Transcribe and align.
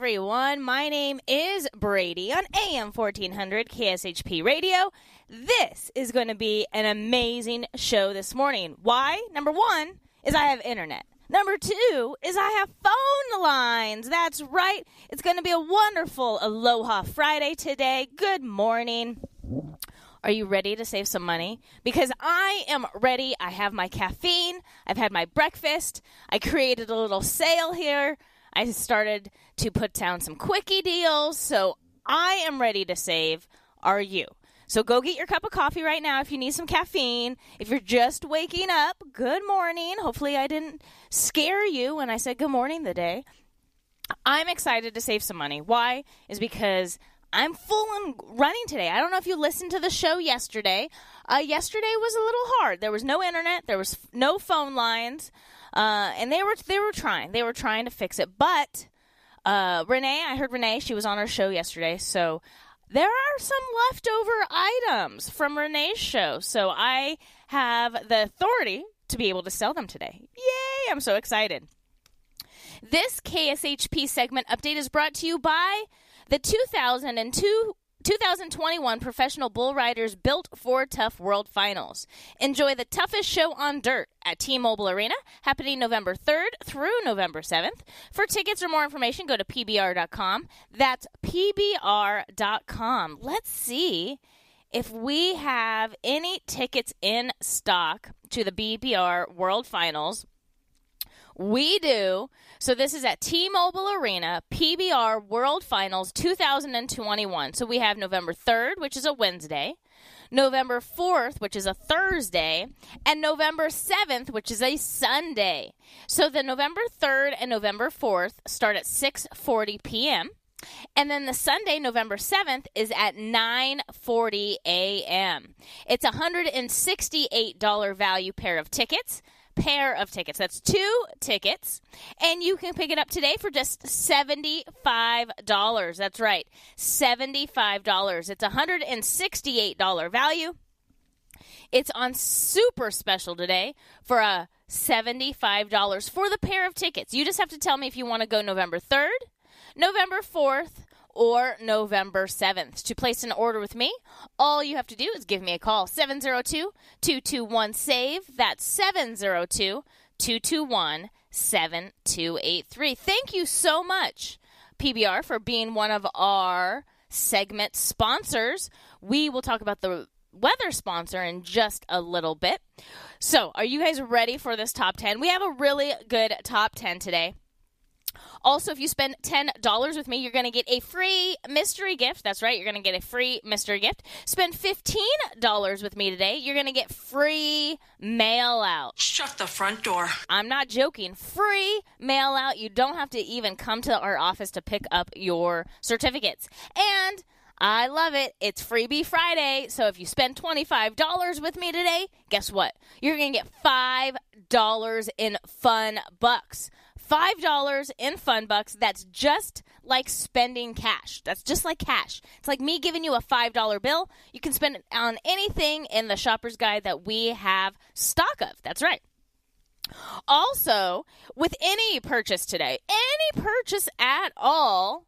everyone. 0.00 0.62
My 0.62 0.88
name 0.88 1.20
is 1.28 1.68
Brady 1.76 2.32
on 2.32 2.44
AM 2.70 2.90
1400 2.90 3.68
KSHP 3.68 4.42
Radio. 4.42 4.90
This 5.28 5.90
is 5.94 6.10
going 6.10 6.28
to 6.28 6.34
be 6.34 6.66
an 6.72 6.86
amazing 6.86 7.66
show 7.74 8.14
this 8.14 8.34
morning. 8.34 8.76
Why? 8.82 9.22
Number 9.34 9.52
one 9.52 10.00
is 10.24 10.34
I 10.34 10.44
have 10.44 10.62
internet. 10.62 11.04
Number 11.28 11.58
two 11.58 12.16
is 12.22 12.34
I 12.34 12.48
have 12.60 12.70
phone 12.82 13.42
lines. 13.42 14.08
That's 14.08 14.40
right. 14.40 14.86
It's 15.10 15.20
going 15.20 15.36
to 15.36 15.42
be 15.42 15.50
a 15.50 15.60
wonderful 15.60 16.38
Aloha 16.40 17.02
Friday 17.02 17.54
today. 17.54 18.08
Good 18.16 18.42
morning. 18.42 19.20
Are 20.24 20.30
you 20.30 20.46
ready 20.46 20.76
to 20.76 20.84
save 20.86 21.08
some 21.08 21.24
money? 21.24 21.60
Because 21.84 22.10
I 22.18 22.64
am 22.68 22.86
ready. 22.94 23.34
I 23.38 23.50
have 23.50 23.74
my 23.74 23.88
caffeine. 23.88 24.60
I've 24.86 24.96
had 24.96 25.12
my 25.12 25.26
breakfast. 25.26 26.00
I 26.30 26.38
created 26.38 26.88
a 26.88 26.96
little 26.96 27.20
sale 27.20 27.74
here. 27.74 28.16
I 28.52 28.70
started 28.72 29.30
to 29.60 29.70
put 29.70 29.92
down 29.92 30.20
some 30.20 30.36
quickie 30.36 30.82
deals. 30.82 31.38
So 31.38 31.76
I 32.06 32.44
am 32.46 32.60
ready 32.60 32.84
to 32.86 32.96
save. 32.96 33.46
Are 33.82 34.00
you? 34.00 34.26
So 34.66 34.82
go 34.82 35.00
get 35.00 35.16
your 35.16 35.26
cup 35.26 35.44
of 35.44 35.50
coffee 35.50 35.82
right 35.82 36.02
now 36.02 36.20
if 36.20 36.30
you 36.30 36.38
need 36.38 36.54
some 36.54 36.66
caffeine. 36.66 37.36
If 37.58 37.70
you're 37.70 37.80
just 37.80 38.24
waking 38.24 38.68
up, 38.70 39.02
good 39.12 39.42
morning. 39.46 39.96
Hopefully, 39.98 40.36
I 40.36 40.46
didn't 40.46 40.82
scare 41.10 41.66
you 41.66 41.96
when 41.96 42.08
I 42.08 42.18
said 42.18 42.38
good 42.38 42.50
morning 42.50 42.84
the 42.84 42.94
day. 42.94 43.24
I'm 44.24 44.48
excited 44.48 44.94
to 44.94 45.00
save 45.00 45.22
some 45.22 45.36
money. 45.36 45.60
Why? 45.60 46.04
Is 46.28 46.38
because 46.38 46.98
I'm 47.32 47.54
full 47.54 47.86
on 47.96 48.14
running 48.36 48.64
today. 48.66 48.88
I 48.88 49.00
don't 49.00 49.10
know 49.10 49.18
if 49.18 49.26
you 49.26 49.36
listened 49.36 49.72
to 49.72 49.80
the 49.80 49.90
show 49.90 50.18
yesterday. 50.18 50.88
Uh, 51.28 51.38
yesterday 51.38 51.92
was 51.98 52.14
a 52.14 52.24
little 52.24 52.46
hard. 52.58 52.80
There 52.80 52.92
was 52.92 53.04
no 53.04 53.22
internet. 53.22 53.66
There 53.66 53.78
was 53.78 53.98
no 54.12 54.38
phone 54.38 54.74
lines, 54.74 55.30
uh, 55.74 56.12
and 56.16 56.30
they 56.30 56.42
were 56.42 56.54
they 56.66 56.78
were 56.78 56.92
trying. 56.92 57.32
They 57.32 57.42
were 57.42 57.52
trying 57.52 57.84
to 57.86 57.90
fix 57.90 58.18
it. 58.18 58.30
But 58.38 58.88
uh, 59.44 59.84
Renee, 59.88 60.22
I 60.26 60.36
heard 60.36 60.52
Renee. 60.52 60.80
She 60.80 60.94
was 60.94 61.06
on 61.06 61.18
our 61.18 61.26
show 61.26 61.48
yesterday, 61.48 61.98
so 61.98 62.42
there 62.90 63.08
are 63.08 63.38
some 63.38 63.58
leftover 63.90 64.46
items 64.50 65.30
from 65.30 65.56
Renee's 65.56 65.98
show. 65.98 66.40
So 66.40 66.70
I 66.70 67.16
have 67.48 68.08
the 68.08 68.24
authority 68.24 68.84
to 69.08 69.16
be 69.16 69.28
able 69.28 69.42
to 69.42 69.50
sell 69.50 69.74
them 69.74 69.86
today. 69.86 70.20
Yay! 70.36 70.90
I'm 70.90 71.00
so 71.00 71.16
excited. 71.16 71.66
This 72.82 73.20
KSHP 73.20 74.08
segment 74.08 74.46
update 74.48 74.76
is 74.76 74.88
brought 74.88 75.14
to 75.14 75.26
you 75.26 75.38
by 75.38 75.84
the 76.28 76.38
2002 76.38 77.76
2021 78.02 78.98
Professional 79.00 79.50
Bull 79.50 79.74
Riders 79.74 80.14
Built 80.16 80.48
Ford 80.54 80.90
Tough 80.90 81.20
World 81.20 81.48
Finals. 81.48 82.06
Enjoy 82.40 82.74
the 82.74 82.84
toughest 82.86 83.28
show 83.28 83.52
on 83.52 83.80
dirt 83.80 84.08
at 84.24 84.38
T-Mobile 84.38 84.88
Arena, 84.88 85.14
happening 85.42 85.78
November 85.78 86.14
3rd 86.14 86.48
through 86.64 87.04
November 87.04 87.42
7th. 87.42 87.82
For 88.12 88.26
tickets 88.26 88.62
or 88.62 88.68
more 88.68 88.84
information, 88.84 89.26
go 89.26 89.36
to 89.36 89.44
pbr.com. 89.44 90.48
That's 90.74 91.06
pbr.com. 91.22 93.18
Let's 93.20 93.50
see 93.50 94.18
if 94.72 94.90
we 94.90 95.34
have 95.34 95.94
any 96.02 96.40
tickets 96.46 96.94
in 97.02 97.32
stock 97.40 98.10
to 98.30 98.44
the 98.44 98.52
PBR 98.52 99.34
World 99.34 99.66
Finals. 99.66 100.26
We 101.36 101.78
do. 101.78 102.28
So 102.58 102.74
this 102.74 102.92
is 102.94 103.04
at 103.04 103.20
T-Mobile 103.20 103.88
Arena, 103.92 104.42
PBR 104.50 105.24
World 105.26 105.64
Finals 105.64 106.12
2021. 106.12 107.54
So 107.54 107.64
we 107.64 107.78
have 107.78 107.96
November 107.96 108.34
3rd, 108.34 108.78
which 108.78 108.96
is 108.96 109.06
a 109.06 109.12
Wednesday, 109.12 109.74
November 110.30 110.80
4th, 110.80 111.40
which 111.40 111.56
is 111.56 111.66
a 111.66 111.74
Thursday, 111.74 112.66
and 113.06 113.20
November 113.20 113.68
7th, 113.68 114.30
which 114.30 114.50
is 114.50 114.62
a 114.62 114.76
Sunday. 114.76 115.72
So 116.06 116.28
the 116.28 116.42
November 116.42 116.82
3rd 117.00 117.34
and 117.40 117.50
November 117.50 117.90
4th 117.90 118.34
start 118.46 118.76
at 118.76 118.84
6:40 118.84 119.82
p.m. 119.82 120.30
And 120.94 121.10
then 121.10 121.24
the 121.24 121.32
Sunday, 121.32 121.78
November 121.78 122.16
7th, 122.16 122.66
is 122.74 122.92
at 122.94 123.16
9:40 123.16 124.56
a.m. 124.66 125.54
It's 125.88 126.04
a 126.04 126.10
$168 126.10 127.96
value 127.96 128.32
pair 128.32 128.58
of 128.58 128.70
tickets 128.70 129.22
pair 129.54 129.94
of 129.94 130.10
tickets. 130.10 130.38
That's 130.38 130.60
two 130.60 131.04
tickets, 131.20 131.80
and 132.20 132.42
you 132.42 132.56
can 132.56 132.74
pick 132.74 132.90
it 132.90 132.98
up 132.98 133.10
today 133.10 133.36
for 133.38 133.50
just 133.50 133.82
$75. 133.82 134.64
That's 135.96 136.20
right, 136.20 136.46
$75. 136.76 138.30
It's 138.30 138.42
a 138.42 138.48
$168 138.48 140.10
value. 140.10 140.54
It's 141.72 141.90
on 141.94 142.14
super 142.14 142.90
special 142.90 143.36
today 143.36 143.74
for 144.02 144.18
a 144.18 144.48
$75 144.68 146.10
for 146.10 146.28
the 146.28 146.38
pair 146.38 146.66
of 146.66 146.74
tickets. 146.74 147.14
You 147.14 147.24
just 147.24 147.38
have 147.38 147.50
to 147.50 147.58
tell 147.58 147.76
me 147.76 147.86
if 147.86 147.96
you 147.96 148.06
want 148.06 148.22
to 148.22 148.28
go 148.28 148.42
November 148.42 148.80
3rd, 148.80 149.10
November 149.76 150.20
4th, 150.20 150.84
or 151.14 151.56
November 151.60 152.26
7th. 152.26 152.82
To 152.84 152.94
place 152.94 153.22
an 153.22 153.32
order 153.32 153.60
with 153.60 153.74
me, 153.74 153.94
all 154.38 154.62
you 154.62 154.76
have 154.76 154.86
to 154.88 154.96
do 154.96 155.10
is 155.16 155.24
give 155.24 155.42
me 155.42 155.52
a 155.52 155.58
call 155.58 155.86
702 155.86 156.72
221 157.00 157.72
SAVE. 157.72 158.22
That's 158.36 158.64
702 158.64 159.84
221 160.18 161.10
7283. 161.30 162.94
Thank 162.94 163.34
you 163.34 163.46
so 163.46 163.82
much, 163.82 164.38
PBR, 164.78 165.24
for 165.24 165.38
being 165.38 165.74
one 165.74 165.90
of 165.90 166.06
our 166.14 166.84
segment 167.08 167.76
sponsors. 167.76 168.70
We 169.00 169.28
will 169.28 169.42
talk 169.42 169.60
about 169.60 169.80
the 169.80 170.08
weather 170.32 170.70
sponsor 170.70 171.22
in 171.22 171.42
just 171.42 171.84
a 171.88 172.00
little 172.00 172.34
bit. 172.34 172.60
So, 173.18 173.52
are 173.54 173.64
you 173.64 173.80
guys 173.80 174.00
ready 174.00 174.38
for 174.38 174.56
this 174.56 174.72
top 174.72 174.96
10? 174.96 175.20
We 175.20 175.28
have 175.28 175.42
a 175.42 175.54
really 175.58 175.92
good 176.08 176.34
top 176.44 176.74
10 176.74 176.98
today. 176.98 177.34
Also, 178.42 178.72
if 178.72 178.78
you 178.78 178.88
spend 178.88 179.16
$10 179.22 179.96
with 179.96 180.08
me, 180.08 180.18
you're 180.18 180.32
going 180.32 180.44
to 180.44 180.50
get 180.50 180.68
a 180.68 180.80
free 180.80 181.36
mystery 181.48 181.96
gift. 181.96 182.24
That's 182.24 182.42
right, 182.42 182.56
you're 182.56 182.70
going 182.70 182.82
to 182.82 182.90
get 182.90 183.00
a 183.00 183.04
free 183.04 183.40
mystery 183.44 183.80
gift. 183.80 184.02
Spend 184.24 184.54
$15 184.54 185.82
with 185.82 185.96
me 185.96 186.10
today, 186.10 186.36
you're 186.36 186.54
going 186.54 186.66
to 186.66 186.72
get 186.72 186.92
free 186.92 187.78
mail 188.00 188.62
out. 188.62 188.98
Shut 188.98 189.38
the 189.38 189.46
front 189.46 189.82
door. 189.84 190.08
I'm 190.28 190.48
not 190.48 190.68
joking. 190.68 191.14
Free 191.14 191.82
mail 191.98 192.30
out. 192.30 192.58
You 192.58 192.68
don't 192.68 192.96
have 192.96 193.10
to 193.10 193.18
even 193.18 193.56
come 193.56 193.82
to 193.82 193.98
our 193.98 194.18
office 194.18 194.50
to 194.52 194.62
pick 194.62 194.84
up 194.90 195.10
your 195.14 195.66
certificates. 195.80 196.48
And 196.76 197.22
I 197.62 197.88
love 197.88 198.14
it. 198.14 198.34
It's 198.40 198.64
Freebie 198.64 199.04
Friday. 199.04 199.66
So 199.68 199.86
if 199.86 200.00
you 200.00 200.06
spend 200.06 200.36
$25 200.36 201.42
with 201.42 201.58
me 201.58 201.72
today, 201.72 202.06
guess 202.30 202.50
what? 202.50 202.74
You're 203.02 203.18
going 203.18 203.34
to 203.34 203.38
get 203.38 203.48
$5 203.62 205.08
in 205.18 205.36
fun 205.46 206.00
bucks. 206.20 206.70
$5 207.10 207.90
in 207.98 208.16
fun 208.16 208.46
bucks. 208.46 208.76
That's 208.78 209.04
just 209.04 209.62
like 209.82 210.08
spending 210.08 210.74
cash. 210.74 211.22
That's 211.24 211.42
just 211.42 211.64
like 211.64 211.78
cash. 211.78 212.20
It's 212.38 212.48
like 212.48 212.60
me 212.60 212.78
giving 212.78 213.04
you 213.04 213.14
a 213.14 213.22
$5 213.22 213.82
bill. 213.82 214.08
You 214.32 214.40
can 214.40 214.52
spend 214.52 214.76
it 214.76 214.84
on 214.92 215.18
anything 215.24 215.86
in 215.86 216.08
the 216.08 216.16
shopper's 216.16 216.56
guide 216.56 216.84
that 216.84 217.04
we 217.04 217.28
have 217.28 217.74
stock 217.94 218.40
of. 218.40 218.52
That's 218.62 218.82
right. 218.82 219.02
Also, 220.28 221.04
with 221.34 221.54
any 221.60 221.98
purchase 221.98 222.46
today, 222.46 222.78
any 222.88 223.42
purchase 223.44 223.88
at 223.98 224.30
all, 224.36 225.06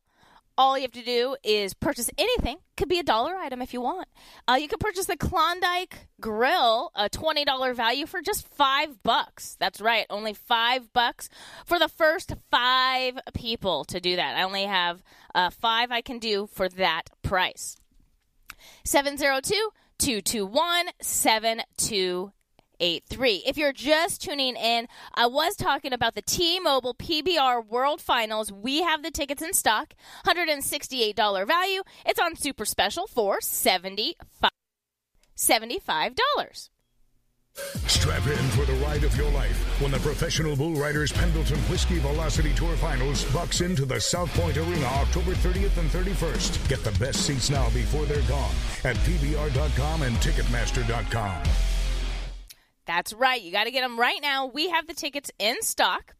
all 0.56 0.76
you 0.76 0.82
have 0.82 0.93
to 0.93 1.02
do 1.02 1.37
is 1.43 1.75
purchase 1.75 2.10
anything. 2.19 2.58
Could 2.76 2.88
be 2.88 2.99
a 2.99 3.02
dollar 3.02 3.34
item 3.34 3.62
if 3.62 3.72
you 3.72 3.81
want. 3.81 4.08
Uh, 4.49 4.58
you 4.60 4.69
can 4.69 4.78
purchase 4.78 5.06
the 5.06 5.16
Klondike 5.16 6.08
Grill, 6.20 6.90
a 6.94 7.08
twenty 7.08 7.44
dollar 7.44 7.75
value 7.75 8.06
for 8.06 8.20
just 8.20 8.46
five 8.49 9.02
bucks. 9.02 9.56
That's 9.58 9.81
right, 9.81 10.06
only 10.10 10.34
five 10.34 10.93
bucks 10.93 11.28
for 11.64 11.78
the 11.78 11.88
first 11.88 12.34
five 12.50 13.19
people 13.34 13.84
to 13.84 14.00
do 14.00 14.16
that. 14.16 14.37
I 14.37 14.43
only 14.43 14.64
have 14.64 15.02
uh, 15.34 15.50
five 15.50 15.90
I 15.90 16.00
can 16.00 16.19
do 16.19 16.46
for 16.46 16.69
that 16.69 17.10
price. 17.22 17.76
702 18.84 19.70
221 19.99 20.87
7283. 22.82 23.44
If 23.46 23.56
you're 23.56 23.73
just 23.73 24.23
tuning 24.23 24.56
in, 24.56 24.88
I 25.14 25.26
was 25.26 25.55
talking 25.56 25.93
about 25.93 26.14
the 26.14 26.23
T 26.23 26.58
Mobile 26.58 26.94
PBR 26.94 27.67
World 27.67 28.00
Finals. 28.00 28.50
We 28.52 28.82
have 28.82 29.02
the 29.02 29.11
tickets 29.11 29.43
in 29.43 29.52
stock, 29.52 29.94
$168 30.26 31.46
value. 31.46 31.82
It's 32.05 32.20
on 32.20 32.34
super 32.37 32.64
special 32.64 33.06
for 33.06 33.38
$75. 33.38 34.14
$75. 35.37 36.69
Strap 37.87 38.26
in 38.26 38.49
for 38.49 38.64
the 38.64 38.73
ride 38.85 39.05
of 39.05 39.14
your 39.14 39.31
life 39.32 39.81
when 39.81 39.90
the 39.90 39.99
Professional 39.99 40.56
Bull 40.56 40.75
Riders 40.75 41.12
Pendleton 41.12 41.58
Whiskey 41.69 41.99
Velocity 41.99 42.55
Tour 42.55 42.75
Finals 42.76 43.25
bucks 43.26 43.61
into 43.61 43.85
the 43.85 44.00
South 44.00 44.32
Point 44.35 44.56
Arena 44.56 44.87
October 44.87 45.32
30th 45.32 45.76
and 45.76 45.90
31st. 45.90 46.69
Get 46.69 46.82
the 46.82 46.99
best 46.99 47.26
seats 47.26 47.50
now 47.50 47.69
before 47.70 48.06
they're 48.06 48.23
gone 48.23 48.55
at 48.85 48.96
PBR.com 48.96 50.02
and 50.02 50.17
Ticketmaster.com. 50.17 51.43
That's 52.94 53.15
right. 53.15 53.41
You 53.41 53.50
got 53.53 53.65
to 53.65 53.71
get 53.71 53.81
them 53.81 53.99
right 53.99 54.21
now. 54.21 54.44
We 54.44 54.69
have 54.69 54.87
the 54.87 54.93
tickets 54.93 55.31
in 55.39 55.62
stock. 55.62 56.15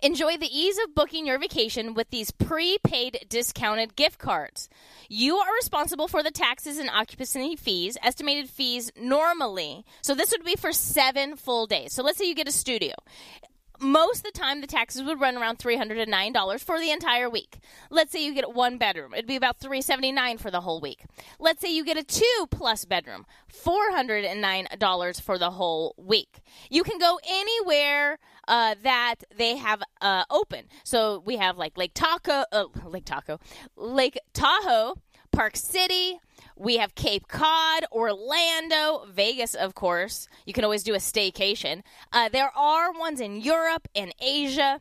Enjoy 0.02 0.36
the 0.36 0.50
ease 0.50 0.78
of 0.78 0.94
booking 0.94 1.26
your 1.26 1.38
vacation 1.38 1.94
with 1.94 2.10
these 2.10 2.30
prepaid 2.30 3.26
discounted 3.28 3.96
gift 3.96 4.18
cards. 4.18 4.68
You 5.08 5.36
are 5.36 5.54
responsible 5.54 6.08
for 6.08 6.22
the 6.22 6.30
taxes 6.30 6.78
and 6.78 6.90
occupancy 6.90 7.56
fees, 7.56 7.96
estimated 8.02 8.48
fees 8.48 8.90
normally. 8.96 9.84
So 10.02 10.14
this 10.14 10.30
would 10.30 10.44
be 10.44 10.56
for 10.56 10.72
seven 10.72 11.36
full 11.36 11.66
days. 11.66 11.92
So 11.92 12.02
let's 12.02 12.18
say 12.18 12.26
you 12.26 12.34
get 12.34 12.48
a 12.48 12.52
studio 12.52 12.94
most 13.80 14.18
of 14.18 14.32
the 14.32 14.38
time 14.38 14.60
the 14.60 14.66
taxes 14.66 15.02
would 15.02 15.20
run 15.20 15.36
around 15.36 15.58
$309 15.58 16.60
for 16.60 16.78
the 16.78 16.90
entire 16.90 17.28
week. 17.28 17.58
Let's 17.90 18.12
say 18.12 18.24
you 18.24 18.34
get 18.34 18.52
one 18.52 18.78
bedroom 18.78 19.14
it'd 19.14 19.26
be 19.26 19.36
about 19.36 19.58
379 19.58 20.38
for 20.38 20.50
the 20.50 20.60
whole 20.60 20.80
week. 20.80 21.04
Let's 21.38 21.60
say 21.60 21.74
you 21.74 21.84
get 21.84 21.96
a 21.96 22.04
two 22.04 22.46
plus 22.50 22.84
bedroom 22.84 23.26
$409 23.52 25.20
for 25.20 25.38
the 25.38 25.50
whole 25.50 25.94
week. 25.98 26.40
You 26.70 26.82
can 26.84 26.98
go 26.98 27.18
anywhere 27.28 28.18
uh, 28.46 28.74
that 28.82 29.16
they 29.36 29.56
have 29.56 29.82
uh, 30.00 30.24
open. 30.30 30.64
So 30.84 31.22
we 31.24 31.36
have 31.36 31.56
like 31.56 31.76
lake 31.76 31.92
taco 31.94 32.44
uh, 32.52 32.64
lake 32.84 33.04
taco 33.04 33.38
lake 33.76 34.18
tahoe 34.32 34.96
park 35.34 35.56
city 35.56 36.20
we 36.56 36.76
have 36.76 36.94
Cape 36.94 37.26
Cod, 37.26 37.84
Orlando, 37.90 39.06
Vegas, 39.10 39.54
of 39.54 39.74
course. 39.74 40.28
You 40.46 40.52
can 40.52 40.62
always 40.62 40.84
do 40.84 40.94
a 40.94 40.98
staycation. 40.98 41.82
Uh, 42.12 42.28
there 42.28 42.56
are 42.56 42.92
ones 42.92 43.20
in 43.20 43.40
Europe 43.40 43.88
and 43.94 44.14
Asia. 44.20 44.78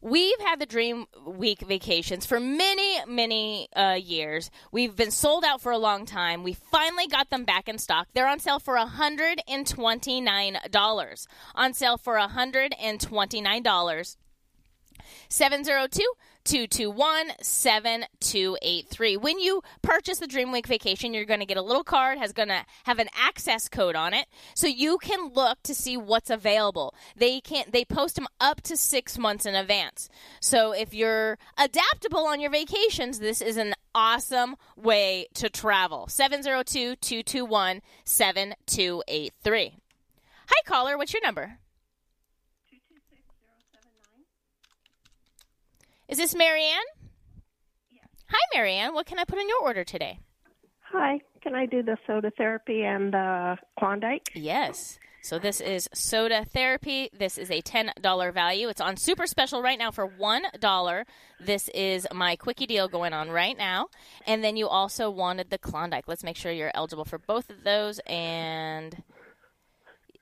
We've 0.00 0.40
had 0.40 0.60
the 0.60 0.66
Dream 0.66 1.06
Week 1.26 1.60
vacations 1.60 2.26
for 2.26 2.38
many, 2.38 2.98
many 3.06 3.68
uh, 3.74 3.98
years. 4.00 4.50
We've 4.70 4.94
been 4.94 5.10
sold 5.10 5.42
out 5.44 5.60
for 5.62 5.72
a 5.72 5.78
long 5.78 6.06
time. 6.06 6.44
We 6.44 6.52
finally 6.52 7.06
got 7.06 7.30
them 7.30 7.44
back 7.44 7.68
in 7.68 7.78
stock. 7.78 8.08
They're 8.12 8.28
on 8.28 8.38
sale 8.38 8.58
for 8.58 8.76
$129. 8.76 11.26
On 11.54 11.74
sale 11.74 11.96
for 11.96 12.18
$129. 12.18 14.16
702 15.28 16.02
221 16.44 17.32
7283. 17.40 19.16
When 19.16 19.38
you 19.38 19.62
purchase 19.82 20.18
the 20.18 20.26
Dream 20.26 20.52
Week 20.52 20.66
vacation, 20.66 21.14
you're 21.14 21.24
going 21.24 21.40
to 21.40 21.46
get 21.46 21.56
a 21.56 21.62
little 21.62 21.84
card, 21.84 22.18
has 22.18 22.32
going 22.32 22.48
to 22.48 22.64
have 22.84 22.98
an 22.98 23.08
access 23.14 23.68
code 23.68 23.96
on 23.96 24.12
it, 24.12 24.26
so 24.54 24.66
you 24.66 24.98
can 24.98 25.32
look 25.32 25.62
to 25.62 25.74
see 25.74 25.96
what's 25.96 26.30
available. 26.30 26.94
They 27.16 27.40
can 27.40 27.64
they 27.70 27.84
post 27.84 28.16
them 28.16 28.26
up 28.40 28.60
to 28.62 28.76
6 28.76 29.18
months 29.18 29.46
in 29.46 29.54
advance. 29.54 30.08
So 30.40 30.72
if 30.72 30.92
you're 30.92 31.38
adaptable 31.56 32.26
on 32.26 32.40
your 32.40 32.50
vacations, 32.50 33.18
this 33.18 33.40
is 33.40 33.56
an 33.56 33.74
awesome 33.94 34.56
way 34.76 35.26
to 35.34 35.48
travel. 35.48 36.08
702 36.08 36.96
221 36.96 37.80
7283. 38.04 39.74
Hi 40.46 40.62
caller, 40.66 40.98
what's 40.98 41.14
your 41.14 41.22
number? 41.22 41.58
Is 46.14 46.18
this 46.18 46.34
Marianne? 46.36 46.78
Yes. 47.90 48.04
Hi, 48.30 48.38
Marianne. 48.54 48.94
What 48.94 49.04
can 49.04 49.18
I 49.18 49.24
put 49.24 49.40
in 49.40 49.48
your 49.48 49.60
order 49.62 49.82
today? 49.82 50.20
Hi, 50.92 51.18
can 51.42 51.56
I 51.56 51.66
do 51.66 51.82
the 51.82 51.96
soda 52.06 52.30
therapy 52.38 52.84
and 52.84 53.12
the 53.12 53.56
Klondike? 53.76 54.30
Yes. 54.32 55.00
So 55.22 55.40
this 55.40 55.60
is 55.60 55.88
soda 55.92 56.44
therapy. 56.44 57.10
This 57.12 57.36
is 57.36 57.50
a 57.50 57.60
ten 57.62 57.90
dollar 58.00 58.30
value. 58.30 58.68
It's 58.68 58.80
on 58.80 58.96
super 58.96 59.26
special 59.26 59.60
right 59.60 59.76
now 59.76 59.90
for 59.90 60.06
one 60.06 60.44
dollar. 60.60 61.04
This 61.40 61.68
is 61.74 62.06
my 62.14 62.36
quickie 62.36 62.66
deal 62.66 62.86
going 62.86 63.12
on 63.12 63.28
right 63.28 63.58
now. 63.58 63.88
And 64.24 64.44
then 64.44 64.56
you 64.56 64.68
also 64.68 65.10
wanted 65.10 65.50
the 65.50 65.58
Klondike. 65.58 66.06
Let's 66.06 66.22
make 66.22 66.36
sure 66.36 66.52
you're 66.52 66.70
eligible 66.74 67.04
for 67.04 67.18
both 67.18 67.50
of 67.50 67.64
those. 67.64 67.98
And 68.06 69.02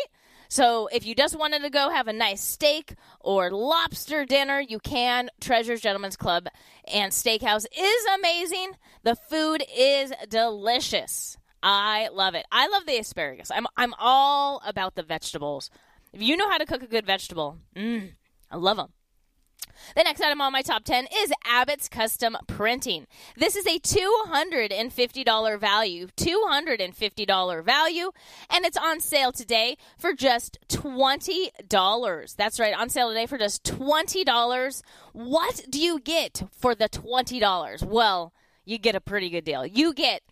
So 0.49 0.89
if 0.89 1.07
you 1.07 1.15
just 1.15 1.39
wanted 1.39 1.63
to 1.63 1.71
go 1.71 1.91
have 1.91 2.09
a 2.09 2.13
nice 2.13 2.41
steak 2.41 2.95
or 3.21 3.51
lobster 3.51 4.25
dinner, 4.25 4.61
you 4.61 4.79
can. 4.79 5.31
Treasures 5.41 5.81
Gentlemen's 5.81 6.17
Club 6.17 6.49
and 6.93 7.13
Steakhouse 7.13 7.67
is 7.77 8.05
amazing. 8.15 8.73
The 9.05 9.17
food 9.17 9.65
is 9.77 10.13
delicious. 10.29 11.37
I 11.65 12.11
love 12.13 12.35
it. 12.35 12.45
I 12.53 12.69
love 12.69 12.85
the 12.85 12.99
asparagus. 12.99 13.51
I'm 13.51 13.67
I'm 13.77 13.95
all 13.99 14.61
about 14.67 14.97
the 14.97 15.03
vegetables. 15.03 15.71
If 16.13 16.21
you 16.21 16.37
know 16.37 16.49
how 16.51 16.59
to 16.59 16.67
cook 16.67 16.83
a 16.83 16.87
good 16.87 17.07
vegetable, 17.07 17.59
mm, 17.75 18.11
I 18.51 18.57
love 18.57 18.77
them. 18.77 18.93
The 19.97 20.05
next 20.05 20.21
item 20.21 20.41
on 20.41 20.53
my 20.53 20.63
top 20.63 20.85
10 20.85 21.09
is 21.13 21.33
Abbott's 21.45 21.89
Custom 21.89 22.37
Printing. 22.47 23.07
This 23.37 23.57
is 23.57 23.67
a 23.67 23.81
$250 23.81 25.59
value, 25.59 26.07
$250 26.17 27.65
value, 27.65 28.11
and 28.51 28.65
it's 28.65 28.77
on 28.77 29.01
sale 29.01 29.33
today 29.33 29.77
for 29.99 30.13
just 30.13 30.59
$20. 30.69 32.37
That's 32.37 32.61
right, 32.61 32.75
on 32.75 32.89
sale 32.89 33.09
today 33.09 33.27
for 33.27 33.39
just 33.39 33.65
$20. 33.65 34.83
What 35.13 35.65
do 35.69 35.81
you 35.81 35.99
get 35.99 36.43
for 36.53 36.75
the 36.75 36.89
$20? 36.89 37.83
Well, 37.83 38.33
you 38.65 38.79
get 38.79 38.95
a 38.95 39.01
pretty 39.01 39.29
good 39.29 39.45
deal. 39.45 39.67
You 39.67 39.93
get 39.93 40.23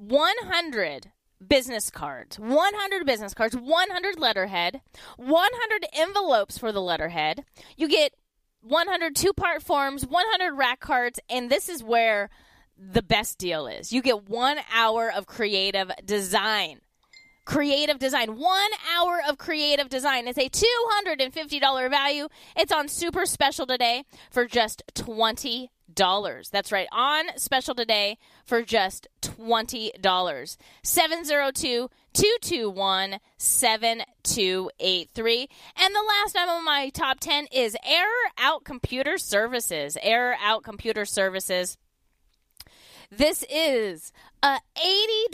100 0.00 1.12
business 1.46 1.90
cards, 1.90 2.38
100 2.38 3.06
business 3.06 3.34
cards, 3.34 3.54
100 3.54 4.18
letterhead, 4.18 4.80
100 5.18 5.86
envelopes 5.92 6.56
for 6.56 6.72
the 6.72 6.80
letterhead. 6.80 7.44
You 7.76 7.86
get 7.86 8.12
100 8.62 9.14
two 9.14 9.32
part 9.34 9.62
forms, 9.62 10.06
100 10.06 10.54
rack 10.54 10.80
cards, 10.80 11.20
and 11.28 11.50
this 11.50 11.68
is 11.68 11.84
where 11.84 12.30
the 12.78 13.02
best 13.02 13.36
deal 13.38 13.66
is. 13.66 13.92
You 13.92 14.00
get 14.00 14.28
one 14.28 14.58
hour 14.74 15.12
of 15.14 15.26
creative 15.26 15.90
design. 16.04 16.80
Creative 17.44 17.98
design. 17.98 18.38
One 18.38 18.70
hour 18.96 19.20
of 19.28 19.36
creative 19.36 19.90
design. 19.90 20.28
It's 20.28 20.38
a 20.38 20.48
$250 20.48 21.90
value. 21.90 22.28
It's 22.56 22.72
on 22.72 22.88
super 22.88 23.26
special 23.26 23.66
today 23.66 24.04
for 24.30 24.46
just 24.46 24.82
$20. 24.94 25.68
That's 26.50 26.72
right, 26.72 26.88
on 26.92 27.26
special 27.36 27.74
today 27.74 28.18
for 28.44 28.62
just 28.62 29.08
$20. 29.22 30.56
702 30.82 31.88
221 32.12 33.18
7283. 33.38 35.48
And 35.76 35.94
the 35.94 36.04
last 36.06 36.36
item 36.36 36.50
on 36.50 36.64
my 36.64 36.90
top 36.90 37.20
10 37.20 37.46
is 37.52 37.76
Error 37.84 38.08
Out 38.38 38.64
Computer 38.64 39.16
Services. 39.18 39.96
Error 40.02 40.34
Out 40.42 40.64
Computer 40.64 41.04
Services. 41.04 41.76
This 43.12 43.44
is 43.50 44.12
a 44.40 44.60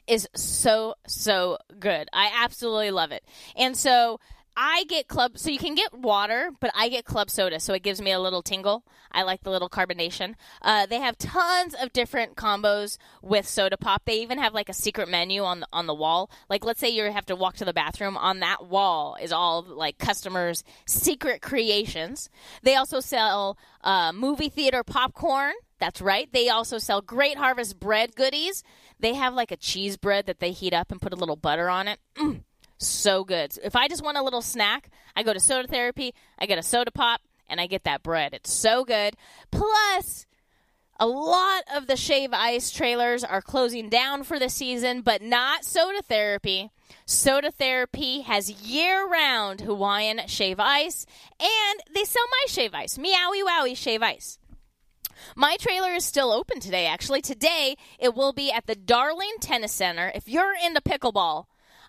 is 0.06 0.28
so 0.34 0.94
so 1.06 1.58
good. 1.78 2.08
I 2.12 2.30
absolutely 2.42 2.90
love 2.90 3.12
it. 3.12 3.24
And 3.56 3.76
so 3.76 4.20
I 4.56 4.84
get 4.84 5.08
club 5.08 5.36
so 5.36 5.50
you 5.50 5.58
can 5.58 5.74
get 5.74 5.92
water, 5.92 6.50
but 6.60 6.70
I 6.76 6.88
get 6.88 7.04
club 7.04 7.28
soda, 7.28 7.58
so 7.58 7.74
it 7.74 7.82
gives 7.82 8.00
me 8.00 8.12
a 8.12 8.20
little 8.20 8.42
tingle. 8.42 8.84
I 9.10 9.22
like 9.22 9.42
the 9.42 9.50
little 9.50 9.68
carbonation. 9.68 10.34
Uh, 10.62 10.86
they 10.86 11.00
have 11.00 11.18
tons 11.18 11.74
of 11.74 11.92
different 11.92 12.36
combos 12.36 12.96
with 13.20 13.48
soda 13.48 13.76
pop. 13.76 14.04
They 14.04 14.20
even 14.22 14.38
have 14.38 14.54
like 14.54 14.68
a 14.68 14.74
secret 14.74 15.08
menu 15.08 15.42
on 15.42 15.60
the 15.60 15.68
on 15.72 15.86
the 15.86 15.94
wall. 15.94 16.30
Like 16.48 16.64
let's 16.64 16.78
say 16.78 16.88
you 16.88 17.10
have 17.10 17.26
to 17.26 17.36
walk 17.36 17.56
to 17.56 17.64
the 17.64 17.72
bathroom, 17.72 18.16
on 18.16 18.40
that 18.40 18.66
wall 18.66 19.16
is 19.20 19.32
all 19.32 19.62
like 19.62 19.98
customers' 19.98 20.62
secret 20.86 21.42
creations. 21.42 22.30
They 22.62 22.76
also 22.76 23.00
sell 23.00 23.58
uh, 23.82 24.12
movie 24.12 24.48
theater 24.50 24.84
popcorn. 24.84 25.54
That's 25.80 26.00
right. 26.00 26.32
They 26.32 26.48
also 26.48 26.78
sell 26.78 27.00
Great 27.00 27.36
Harvest 27.36 27.80
bread 27.80 28.14
goodies. 28.14 28.62
They 29.00 29.14
have 29.14 29.34
like 29.34 29.50
a 29.50 29.56
cheese 29.56 29.96
bread 29.96 30.26
that 30.26 30.40
they 30.40 30.52
heat 30.52 30.72
up 30.72 30.90
and 30.90 31.00
put 31.00 31.12
a 31.12 31.16
little 31.16 31.36
butter 31.36 31.68
on 31.68 31.88
it. 31.88 31.98
Mm, 32.16 32.42
so 32.78 33.24
good. 33.24 33.56
If 33.62 33.76
I 33.76 33.88
just 33.88 34.04
want 34.04 34.18
a 34.18 34.22
little 34.22 34.42
snack, 34.42 34.90
I 35.16 35.22
go 35.22 35.32
to 35.32 35.40
soda 35.40 35.68
therapy, 35.68 36.14
I 36.38 36.46
get 36.46 36.58
a 36.58 36.62
soda 36.62 36.90
pop, 36.90 37.20
and 37.48 37.60
I 37.60 37.66
get 37.66 37.84
that 37.84 38.02
bread. 38.02 38.34
It's 38.34 38.52
so 38.52 38.84
good. 38.84 39.16
Plus, 39.50 40.26
a 41.00 41.06
lot 41.06 41.64
of 41.74 41.86
the 41.86 41.96
Shave 41.96 42.32
Ice 42.32 42.70
trailers 42.70 43.24
are 43.24 43.42
closing 43.42 43.88
down 43.88 44.22
for 44.22 44.38
the 44.38 44.48
season, 44.48 45.02
but 45.02 45.22
not 45.22 45.64
Soda 45.64 46.02
Therapy. 46.02 46.70
Soda 47.04 47.50
Therapy 47.50 48.20
has 48.20 48.50
year 48.50 49.06
round 49.08 49.62
Hawaiian 49.62 50.20
Shave 50.28 50.60
Ice, 50.60 51.04
and 51.40 51.80
they 51.92 52.04
sell 52.04 52.24
my 52.30 52.44
Shave 52.46 52.74
Ice, 52.74 52.96
Meowie 52.96 53.42
Wowie 53.44 53.76
Shave 53.76 54.02
Ice. 54.02 54.38
My 55.36 55.56
trailer 55.58 55.92
is 55.92 56.04
still 56.04 56.32
open 56.32 56.60
today, 56.60 56.86
actually. 56.86 57.22
Today, 57.22 57.76
it 57.98 58.14
will 58.14 58.32
be 58.32 58.50
at 58.52 58.66
the 58.66 58.74
Darling 58.74 59.34
Tennis 59.40 59.72
Center. 59.72 60.10
If 60.14 60.28
you're 60.28 60.54
into 60.64 60.80
pickleball, 60.80 61.46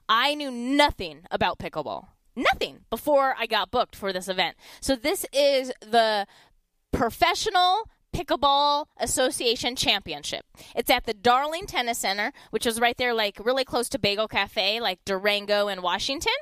I 0.08 0.36
knew 0.36 0.52
nothing 0.52 1.22
about 1.32 1.60
pickleball. 1.60 2.08
Nothing 2.36 2.82
before 2.90 3.36
I 3.38 3.46
got 3.46 3.72
booked 3.72 3.96
for 3.96 4.12
this 4.12 4.28
event. 4.28 4.58
So, 4.82 4.96
this 4.96 5.26
is 5.34 5.72
the 5.80 6.28
Professional 6.92 7.90
Pickleball 8.16 8.86
Association 8.98 9.76
Championship. 9.76 10.46
It's 10.74 10.90
at 10.90 11.06
the 11.06 11.14
Darling 11.14 11.66
Tennis 11.66 11.98
Center, 11.98 12.32
which 12.52 12.66
is 12.66 12.80
right 12.80 12.96
there, 12.98 13.14
like 13.14 13.38
really 13.44 13.66
close 13.66 13.90
to 13.90 14.00
Bagel 14.00 14.30
Cafe, 14.30 14.80
like 14.80 15.04
Durango 15.04 15.68
and 15.68 15.84
Washington. 15.84 16.34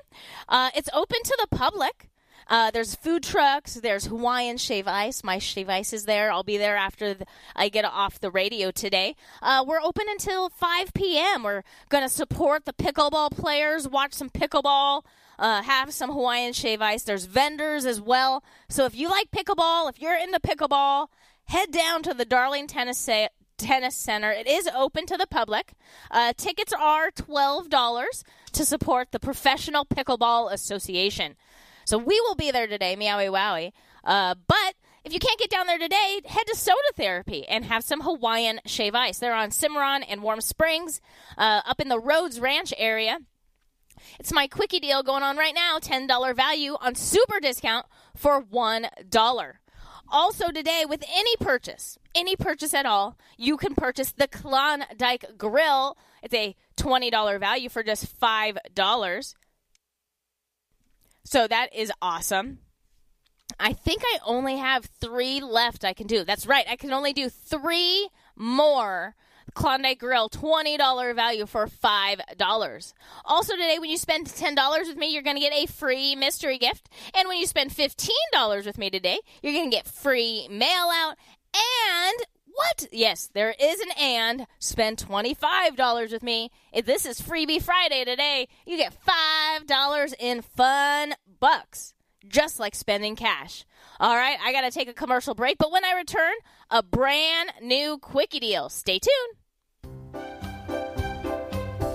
Uh, 0.48 0.70
it's 0.76 0.90
open 0.94 1.18
to 1.24 1.38
the 1.42 1.56
public. 1.56 2.10
Uh, 2.48 2.72
there's 2.72 2.96
food 2.96 3.24
trucks. 3.24 3.76
There's 3.76 4.06
Hawaiian 4.06 4.58
Shave 4.58 4.88
Ice. 4.88 5.24
My 5.24 5.40
Shave 5.40 5.70
Ice 5.70 5.94
is 5.94 6.06
there. 6.06 6.32
I'll 6.32 6.44
be 6.44 6.58
there 6.58 6.76
after 6.76 7.14
the, 7.14 7.26
I 7.56 7.70
get 7.70 7.86
off 7.86 8.20
the 8.20 8.32
radio 8.32 8.72
today. 8.72 9.16
Uh, 9.42 9.64
we're 9.68 9.82
open 9.82 10.06
until 10.10 10.50
5 10.50 10.94
p.m. 10.94 11.44
We're 11.44 11.64
going 11.90 12.04
to 12.04 12.10
support 12.10 12.66
the 12.66 12.74
pickleball 12.74 13.32
players, 13.32 13.88
watch 13.88 14.14
some 14.14 14.30
pickleball, 14.30 15.04
uh, 15.40 15.62
have 15.64 15.94
some 15.94 16.12
Hawaiian 16.12 16.54
Shave 16.54 16.82
Ice. 16.82 17.04
There's 17.04 17.26
vendors 17.26 17.86
as 17.86 18.00
well. 18.00 18.44
So 18.70 18.86
if 18.86 18.96
you 18.96 19.10
like 19.10 19.32
pickleball, 19.32 19.90
if 19.90 20.02
you're 20.02 20.18
into 20.18 20.40
pickleball, 20.40 21.08
head 21.46 21.72
down 21.72 22.04
to 22.04 22.14
the 22.14 22.26
Darling 22.26 22.68
Tennis 22.68 22.98
Sa- 22.98 23.28
Tennis 23.58 23.96
Center. 23.96 24.32
It 24.32 24.48
is 24.48 24.68
open 24.76 25.06
to 25.06 25.18
the 25.18 25.28
public. 25.28 25.74
Uh, 26.12 26.34
tickets 26.36 26.74
are 26.74 27.12
$12 27.12 28.24
to 28.52 28.66
support 28.66 29.12
the 29.12 29.20
Professional 29.20 29.86
Pickleball 29.86 30.52
Association. 30.52 31.36
So 31.86 31.98
we 31.98 32.20
will 32.22 32.36
be 32.36 32.52
there 32.52 32.68
today, 32.68 32.96
meowie 32.96 33.30
wowie. 33.30 33.72
Uh, 34.04 34.36
but 34.48 34.76
if 35.04 35.14
you 35.14 35.20
can't 35.20 35.40
get 35.40 35.50
down 35.50 35.68
there 35.68 35.78
today, 35.78 36.22
head 36.26 36.48
to 36.48 36.56
Soda 36.56 36.78
Therapy 36.96 37.46
and 37.48 37.66
have 37.66 37.84
some 37.84 38.02
Hawaiian 38.02 38.62
Shave 38.66 38.96
Ice. 38.96 39.20
They're 39.20 39.34
on 39.34 39.52
Cimarron 39.52 40.04
and 40.04 40.22
Warm 40.22 40.42
Springs, 40.42 41.02
uh, 41.38 41.62
up 41.66 41.80
in 41.80 41.90
the 41.90 42.00
Rhodes 42.00 42.40
Ranch 42.40 42.74
area. 42.78 43.20
It's 44.20 44.34
my 44.34 44.48
quickie 44.48 44.80
deal 44.80 45.04
going 45.04 45.24
on 45.24 45.38
right 45.38 45.54
now, 45.54 45.78
$10 45.80 46.36
value 46.36 46.76
on 46.80 46.96
super 46.96 47.40
discount 47.40 47.86
for 48.16 48.42
$1. 48.42 49.54
Also 50.10 50.52
today, 50.52 50.84
with 50.88 51.04
any 51.14 51.36
purchase, 51.38 51.98
any 52.14 52.36
purchase 52.36 52.74
at 52.74 52.86
all, 52.86 53.18
you 53.38 53.58
can 53.58 53.74
purchase 53.74 54.12
the 54.12 54.28
Klondike 54.28 55.38
Grill. 55.38 55.98
It's 56.22 56.34
a 56.34 56.56
$20 56.78 57.40
value 57.40 57.70
for 57.70 57.84
just 57.84 58.20
$5. 58.20 59.36
So 61.24 61.48
that 61.48 61.74
is 61.74 61.92
awesome. 62.02 62.60
I 63.60 63.74
think 63.74 64.02
I 64.06 64.20
only 64.26 64.58
have 64.58 64.86
three 65.00 65.42
left 65.42 65.86
I 65.86 65.94
can 65.94 66.08
do. 66.08 66.24
That's 66.24 66.46
right. 66.46 66.66
I 66.70 66.76
can 66.76 66.92
only 66.92 67.14
do 67.14 67.30
three 67.30 68.10
more 68.36 69.16
Klondike 69.54 70.00
Grill 70.00 70.30
$20 70.30 71.16
value 71.16 71.46
for 71.46 71.68
$5. 71.68 72.94
Also, 73.26 73.54
today, 73.54 73.78
when 73.80 73.90
you 73.90 73.98
spend 73.98 74.28
$10 74.28 74.88
with 74.88 74.98
me, 74.98 75.14
you're 75.14 75.22
going 75.22 75.36
to 75.36 75.42
get 75.42 75.54
a 75.54 75.66
free 75.68 76.16
mystery 76.16 76.58
gift. 76.58 76.90
And 77.16 77.28
when 77.28 77.38
you 77.38 77.46
spend 77.46 77.72
$15 77.72 78.10
with 78.66 78.78
me 78.78 78.90
today, 78.90 79.20
you're 79.42 79.54
going 79.54 79.70
to 79.70 79.76
get 79.76 79.88
free 79.88 80.48
mail 80.50 80.90
out 80.92 81.16
and 81.54 82.26
what? 82.54 82.88
Yes, 82.92 83.30
there 83.34 83.56
is 83.60 83.80
an 83.80 83.92
and. 84.00 84.48
Spend 84.60 84.98
$25 84.98 86.12
with 86.12 86.24
me. 86.24 86.52
If 86.72 86.86
this 86.86 87.06
is 87.06 87.22
Freebie 87.22 87.62
Friday 87.62 88.06
today, 88.06 88.48
you 88.66 88.78
get 88.78 88.96
$5 89.06 90.14
in 90.20 90.42
fun 90.42 91.16
bucks, 91.40 91.94
just 92.28 92.60
like 92.60 92.76
spending 92.76 93.16
cash. 93.16 93.66
All 94.00 94.16
right, 94.16 94.38
I 94.44 94.52
got 94.52 94.62
to 94.62 94.72
take 94.72 94.88
a 94.88 94.94
commercial 94.94 95.36
break, 95.36 95.58
but 95.58 95.72
when 95.72 95.86
I 95.86 95.94
return, 95.94 96.34
a 96.70 96.82
brand 96.84 97.52
new 97.62 97.98
quickie 97.98 98.40
deal. 98.40 98.70
Stay 98.70 99.00
tuned. 99.00 99.43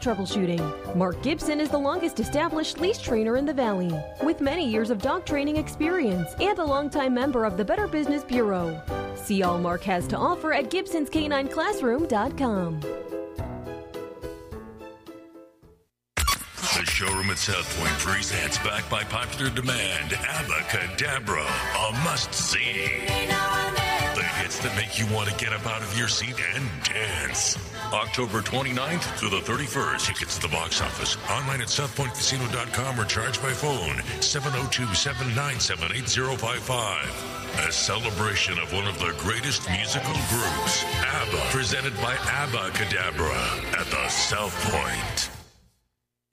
troubleshooting. 0.00 0.96
Mark 0.96 1.22
Gibson 1.22 1.60
is 1.60 1.68
the 1.68 1.78
longest 1.78 2.18
established 2.20 2.80
leash 2.80 2.98
trainer 2.98 3.36
in 3.36 3.44
the 3.44 3.52
Valley, 3.52 3.92
with 4.22 4.40
many 4.40 4.66
years 4.68 4.90
of 4.90 5.02
dog 5.02 5.26
training 5.26 5.56
experience 5.56 6.34
and 6.40 6.58
a 6.58 6.64
longtime 6.64 7.14
member 7.14 7.44
of 7.44 7.56
the 7.56 7.64
Better 7.64 7.86
Business 7.86 8.24
Bureau. 8.24 8.82
See 9.14 9.42
all 9.42 9.58
Mark 9.58 9.84
has 9.84 10.08
to 10.08 10.16
offer 10.16 10.52
at 10.52 10.70
Gibson'sCanineClassroom.com. 10.70 12.80
The 16.80 16.86
showroom 16.86 17.30
at 17.30 17.38
South 17.38 17.78
Point 17.78 17.92
presents, 17.98 18.56
back 18.58 18.88
by 18.88 19.04
popular 19.04 19.50
demand, 19.50 20.12
Abacadabra, 20.12 21.44
a 21.44 21.92
must 22.04 22.32
see. 22.32 22.86
Hits 24.40 24.58
that 24.60 24.74
make 24.74 24.98
you 24.98 25.06
want 25.14 25.28
to 25.28 25.34
get 25.36 25.52
up 25.52 25.66
out 25.66 25.82
of 25.82 25.98
your 25.98 26.08
seat 26.08 26.34
and 26.54 26.64
dance. 26.84 27.58
October 27.92 28.40
29th 28.40 29.02
through 29.18 29.30
the 29.30 29.44
31st. 29.44 30.06
Tickets 30.06 30.36
to 30.36 30.42
the 30.42 30.48
box 30.48 30.80
office. 30.80 31.16
Online 31.30 31.60
at 31.60 31.68
southpointcasino.com 31.68 32.98
or 32.98 33.04
charged 33.04 33.42
by 33.42 33.50
phone 33.50 34.00
702 34.22 34.94
797 34.94 35.92
8055. 35.92 37.40
A 37.68 37.72
celebration 37.72 38.58
of 38.58 38.72
one 38.72 38.86
of 38.86 38.98
the 38.98 39.12
greatest 39.18 39.68
musical 39.68 40.14
groups, 40.30 40.84
ABBA, 41.04 41.42
presented 41.50 41.94
by 41.96 42.14
ABBA 42.14 42.70
Cadabra 42.70 43.78
at 43.78 43.86
the 43.86 44.08
South 44.08 44.54
Point. 44.70 45.39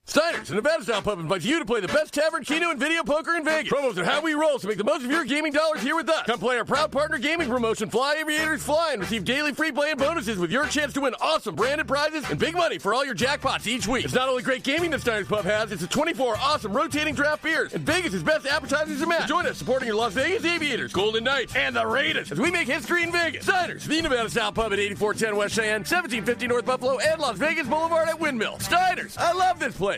Steiner's, 0.08 0.50
a 0.50 0.54
Nevada 0.54 0.82
style 0.82 1.02
pub, 1.02 1.20
invites 1.20 1.44
you 1.44 1.58
to 1.58 1.66
play 1.66 1.80
the 1.80 1.88
best 1.88 2.14
tavern, 2.14 2.42
keno, 2.42 2.70
and 2.70 2.80
video 2.80 3.02
poker 3.02 3.36
in 3.36 3.44
Vegas. 3.44 3.70
Promos 3.70 3.98
are 3.98 4.06
how 4.06 4.22
we 4.22 4.32
roll, 4.32 4.58
so 4.58 4.66
make 4.66 4.78
the 4.78 4.84
most 4.84 5.04
of 5.04 5.10
your 5.10 5.22
gaming 5.26 5.52
dollars 5.52 5.82
here 5.82 5.94
with 5.94 6.08
us. 6.08 6.24
Come 6.24 6.38
play 6.38 6.56
our 6.56 6.64
proud 6.64 6.90
partner 6.90 7.18
gaming 7.18 7.46
promotion, 7.46 7.90
Fly 7.90 8.14
Aviators 8.14 8.62
Fly, 8.62 8.92
and 8.92 9.02
receive 9.02 9.26
daily 9.26 9.52
free 9.52 9.70
play 9.70 9.90
and 9.90 9.98
bonuses 9.98 10.38
with 10.38 10.50
your 10.50 10.64
chance 10.64 10.94
to 10.94 11.02
win 11.02 11.14
awesome 11.20 11.54
branded 11.54 11.86
prizes 11.86 12.24
and 12.30 12.40
big 12.40 12.54
money 12.54 12.78
for 12.78 12.94
all 12.94 13.04
your 13.04 13.14
jackpots 13.14 13.66
each 13.66 13.86
week. 13.86 14.06
It's 14.06 14.14
not 14.14 14.30
only 14.30 14.42
great 14.42 14.62
gaming 14.62 14.90
that 14.92 15.02
Steiner's 15.02 15.28
Pub 15.28 15.44
has, 15.44 15.72
it's 15.72 15.82
a 15.82 15.86
24 15.86 16.36
awesome 16.38 16.72
rotating 16.72 17.14
draft 17.14 17.42
beers 17.42 17.74
and 17.74 17.84
Vegas' 17.84 18.22
best 18.22 18.46
appetizers 18.46 19.02
and 19.02 19.10
match. 19.10 19.28
Join 19.28 19.46
us 19.46 19.58
supporting 19.58 19.88
your 19.88 19.96
Las 19.96 20.14
Vegas 20.14 20.42
Aviators, 20.46 20.90
Golden 20.90 21.22
Knights, 21.22 21.54
and 21.54 21.76
the 21.76 21.86
Raiders 21.86 22.32
as 22.32 22.40
we 22.40 22.50
make 22.50 22.66
history 22.66 23.02
in 23.02 23.12
Vegas. 23.12 23.44
Steiner's, 23.44 23.84
the 23.84 24.00
Nevada 24.00 24.30
style 24.30 24.52
pub 24.52 24.72
at 24.72 24.78
8410 24.78 25.36
West 25.36 25.54
Cheyenne, 25.54 25.80
1750 25.80 26.46
North 26.46 26.64
Buffalo, 26.64 26.98
and 26.98 27.20
Las 27.20 27.36
Vegas 27.36 27.66
Boulevard 27.66 28.08
at 28.08 28.18
Windmill. 28.18 28.58
Steiner's, 28.60 29.14
I 29.18 29.32
love 29.32 29.58
this 29.58 29.76
place. 29.76 29.97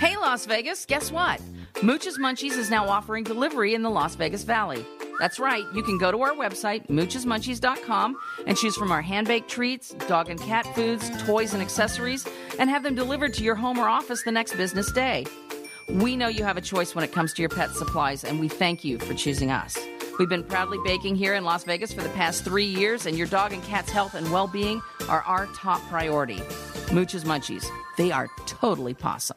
Hey, 0.00 0.16
Las 0.16 0.44
Vegas, 0.46 0.84
guess 0.84 1.12
what? 1.12 1.40
Mooch's 1.80 2.18
Munchies 2.18 2.58
is 2.58 2.68
now 2.68 2.88
offering 2.88 3.22
delivery 3.22 3.72
in 3.72 3.82
the 3.82 3.88
Las 3.88 4.16
Vegas 4.16 4.42
Valley. 4.42 4.84
That's 5.20 5.38
right, 5.38 5.64
you 5.72 5.82
can 5.82 5.96
go 5.96 6.10
to 6.10 6.20
our 6.22 6.32
website, 6.32 6.86
moochesmunchies.com, 6.88 8.16
and 8.46 8.56
choose 8.58 8.76
from 8.76 8.90
our 8.90 9.00
hand 9.00 9.28
baked 9.28 9.48
treats, 9.48 9.94
dog 10.08 10.28
and 10.28 10.40
cat 10.40 10.66
foods, 10.74 11.08
toys, 11.24 11.54
and 11.54 11.62
accessories, 11.62 12.26
and 12.58 12.68
have 12.68 12.82
them 12.82 12.96
delivered 12.96 13.32
to 13.34 13.44
your 13.44 13.54
home 13.54 13.78
or 13.78 13.88
office 13.88 14.24
the 14.24 14.32
next 14.32 14.56
business 14.56 14.90
day. 14.90 15.24
We 15.88 16.16
know 16.16 16.28
you 16.28 16.42
have 16.42 16.56
a 16.56 16.62
choice 16.62 16.94
when 16.94 17.04
it 17.04 17.12
comes 17.12 17.32
to 17.34 17.42
your 17.42 17.48
pet 17.48 17.70
supplies, 17.70 18.24
and 18.24 18.40
we 18.40 18.48
thank 18.48 18.84
you 18.84 18.98
for 18.98 19.14
choosing 19.14 19.52
us. 19.52 19.78
We've 20.18 20.28
been 20.28 20.44
proudly 20.44 20.78
baking 20.84 21.14
here 21.14 21.34
in 21.34 21.44
Las 21.44 21.62
Vegas 21.62 21.92
for 21.92 22.02
the 22.02 22.10
past 22.10 22.44
three 22.44 22.66
years, 22.66 23.06
and 23.06 23.16
your 23.16 23.28
dog 23.28 23.52
and 23.52 23.62
cat's 23.62 23.90
health 23.90 24.14
and 24.14 24.30
well 24.32 24.48
being 24.48 24.82
are 25.08 25.22
our 25.22 25.46
top 25.54 25.80
priority. 25.82 26.42
Mooch's 26.92 27.24
Munchies, 27.24 27.64
they 27.96 28.10
are 28.10 28.28
totally 28.46 28.92
possum. 28.92 29.36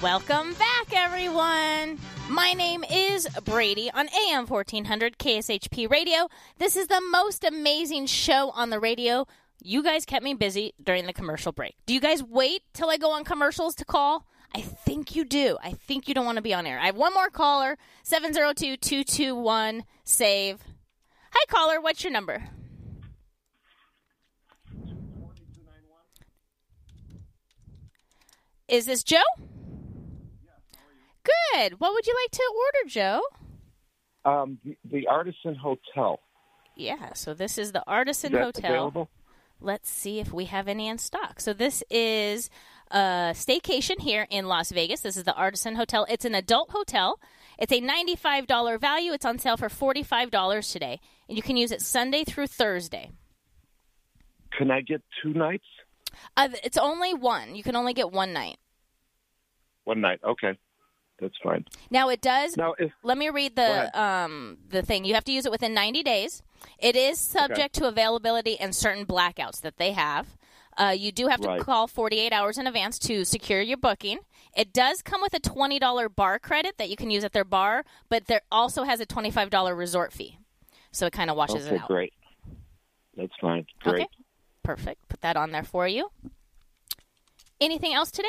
Welcome 0.00 0.54
back, 0.54 0.92
everyone. 0.92 1.98
My 2.28 2.52
name 2.52 2.84
is 2.84 3.26
Brady 3.44 3.90
on 3.90 4.08
AM 4.08 4.46
1400 4.46 5.18
KSHP 5.18 5.90
Radio. 5.90 6.28
This 6.56 6.76
is 6.76 6.86
the 6.86 7.02
most 7.10 7.42
amazing 7.42 8.06
show 8.06 8.50
on 8.50 8.70
the 8.70 8.78
radio. 8.78 9.26
You 9.60 9.82
guys 9.82 10.04
kept 10.04 10.22
me 10.22 10.34
busy 10.34 10.72
during 10.80 11.06
the 11.06 11.12
commercial 11.12 11.50
break. 11.50 11.74
Do 11.84 11.94
you 11.94 12.00
guys 12.00 12.22
wait 12.22 12.62
till 12.74 12.90
I 12.90 12.96
go 12.96 13.10
on 13.10 13.24
commercials 13.24 13.74
to 13.74 13.84
call? 13.84 14.24
I 14.54 14.60
think 14.60 15.16
you 15.16 15.24
do. 15.24 15.58
I 15.64 15.72
think 15.72 16.06
you 16.06 16.14
don't 16.14 16.24
want 16.24 16.36
to 16.36 16.42
be 16.42 16.54
on 16.54 16.64
air. 16.64 16.78
I 16.78 16.86
have 16.86 16.96
one 16.96 17.12
more 17.12 17.28
caller 17.28 17.76
702 18.04 18.76
221 18.76 19.82
SAVE. 20.04 20.60
Hi, 21.32 21.44
caller. 21.48 21.80
What's 21.80 22.04
your 22.04 22.12
number? 22.12 22.44
Is 28.68 28.86
this 28.86 29.02
Joe? 29.02 29.22
Good. 31.52 31.80
What 31.80 31.92
would 31.92 32.06
you 32.06 32.14
like 32.24 32.30
to 32.32 32.52
order, 32.56 32.88
Joe? 32.88 33.22
Um, 34.24 34.58
the, 34.64 34.76
the 34.90 35.06
Artisan 35.08 35.54
Hotel. 35.54 36.20
Yeah, 36.76 37.12
so 37.14 37.34
this 37.34 37.58
is 37.58 37.72
the 37.72 37.82
Artisan 37.86 38.34
Is 38.34 38.40
Hotel. 38.40 38.70
available? 38.70 39.10
Let's 39.60 39.90
see 39.90 40.20
if 40.20 40.32
we 40.32 40.44
have 40.44 40.68
any 40.68 40.86
in 40.86 40.98
stock. 40.98 41.40
So 41.40 41.52
this 41.52 41.82
is 41.90 42.48
a 42.92 43.32
staycation 43.34 44.00
here 44.00 44.26
in 44.30 44.46
Las 44.46 44.70
Vegas. 44.70 45.00
This 45.00 45.16
is 45.16 45.24
the 45.24 45.34
Artisan 45.34 45.74
Hotel. 45.74 46.06
It's 46.08 46.24
an 46.24 46.34
adult 46.34 46.70
hotel. 46.70 47.18
It's 47.58 47.72
a 47.72 47.80
$95 47.80 48.80
value. 48.80 49.12
It's 49.12 49.24
on 49.26 49.38
sale 49.38 49.56
for 49.56 49.68
$45 49.68 50.72
today. 50.72 51.00
And 51.28 51.36
you 51.36 51.42
can 51.42 51.56
use 51.56 51.72
it 51.72 51.82
Sunday 51.82 52.22
through 52.22 52.46
Thursday. 52.46 53.10
Can 54.56 54.70
I 54.70 54.80
get 54.80 55.02
two 55.22 55.32
nights? 55.34 55.66
Uh, 56.36 56.48
it's 56.62 56.78
only 56.78 57.12
one. 57.14 57.56
You 57.56 57.64
can 57.64 57.74
only 57.74 57.94
get 57.94 58.12
one 58.12 58.32
night. 58.32 58.58
One 59.84 60.00
night. 60.00 60.20
Okay, 60.24 60.56
that's 61.20 61.36
fine. 61.42 61.64
Now 61.90 62.08
it 62.08 62.20
does. 62.20 62.56
Now, 62.56 62.74
if 62.78 62.92
Let 63.02 63.18
me 63.18 63.28
read 63.30 63.56
the 63.56 64.00
um 64.00 64.58
the 64.68 64.82
thing. 64.82 65.04
You 65.04 65.14
have 65.14 65.24
to 65.24 65.32
use 65.32 65.46
it 65.46 65.52
within 65.52 65.74
90 65.74 66.02
days. 66.02 66.42
It 66.78 66.96
is 66.96 67.18
subject 67.18 67.74
to 67.76 67.86
availability 67.86 68.58
and 68.58 68.74
certain 68.74 69.06
blackouts 69.06 69.60
that 69.62 69.76
they 69.76 69.92
have. 69.92 70.36
Uh, 70.76 70.94
you 70.96 71.10
do 71.10 71.26
have 71.26 71.40
to 71.40 71.48
Right. 71.48 71.60
call 71.60 71.88
48 71.88 72.32
hours 72.32 72.56
in 72.56 72.68
advance 72.68 73.00
to 73.00 73.24
secure 73.24 73.60
your 73.60 73.76
booking. 73.76 74.20
It 74.56 74.72
does 74.72 75.02
come 75.02 75.20
with 75.20 75.34
a 75.34 75.40
$20 75.40 76.08
bar 76.08 76.38
credit 76.38 76.78
that 76.78 76.88
you 76.88 76.94
can 76.94 77.10
use 77.10 77.24
at 77.24 77.32
their 77.32 77.44
bar, 77.44 77.84
but 78.08 78.26
there 78.26 78.42
also 78.52 78.84
has 78.84 79.00
a 79.00 79.06
$25 79.06 79.76
resort 79.76 80.12
fee. 80.12 80.38
So 80.92 81.06
it 81.06 81.12
kind 81.12 81.30
of 81.30 81.36
washes 81.36 81.66
okay, 81.66 81.74
it 81.76 81.82
out. 81.82 81.88
great. 81.88 82.12
That's 83.16 83.32
fine. 83.40 83.66
Great. 83.80 84.02
Okay. 84.02 84.08
Perfect. 84.62 85.08
Put 85.08 85.20
that 85.22 85.36
on 85.36 85.50
there 85.50 85.64
for 85.64 85.88
you. 85.88 86.12
Anything 87.60 87.92
else 87.92 88.12
today? 88.12 88.28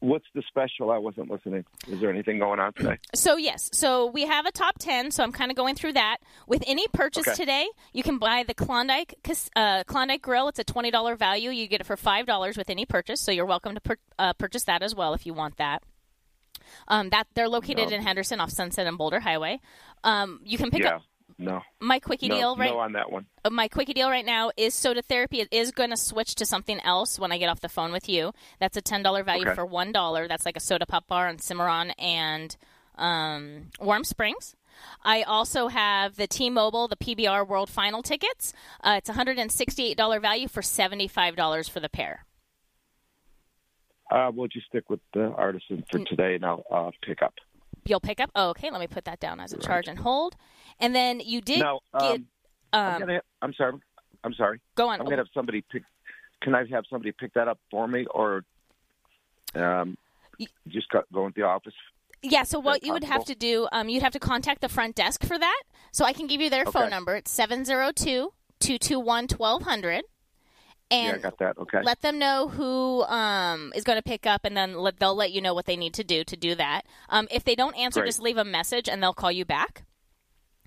What's 0.00 0.26
the 0.32 0.42
special? 0.46 0.92
I 0.92 0.98
wasn't 0.98 1.28
listening. 1.28 1.64
Is 1.88 2.00
there 2.00 2.08
anything 2.08 2.38
going 2.38 2.60
on 2.60 2.72
today? 2.72 2.98
So 3.16 3.36
yes, 3.36 3.68
so 3.72 4.06
we 4.06 4.26
have 4.26 4.46
a 4.46 4.52
top 4.52 4.78
ten. 4.78 5.10
So 5.10 5.24
I'm 5.24 5.32
kind 5.32 5.50
of 5.50 5.56
going 5.56 5.74
through 5.74 5.94
that. 5.94 6.18
With 6.46 6.62
any 6.68 6.86
purchase 6.92 7.26
Okay. 7.26 7.34
today, 7.34 7.66
you 7.92 8.04
can 8.04 8.18
buy 8.18 8.44
the 8.46 8.54
Klondike 8.54 9.16
uh, 9.56 9.82
Klondike 9.84 10.22
Grill. 10.22 10.46
It's 10.48 10.60
a 10.60 10.64
twenty 10.64 10.92
dollar 10.92 11.16
value. 11.16 11.50
You 11.50 11.66
get 11.66 11.80
it 11.80 11.86
for 11.86 11.96
five 11.96 12.26
dollars 12.26 12.56
with 12.56 12.70
any 12.70 12.86
purchase. 12.86 13.20
So 13.20 13.32
you're 13.32 13.44
welcome 13.46 13.74
to 13.76 13.96
uh, 14.20 14.32
purchase 14.34 14.64
that 14.64 14.82
as 14.82 14.94
well 14.94 15.14
if 15.14 15.26
you 15.26 15.34
want 15.34 15.56
that. 15.56 15.82
Um, 16.86 17.10
that 17.10 17.26
they're 17.34 17.48
located 17.48 17.90
No. 17.90 17.96
in 17.96 18.02
Henderson 18.02 18.40
off 18.40 18.50
Sunset 18.50 18.86
and 18.86 18.98
Boulder 18.98 19.20
Highway. 19.20 19.58
Um, 20.04 20.40
you 20.44 20.58
can 20.58 20.70
pick 20.70 20.82
yeah. 20.82 20.96
up 20.96 21.02
No. 21.40 21.62
my 21.80 22.00
quickie 22.00 22.28
no, 22.28 22.34
deal 22.36 22.56
right 22.56 22.70
No 22.70 22.78
on 22.80 22.92
that 22.94 23.12
one. 23.12 23.26
uh, 23.44 23.50
my 23.50 23.68
quickie 23.68 23.94
deal 23.94 24.10
right 24.10 24.26
now 24.26 24.50
is 24.56 24.74
soda 24.74 25.02
therapy. 25.02 25.40
It 25.40 25.48
is 25.52 25.70
going 25.70 25.90
to 25.90 25.96
switch 25.96 26.34
to 26.36 26.44
something 26.46 26.80
else 26.80 27.18
when 27.18 27.30
I 27.30 27.38
get 27.38 27.48
off 27.48 27.60
the 27.60 27.68
phone 27.68 27.92
with 27.92 28.08
you. 28.08 28.32
That's 28.58 28.76
a 28.76 28.82
ten 28.82 29.02
dollar 29.02 29.22
value 29.22 29.46
Okay. 29.46 29.54
for 29.54 29.64
one 29.64 29.92
dollar. 29.92 30.26
That's 30.26 30.44
like 30.44 30.56
a 30.56 30.60
soda 30.60 30.84
pop 30.86 31.06
bar 31.06 31.28
on 31.28 31.38
Cimarron 31.38 31.90
and 31.92 32.56
um, 32.96 33.70
Warm 33.80 34.02
Springs. 34.04 34.56
I 35.04 35.22
also 35.22 35.66
have 35.68 36.14
the 36.16 36.26
T-Mobile, 36.28 36.86
the 36.88 36.96
PBR 36.96 37.46
World 37.48 37.68
Final 37.68 38.02
tickets. 38.02 38.52
Uh, 38.82 38.94
it's 38.98 39.08
hundred 39.08 39.38
and 39.38 39.50
sixty-eight 39.52 39.96
dollar 39.96 40.18
value 40.20 40.48
for 40.48 40.62
seventy-five 40.62 41.36
dollars 41.36 41.68
for 41.68 41.78
the 41.80 41.88
pair. 41.88 42.24
Uh, 44.10 44.30
we'll 44.34 44.48
just 44.48 44.66
stick 44.66 44.88
with 44.88 45.00
the 45.14 45.24
Artisan 45.36 45.84
for 45.90 45.98
today, 46.04 46.34
and 46.36 46.44
I'll 46.44 46.64
uh, 46.70 46.90
pick 47.02 47.22
up. 47.22 47.34
You'll 47.84 48.00
pick 48.00 48.20
up. 48.20 48.30
Oh, 48.34 48.50
okay. 48.50 48.70
Let 48.70 48.80
me 48.80 48.86
put 48.86 49.04
that 49.06 49.20
down 49.20 49.40
as 49.40 49.52
a 49.52 49.58
charge 49.58 49.88
and 49.88 49.98
hold. 49.98 50.36
And 50.80 50.94
then 50.94 51.20
you 51.20 51.40
did 51.40 51.60
Now, 51.60 51.80
get. 51.98 52.14
um, 52.14 52.26
I'm, 52.72 53.02
Um, 53.02 53.20
I'm 53.42 53.54
sorry. 53.54 53.72
I'm 54.24 54.34
sorry. 54.34 54.60
Go 54.74 54.88
on. 54.88 55.00
I'm 55.00 55.06
gonna 55.06 55.16
have 55.18 55.28
somebody 55.32 55.62
pick. 55.62 55.82
Can 56.42 56.54
I 56.54 56.64
have 56.66 56.84
somebody 56.90 57.12
pick 57.12 57.32
that 57.34 57.48
up 57.48 57.58
for 57.70 57.88
me, 57.88 58.06
or 58.10 58.44
um, 59.54 59.96
just 60.68 60.88
go, 60.90 61.02
go 61.12 61.26
into 61.26 61.40
the 61.40 61.46
office? 61.46 61.74
Yeah, 62.22 62.42
so 62.42 62.58
what 62.58 62.82
you 62.84 62.92
would 62.92 63.04
have 63.04 63.24
to 63.26 63.34
do, 63.34 63.68
um, 63.70 63.88
you'd 63.88 64.02
have 64.02 64.12
to 64.12 64.18
contact 64.18 64.60
the 64.60 64.68
front 64.68 64.96
desk 64.96 65.24
for 65.24 65.38
that. 65.38 65.62
So 65.92 66.04
I 66.04 66.12
can 66.12 66.26
give 66.26 66.40
you 66.40 66.50
their 66.50 66.64
phone 66.66 66.90
number. 66.90 67.14
It's 67.16 67.30
702 67.30 68.32
221 68.60 69.28
1200. 69.28 70.04
Yeah, 70.90 70.96
I 70.96 71.00
And 71.14 71.22
got 71.22 71.38
that. 71.38 71.58
Okay. 71.58 71.82
let 71.82 72.00
them 72.00 72.18
know 72.18 72.48
who 72.48 73.02
um, 73.04 73.72
is 73.74 73.84
going 73.84 73.98
to 73.98 74.02
pick 74.02 74.26
up, 74.26 74.44
and 74.44 74.56
then 74.56 74.74
let, 74.74 74.98
they'll 74.98 75.14
let 75.14 75.32
you 75.32 75.40
know 75.40 75.54
what 75.54 75.66
they 75.66 75.76
need 75.76 75.94
to 75.94 76.04
do 76.04 76.24
to 76.24 76.36
do 76.36 76.54
that. 76.54 76.82
Um, 77.08 77.28
if 77.30 77.44
they 77.44 77.54
don't 77.54 77.76
answer, 77.76 78.00
Great. 78.00 78.08
just 78.08 78.20
leave 78.22 78.36
a 78.38 78.44
message 78.44 78.88
and 78.88 79.02
they'll 79.02 79.12
call 79.14 79.30
you 79.32 79.44
back. 79.44 79.84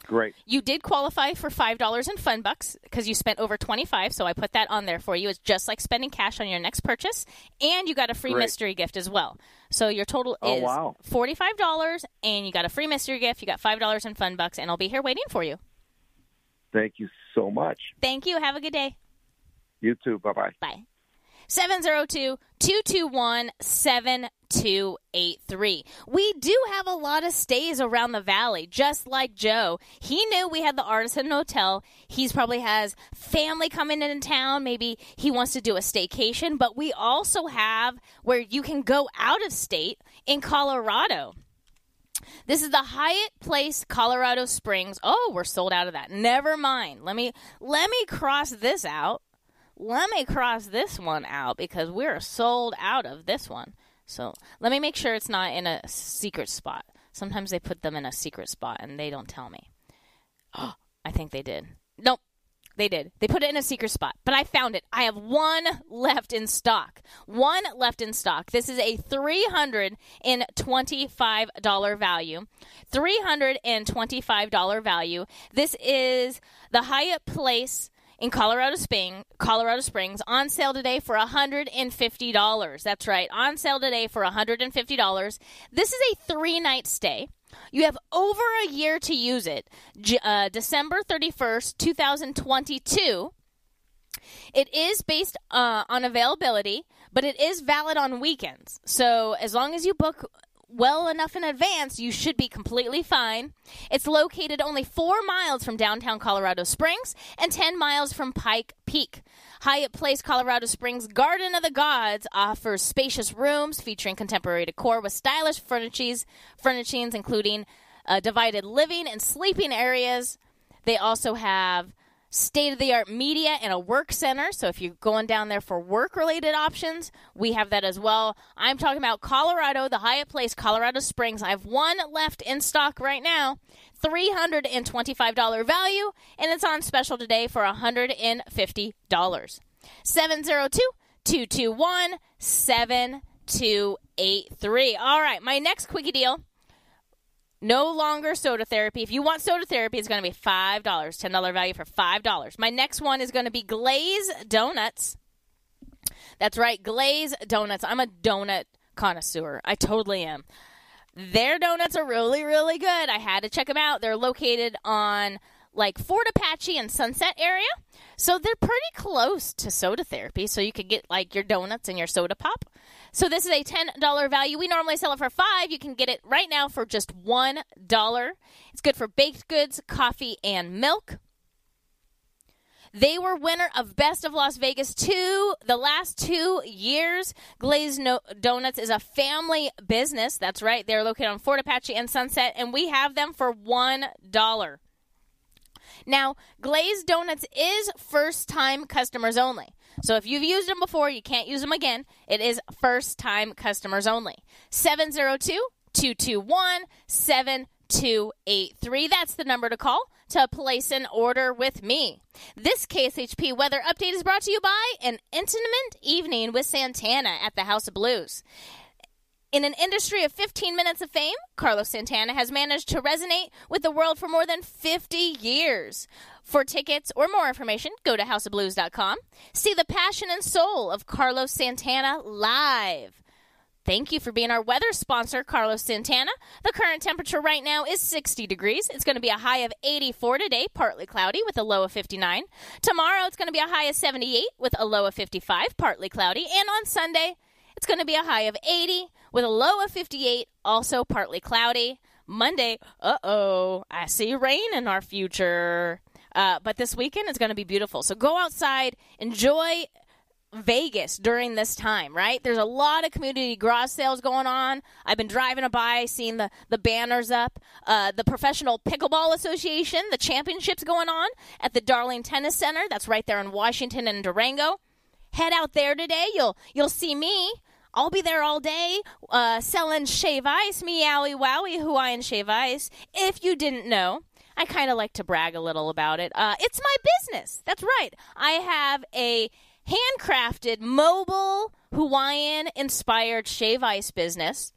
Great. 0.08 0.34
You 0.48 0.62
did 0.62 0.82
qualify 0.82 1.36
for 1.36 1.52
five 1.52 1.78
dollars 1.78 2.08
in 2.08 2.18
fun 2.18 2.42
bucks 2.42 2.76
because 2.84 3.08
you 3.08 3.14
spent 3.14 3.38
over 3.38 3.56
twenty 3.56 3.86
five, 3.86 4.14
so 4.14 4.26
I 4.26 4.34
put 4.34 4.52
that 4.54 4.68
on 4.72 4.88
there 4.88 5.00
for 5.00 5.16
you. 5.16 5.30
It's 5.30 5.38
just 5.38 5.68
like 5.68 5.80
spending 5.80 6.10
cash 6.10 6.40
on 6.40 6.48
your 6.50 6.60
next 6.60 6.80
purchase, 6.80 7.24
and 7.62 7.88
you 7.88 7.94
got 7.94 8.10
a 8.10 8.16
free 8.16 8.32
Great. 8.32 8.42
mystery 8.42 8.74
gift 8.74 8.98
as 8.98 9.10
well. 9.12 9.38
So 9.70 9.90
your 9.90 10.06
total 10.06 10.38
Oh, 10.42 10.56
is 10.58 10.64
wow. 10.64 10.96
forty 11.04 11.36
five 11.36 11.56
dollars, 11.56 12.04
and 12.24 12.48
you 12.48 12.52
got 12.52 12.66
a 12.66 12.70
free 12.70 12.88
mystery 12.88 13.20
gift. 13.20 13.42
You 13.44 13.46
got 13.46 13.60
five 13.60 13.80
dollars 13.80 14.04
in 14.04 14.16
fun 14.16 14.36
bucks, 14.36 14.58
and 14.58 14.72
I'll 14.72 14.76
be 14.78 14.88
here 14.88 15.04
waiting 15.04 15.24
for 15.30 15.44
you. 15.44 15.60
Thank 16.74 16.94
you 16.98 17.08
so 17.36 17.52
much. 17.52 17.78
Thank 18.02 18.26
you. 18.26 18.40
Have 18.42 18.56
a 18.56 18.60
good 18.62 18.74
day. 18.74 18.96
You 19.82 19.96
too. 20.04 20.20
Bye 20.20 20.34
bye. 20.34 20.52
Bye. 20.62 20.84
702 21.52 22.40
221 22.60 23.52
7283. 23.60 25.84
We 26.08 26.34
do 26.40 26.58
have 26.72 26.88
a 26.88 26.94
lot 26.94 27.26
of 27.26 27.34
stays 27.34 27.82
around 27.82 28.14
the 28.14 28.22
valley, 28.22 28.68
just 28.68 29.06
like 29.06 29.34
Joe. 29.34 29.78
He 30.00 30.24
knew 30.28 30.48
we 30.48 30.62
had 30.62 30.78
the 30.78 30.86
Artisan 30.86 31.30
Hotel. 31.30 31.84
He's 32.08 32.32
probably 32.32 32.60
has 32.60 32.96
family 33.14 33.68
coming 33.68 34.02
in 34.02 34.22
town. 34.22 34.64
Maybe 34.64 34.98
he 35.18 35.30
wants 35.30 35.52
to 35.52 35.60
do 35.60 35.76
a 35.76 35.82
staycation, 35.82 36.58
but 36.58 36.78
we 36.78 36.94
also 36.94 37.48
have 37.48 37.98
where 38.24 38.40
you 38.40 38.62
can 38.62 38.82
go 38.82 39.10
out 39.20 39.46
of 39.46 39.52
state 39.52 39.98
in 40.26 40.40
Colorado. 40.40 41.34
This 42.48 42.64
is 42.64 42.70
the 42.70 42.78
Hyatt 42.78 43.32
Place, 43.42 43.84
Colorado 43.84 44.46
Springs. 44.46 45.00
Oh, 45.04 45.32
we're 45.34 45.44
sold 45.44 45.74
out 45.74 45.88
of 45.88 45.94
that. 45.94 46.12
Never 46.12 46.56
mind. 46.56 47.04
Let 47.04 47.18
me 47.18 47.34
let 47.60 47.90
me 47.90 48.06
cross 48.06 48.52
this 48.52 48.86
out. 48.86 49.22
Let 49.84 50.12
me 50.12 50.26
cross 50.26 50.68
this 50.68 51.00
one 51.00 51.26
out 51.26 51.58
because 51.58 51.90
we're 51.90 52.20
sold 52.20 52.76
out 52.80 53.08
of 53.08 53.26
this 53.26 53.50
one. 53.50 53.74
So 54.06 54.36
let 54.60 54.72
me 54.72 54.80
make 54.80 54.96
sure 54.96 55.16
it's 55.16 55.28
not 55.28 55.54
in 55.54 55.66
a 55.66 55.82
secret 55.88 56.50
spot. 56.50 56.86
Sometimes 57.12 57.50
they 57.50 57.60
put 57.60 57.82
them 57.82 57.96
in 57.96 58.06
a 58.06 58.12
secret 58.12 58.48
spot 58.48 58.78
and 58.80 59.00
they 59.00 59.10
don't 59.10 59.28
tell 59.28 59.50
me. 59.50 59.72
Oh, 60.56 60.76
I 61.06 61.10
think 61.10 61.32
they 61.32 61.42
did. 61.42 61.66
Nope. 61.98 62.20
They 62.78 62.90
did. 62.90 63.12
They 63.20 63.28
put 63.28 63.42
it 63.42 63.50
in 63.50 63.58
a 63.58 63.64
secret 63.64 63.90
spot, 63.90 64.14
but 64.24 64.36
I 64.36 64.44
found 64.44 64.76
it. 64.76 64.84
I 64.94 65.02
have 65.04 65.16
one 65.16 65.66
left 65.90 66.32
in 66.32 66.46
stock. 66.46 67.02
One 67.26 67.64
left 67.76 68.04
in 68.04 68.14
stock. 68.14 68.52
This 68.52 68.70
is 68.70 68.78
a 68.78 68.98
$325 68.98 71.98
value. 71.98 72.46
$325 72.94 74.84
value. 74.84 75.26
This 75.54 75.76
is 75.84 76.40
the 76.72 76.84
Hyatt 76.84 77.26
Place 77.26 77.90
in 78.22 78.30
Colorado 78.30 78.76
Spring, 78.76 79.26
Colorado 79.40 79.82
Springs, 79.82 80.22
on 80.28 80.48
sale 80.48 80.74
today 80.74 81.00
for 81.00 81.16
$150. 81.16 82.84
That's 82.84 83.08
right, 83.08 83.28
on 83.34 83.58
sale 83.58 83.80
today 83.80 84.08
for 84.08 84.24
$150. 84.24 85.40
This 85.72 85.92
is 85.92 86.00
a 86.14 86.32
three-night 86.32 86.86
stay. 86.86 87.28
You 87.72 87.84
have 87.86 87.98
over 88.12 88.42
a 88.66 88.72
year 88.72 89.00
to 89.00 89.16
use 89.16 89.48
it. 89.48 89.68
Uh, 90.24 90.50
December 90.50 91.00
31st, 91.10 91.78
2022. 91.80 93.34
It 94.54 94.74
is 94.74 95.02
based 95.02 95.36
uh, 95.50 95.84
on 95.90 96.06
availability, 96.06 96.84
but 97.12 97.24
it 97.24 97.42
is 97.42 97.62
valid 97.62 97.98
on 97.98 98.20
weekends. 98.20 98.80
So 98.86 99.34
as 99.34 99.56
long 99.56 99.74
as 99.74 99.84
you 99.84 99.96
book 99.96 100.30
well 100.74 101.08
enough 101.08 101.36
in 101.36 101.44
advance, 101.44 102.00
you 102.00 102.12
should 102.12 102.38
be 102.38 102.48
completely 102.48 103.04
fine. 103.04 103.54
It's 103.90 104.08
located 104.08 104.62
only 104.62 104.84
four 104.84 105.22
miles 105.26 105.64
from 105.64 105.78
downtown 105.78 106.20
Colorado 106.20 106.64
Springs 106.64 107.16
and 107.38 107.52
10 107.52 107.78
miles 107.78 108.14
from 108.14 108.34
Pike 108.34 108.74
Peak. 108.86 109.22
Hyatt 109.62 109.92
Place 109.92 110.22
Colorado 110.22 110.66
Springs 110.66 111.08
Garden 111.08 111.54
of 111.56 111.64
the 111.64 111.72
Gods 111.72 112.26
offers 112.34 112.82
spacious 112.82 113.34
rooms 113.34 113.82
featuring 113.82 114.16
contemporary 114.16 114.66
decor 114.66 115.02
with 115.02 115.14
stylish 115.14 115.60
furnishings, 115.60 116.26
furnishings 116.62 117.14
including 117.14 117.66
uh, 118.06 118.20
divided 118.20 118.64
living 118.64 119.08
and 119.08 119.22
sleeping 119.22 119.72
areas. 119.72 120.38
They 120.86 120.98
also 120.98 121.36
have 121.36 121.94
state 122.32 122.74
of 122.74 122.80
the 122.80 122.92
art 122.94 123.10
media 123.10 123.58
and 123.62 123.72
a 123.72 123.78
work 123.78 124.12
center. 124.12 124.52
So 124.52 124.68
if 124.68 124.82
you're 124.82 124.96
going 125.00 125.28
down 125.28 125.50
there 125.50 125.62
for 125.62 125.80
work 125.80 126.16
related 126.16 126.56
options, 126.56 127.12
we 127.36 127.52
have 127.52 127.70
that 127.70 127.84
as 127.84 128.00
well. 128.00 128.36
I'm 128.58 128.80
talking 128.80 128.98
about 128.98 129.22
Colorado, 129.22 129.88
the 129.88 130.00
Hyatt 130.00 130.30
Place, 130.30 130.56
Colorado 130.56 131.00
Springs. 131.02 131.44
I 131.44 131.50
have 131.50 131.66
one 131.66 131.98
left 132.12 132.42
in 132.42 132.62
stock 132.62 133.00
right 133.00 133.22
now. 133.22 133.60
$325 134.04 135.68
value, 135.68 136.12
and 136.40 136.52
it's 136.52 136.64
on 136.64 136.82
special 136.82 137.20
today 137.20 137.46
for 137.48 137.62
$150. 137.62 139.60
702 140.04 140.80
221 141.24 142.18
7283. 142.40 144.96
All 144.96 145.22
right, 145.22 145.44
my 145.44 145.60
next 145.60 145.86
quickie 145.88 146.12
deal 146.12 146.40
no 147.62 147.92
longer 147.92 148.36
soda 148.36 148.66
therapy. 148.66 149.04
If 149.04 149.12
you 149.12 149.22
want 149.22 149.42
soda 149.42 149.66
therapy, 149.66 149.98
it's 149.98 150.08
going 150.08 150.22
to 150.22 150.30
be 150.30 150.36
$5. 150.36 150.84
$10 150.84 151.54
value 151.54 151.74
for 151.74 151.86
$5. 151.86 152.60
My 152.60 152.70
next 152.70 153.02
one 153.02 153.22
is 153.22 153.32
going 153.32 153.46
to 153.46 153.52
be 153.52 153.64
Glaze 153.64 154.32
Donuts. 154.48 155.18
That's 156.40 156.58
right, 156.58 156.82
Glaze 156.82 157.36
Donuts. 157.46 157.84
I'm 157.84 158.00
a 158.00 158.08
donut 158.08 158.64
connoisseur. 158.96 159.62
I 159.64 159.76
totally 159.76 160.24
am. 160.24 160.44
Their 161.16 161.60
donuts 161.60 161.96
are 161.96 162.08
really, 162.08 162.44
really 162.44 162.78
good. 162.78 163.10
I 163.10 163.18
had 163.18 163.44
to 163.44 163.50
check 163.50 163.68
them 163.68 163.78
out. 163.78 164.02
They're 164.02 164.18
located 164.18 164.76
on 164.84 165.40
like 165.74 165.98
Fort 165.98 166.28
Apache 166.36 166.78
and 166.78 166.92
Sunset 166.92 167.34
area. 167.38 167.68
So 168.18 168.40
they're 168.40 168.56
pretty 168.56 168.76
close 168.96 169.54
to 169.56 169.72
soda 169.72 170.04
therapy. 170.04 170.48
So 170.48 170.62
you 170.62 170.72
could 170.72 170.88
get 170.88 171.06
like 171.10 171.36
your 171.36 171.44
donuts 171.44 171.90
and 171.90 171.98
your 171.98 172.08
soda 172.08 172.36
pop. 172.36 172.66
So 173.14 173.28
this 173.28 173.46
is 173.46 173.52
a 173.52 173.64
$10 173.64 174.30
value. 174.30 174.58
We 174.58 174.68
normally 174.68 174.96
sell 174.96 175.12
it 175.12 175.18
for 175.18 175.30
5. 175.30 175.70
You 175.70 175.78
can 175.80 175.96
get 175.96 176.10
it 176.10 176.22
right 176.24 176.48
now 176.50 176.70
for 176.70 176.86
just 176.86 177.14
$1. 177.16 177.64
It's 178.72 178.82
good 178.82 178.96
for 178.96 179.08
baked 179.08 179.48
goods, 179.48 179.82
coffee, 179.88 180.38
and 180.44 180.80
milk. 180.80 181.18
They 182.94 183.18
were 183.18 183.36
winner 183.36 183.70
of 183.78 183.96
Best 183.96 184.26
of 184.26 184.34
Las 184.34 184.58
Vegas 184.58 184.94
two 184.94 185.56
the 185.66 185.78
last 185.78 186.18
two 186.18 186.62
years. 186.66 187.34
Glazed 187.58 188.02
no- 188.02 188.20
Donuts 188.38 188.78
is 188.78 188.90
a 188.90 189.00
family 189.00 189.70
business. 189.88 190.38
That's 190.38 190.62
right. 190.62 190.86
They're 190.86 191.04
located 191.04 191.28
on 191.28 191.40
Fort 191.40 191.62
Apache 191.62 191.96
and 191.96 192.10
Sunset, 192.10 192.54
and 192.58 192.74
we 192.74 192.90
have 192.90 193.16
them 193.16 193.32
for 193.34 193.50
one 193.52 194.08
dollar. 194.30 194.80
Now, 196.06 196.36
Glazed 196.60 197.08
Donuts 197.08 197.46
is 197.56 197.92
first 197.98 198.50
time 198.50 198.86
customers 198.86 199.38
only. 199.38 199.70
So 200.02 200.16
if 200.16 200.26
you've 200.26 200.44
used 200.44 200.68
them 200.68 200.80
before, 200.80 201.10
you 201.10 201.22
can't 201.22 201.48
use 201.48 201.62
them 201.62 201.72
again. 201.72 202.06
It 202.28 202.42
is 202.42 202.60
first 202.80 203.18
time 203.18 203.54
customers 203.54 204.08
only. 204.08 204.44
702 204.70 205.54
221 205.94 206.82
7283. 207.08 209.08
That's 209.08 209.36
the 209.36 209.44
number 209.44 209.70
to 209.70 209.78
call 209.78 210.04
to 210.30 210.48
place 210.48 210.92
an 210.92 211.08
order 211.14 211.54
with 211.54 211.84
me. 211.84 212.22
This 212.56 212.86
KSHP 212.86 213.56
weather 213.56 213.82
update 213.86 214.14
is 214.14 214.24
brought 214.24 214.44
to 214.44 214.52
you 214.52 214.62
by 214.62 214.94
an 215.04 215.18
intimate 215.34 215.98
evening 216.02 216.54
with 216.54 216.66
Santana 216.66 217.36
at 217.44 217.56
the 217.56 217.66
House 217.66 217.88
of 217.88 217.94
Blues. 217.94 218.44
In 219.52 219.66
an 219.66 219.74
industry 219.78 220.24
of 220.24 220.32
15 220.32 220.78
minutes 220.78 221.02
of 221.02 221.12
fame, 221.12 221.36
Carlos 221.58 221.90
Santana 221.90 222.34
has 222.34 222.54
managed 222.54 222.88
to 222.88 223.02
resonate 223.02 223.50
with 223.70 223.82
the 223.82 223.92
world 223.92 224.18
for 224.18 224.30
more 224.30 224.46
than 224.46 224.62
50 224.62 225.18
years. 225.18 226.08
For 226.42 226.64
tickets 226.64 227.12
or 227.18 227.28
more 227.28 227.50
information, 227.50 227.92
go 228.06 228.16
to 228.16 228.24
houseofblues.com. 228.24 229.18
See 229.52 229.74
the 229.74 229.84
passion 229.84 230.30
and 230.32 230.42
soul 230.42 230.90
of 230.90 231.06
Carlos 231.06 231.52
Santana 231.52 232.22
live. 232.24 233.22
Thank 233.84 234.14
you 234.14 234.22
for 234.22 234.32
being 234.32 234.52
our 234.52 234.62
weather 234.62 234.94
sponsor, 234.94 235.44
Carlos 235.44 235.82
Santana. 235.82 236.32
The 236.64 236.72
current 236.72 237.02
temperature 237.02 237.42
right 237.42 237.62
now 237.62 237.84
is 237.84 238.00
60 238.00 238.48
degrees. 238.48 238.90
It's 238.94 239.04
going 239.04 239.18
to 239.18 239.22
be 239.22 239.28
a 239.28 239.34
high 239.34 239.66
of 239.66 239.74
84 239.84 240.38
today, 240.38 240.68
partly 240.74 241.06
cloudy 241.06 241.42
with 241.46 241.58
a 241.58 241.64
low 241.64 241.84
of 241.84 241.92
59. 241.92 242.44
Tomorrow, 242.82 243.26
it's 243.26 243.36
going 243.36 243.50
to 243.50 243.52
be 243.52 243.60
a 243.60 243.68
high 243.68 243.86
of 243.86 243.98
78 243.98 244.46
with 244.58 244.80
a 244.80 244.86
low 244.86 245.08
of 245.08 245.14
55, 245.14 245.76
partly 245.76 246.08
cloudy. 246.08 246.46
And 246.50 246.70
on 246.70 246.86
Sunday, 246.86 247.36
it's 247.82 247.88
going 247.88 248.00
to 248.00 248.06
be 248.06 248.14
a 248.14 248.22
high 248.22 248.42
of 248.42 248.56
80 248.70 249.08
with 249.32 249.44
a 249.44 249.50
low 249.50 249.84
of 249.84 249.90
58, 249.90 250.48
also 250.64 251.04
partly 251.04 251.40
cloudy. 251.40 252.00
Monday, 252.28 252.78
uh 253.00 253.18
oh, 253.24 253.86
I 253.90 254.06
see 254.06 254.36
rain 254.36 254.72
in 254.76 254.88
our 254.88 255.02
future. 255.02 256.00
Uh, 256.36 256.60
but 256.62 256.78
this 256.78 256.96
weekend 256.96 257.28
is 257.28 257.40
going 257.40 257.50
to 257.50 257.56
be 257.56 257.64
beautiful. 257.64 258.04
So 258.04 258.14
go 258.14 258.38
outside, 258.38 258.96
enjoy 259.18 259.86
Vegas 260.54 261.18
during 261.18 261.56
this 261.56 261.74
time, 261.74 262.16
right? 262.16 262.40
There's 262.44 262.60
a 262.60 262.66
lot 262.66 263.04
of 263.04 263.10
community 263.10 263.56
garage 263.56 263.90
sales 263.90 264.22
going 264.22 264.46
on. 264.46 264.84
I've 265.04 265.18
been 265.18 265.28
driving 265.28 265.68
by, 265.70 266.06
seeing 266.06 266.38
the, 266.38 266.52
the 266.70 266.78
banners 266.78 267.32
up. 267.32 267.60
Uh, 267.88 268.12
the 268.16 268.24
Professional 268.24 268.78
Pickleball 268.78 269.34
Association, 269.34 270.02
the 270.12 270.20
championships 270.20 270.84
going 270.84 271.10
on 271.10 271.30
at 271.60 271.74
the 271.74 271.82
Darling 271.82 272.22
Tennis 272.22 272.56
Center. 272.56 272.84
That's 272.92 273.08
right 273.08 273.26
there 273.26 273.40
in 273.40 273.52
Washington 273.52 274.08
and 274.08 274.24
Durango. 274.24 274.80
Head 275.34 275.52
out 275.52 275.74
there 275.74 275.96
today. 275.96 276.28
You'll 276.36 276.56
you'll 276.76 276.90
see 276.90 277.16
me. 277.16 277.54
I'll 277.94 278.10
be 278.10 278.22
there 278.22 278.42
all 278.42 278.60
day 278.60 279.02
uh, 279.30 279.62
selling 279.62 280.06
shave 280.06 280.44
ice, 280.46 280.82
meowie 280.82 281.36
wowie 281.36 281.82
Hawaiian 281.82 282.22
shave 282.22 282.50
ice. 282.50 282.90
If 283.14 283.44
you 283.44 283.56
didn't 283.56 283.88
know, 283.88 284.22
I 284.56 284.66
kind 284.66 284.90
of 284.92 284.98
like 284.98 285.14
to 285.14 285.24
brag 285.24 285.56
a 285.56 285.62
little 285.62 285.90
about 285.90 286.20
it. 286.20 286.32
Uh, 286.36 286.56
it's 286.60 286.80
my 286.80 286.96
business. 287.20 287.62
That's 287.66 287.84
right. 287.84 288.12
I 288.36 288.52
have 288.52 289.04
a 289.16 289.50
handcrafted 289.88 290.80
mobile 290.80 291.74
Hawaiian 291.94 292.70
inspired 292.76 293.48
shave 293.48 293.84
ice 293.84 294.12
business. 294.12 294.74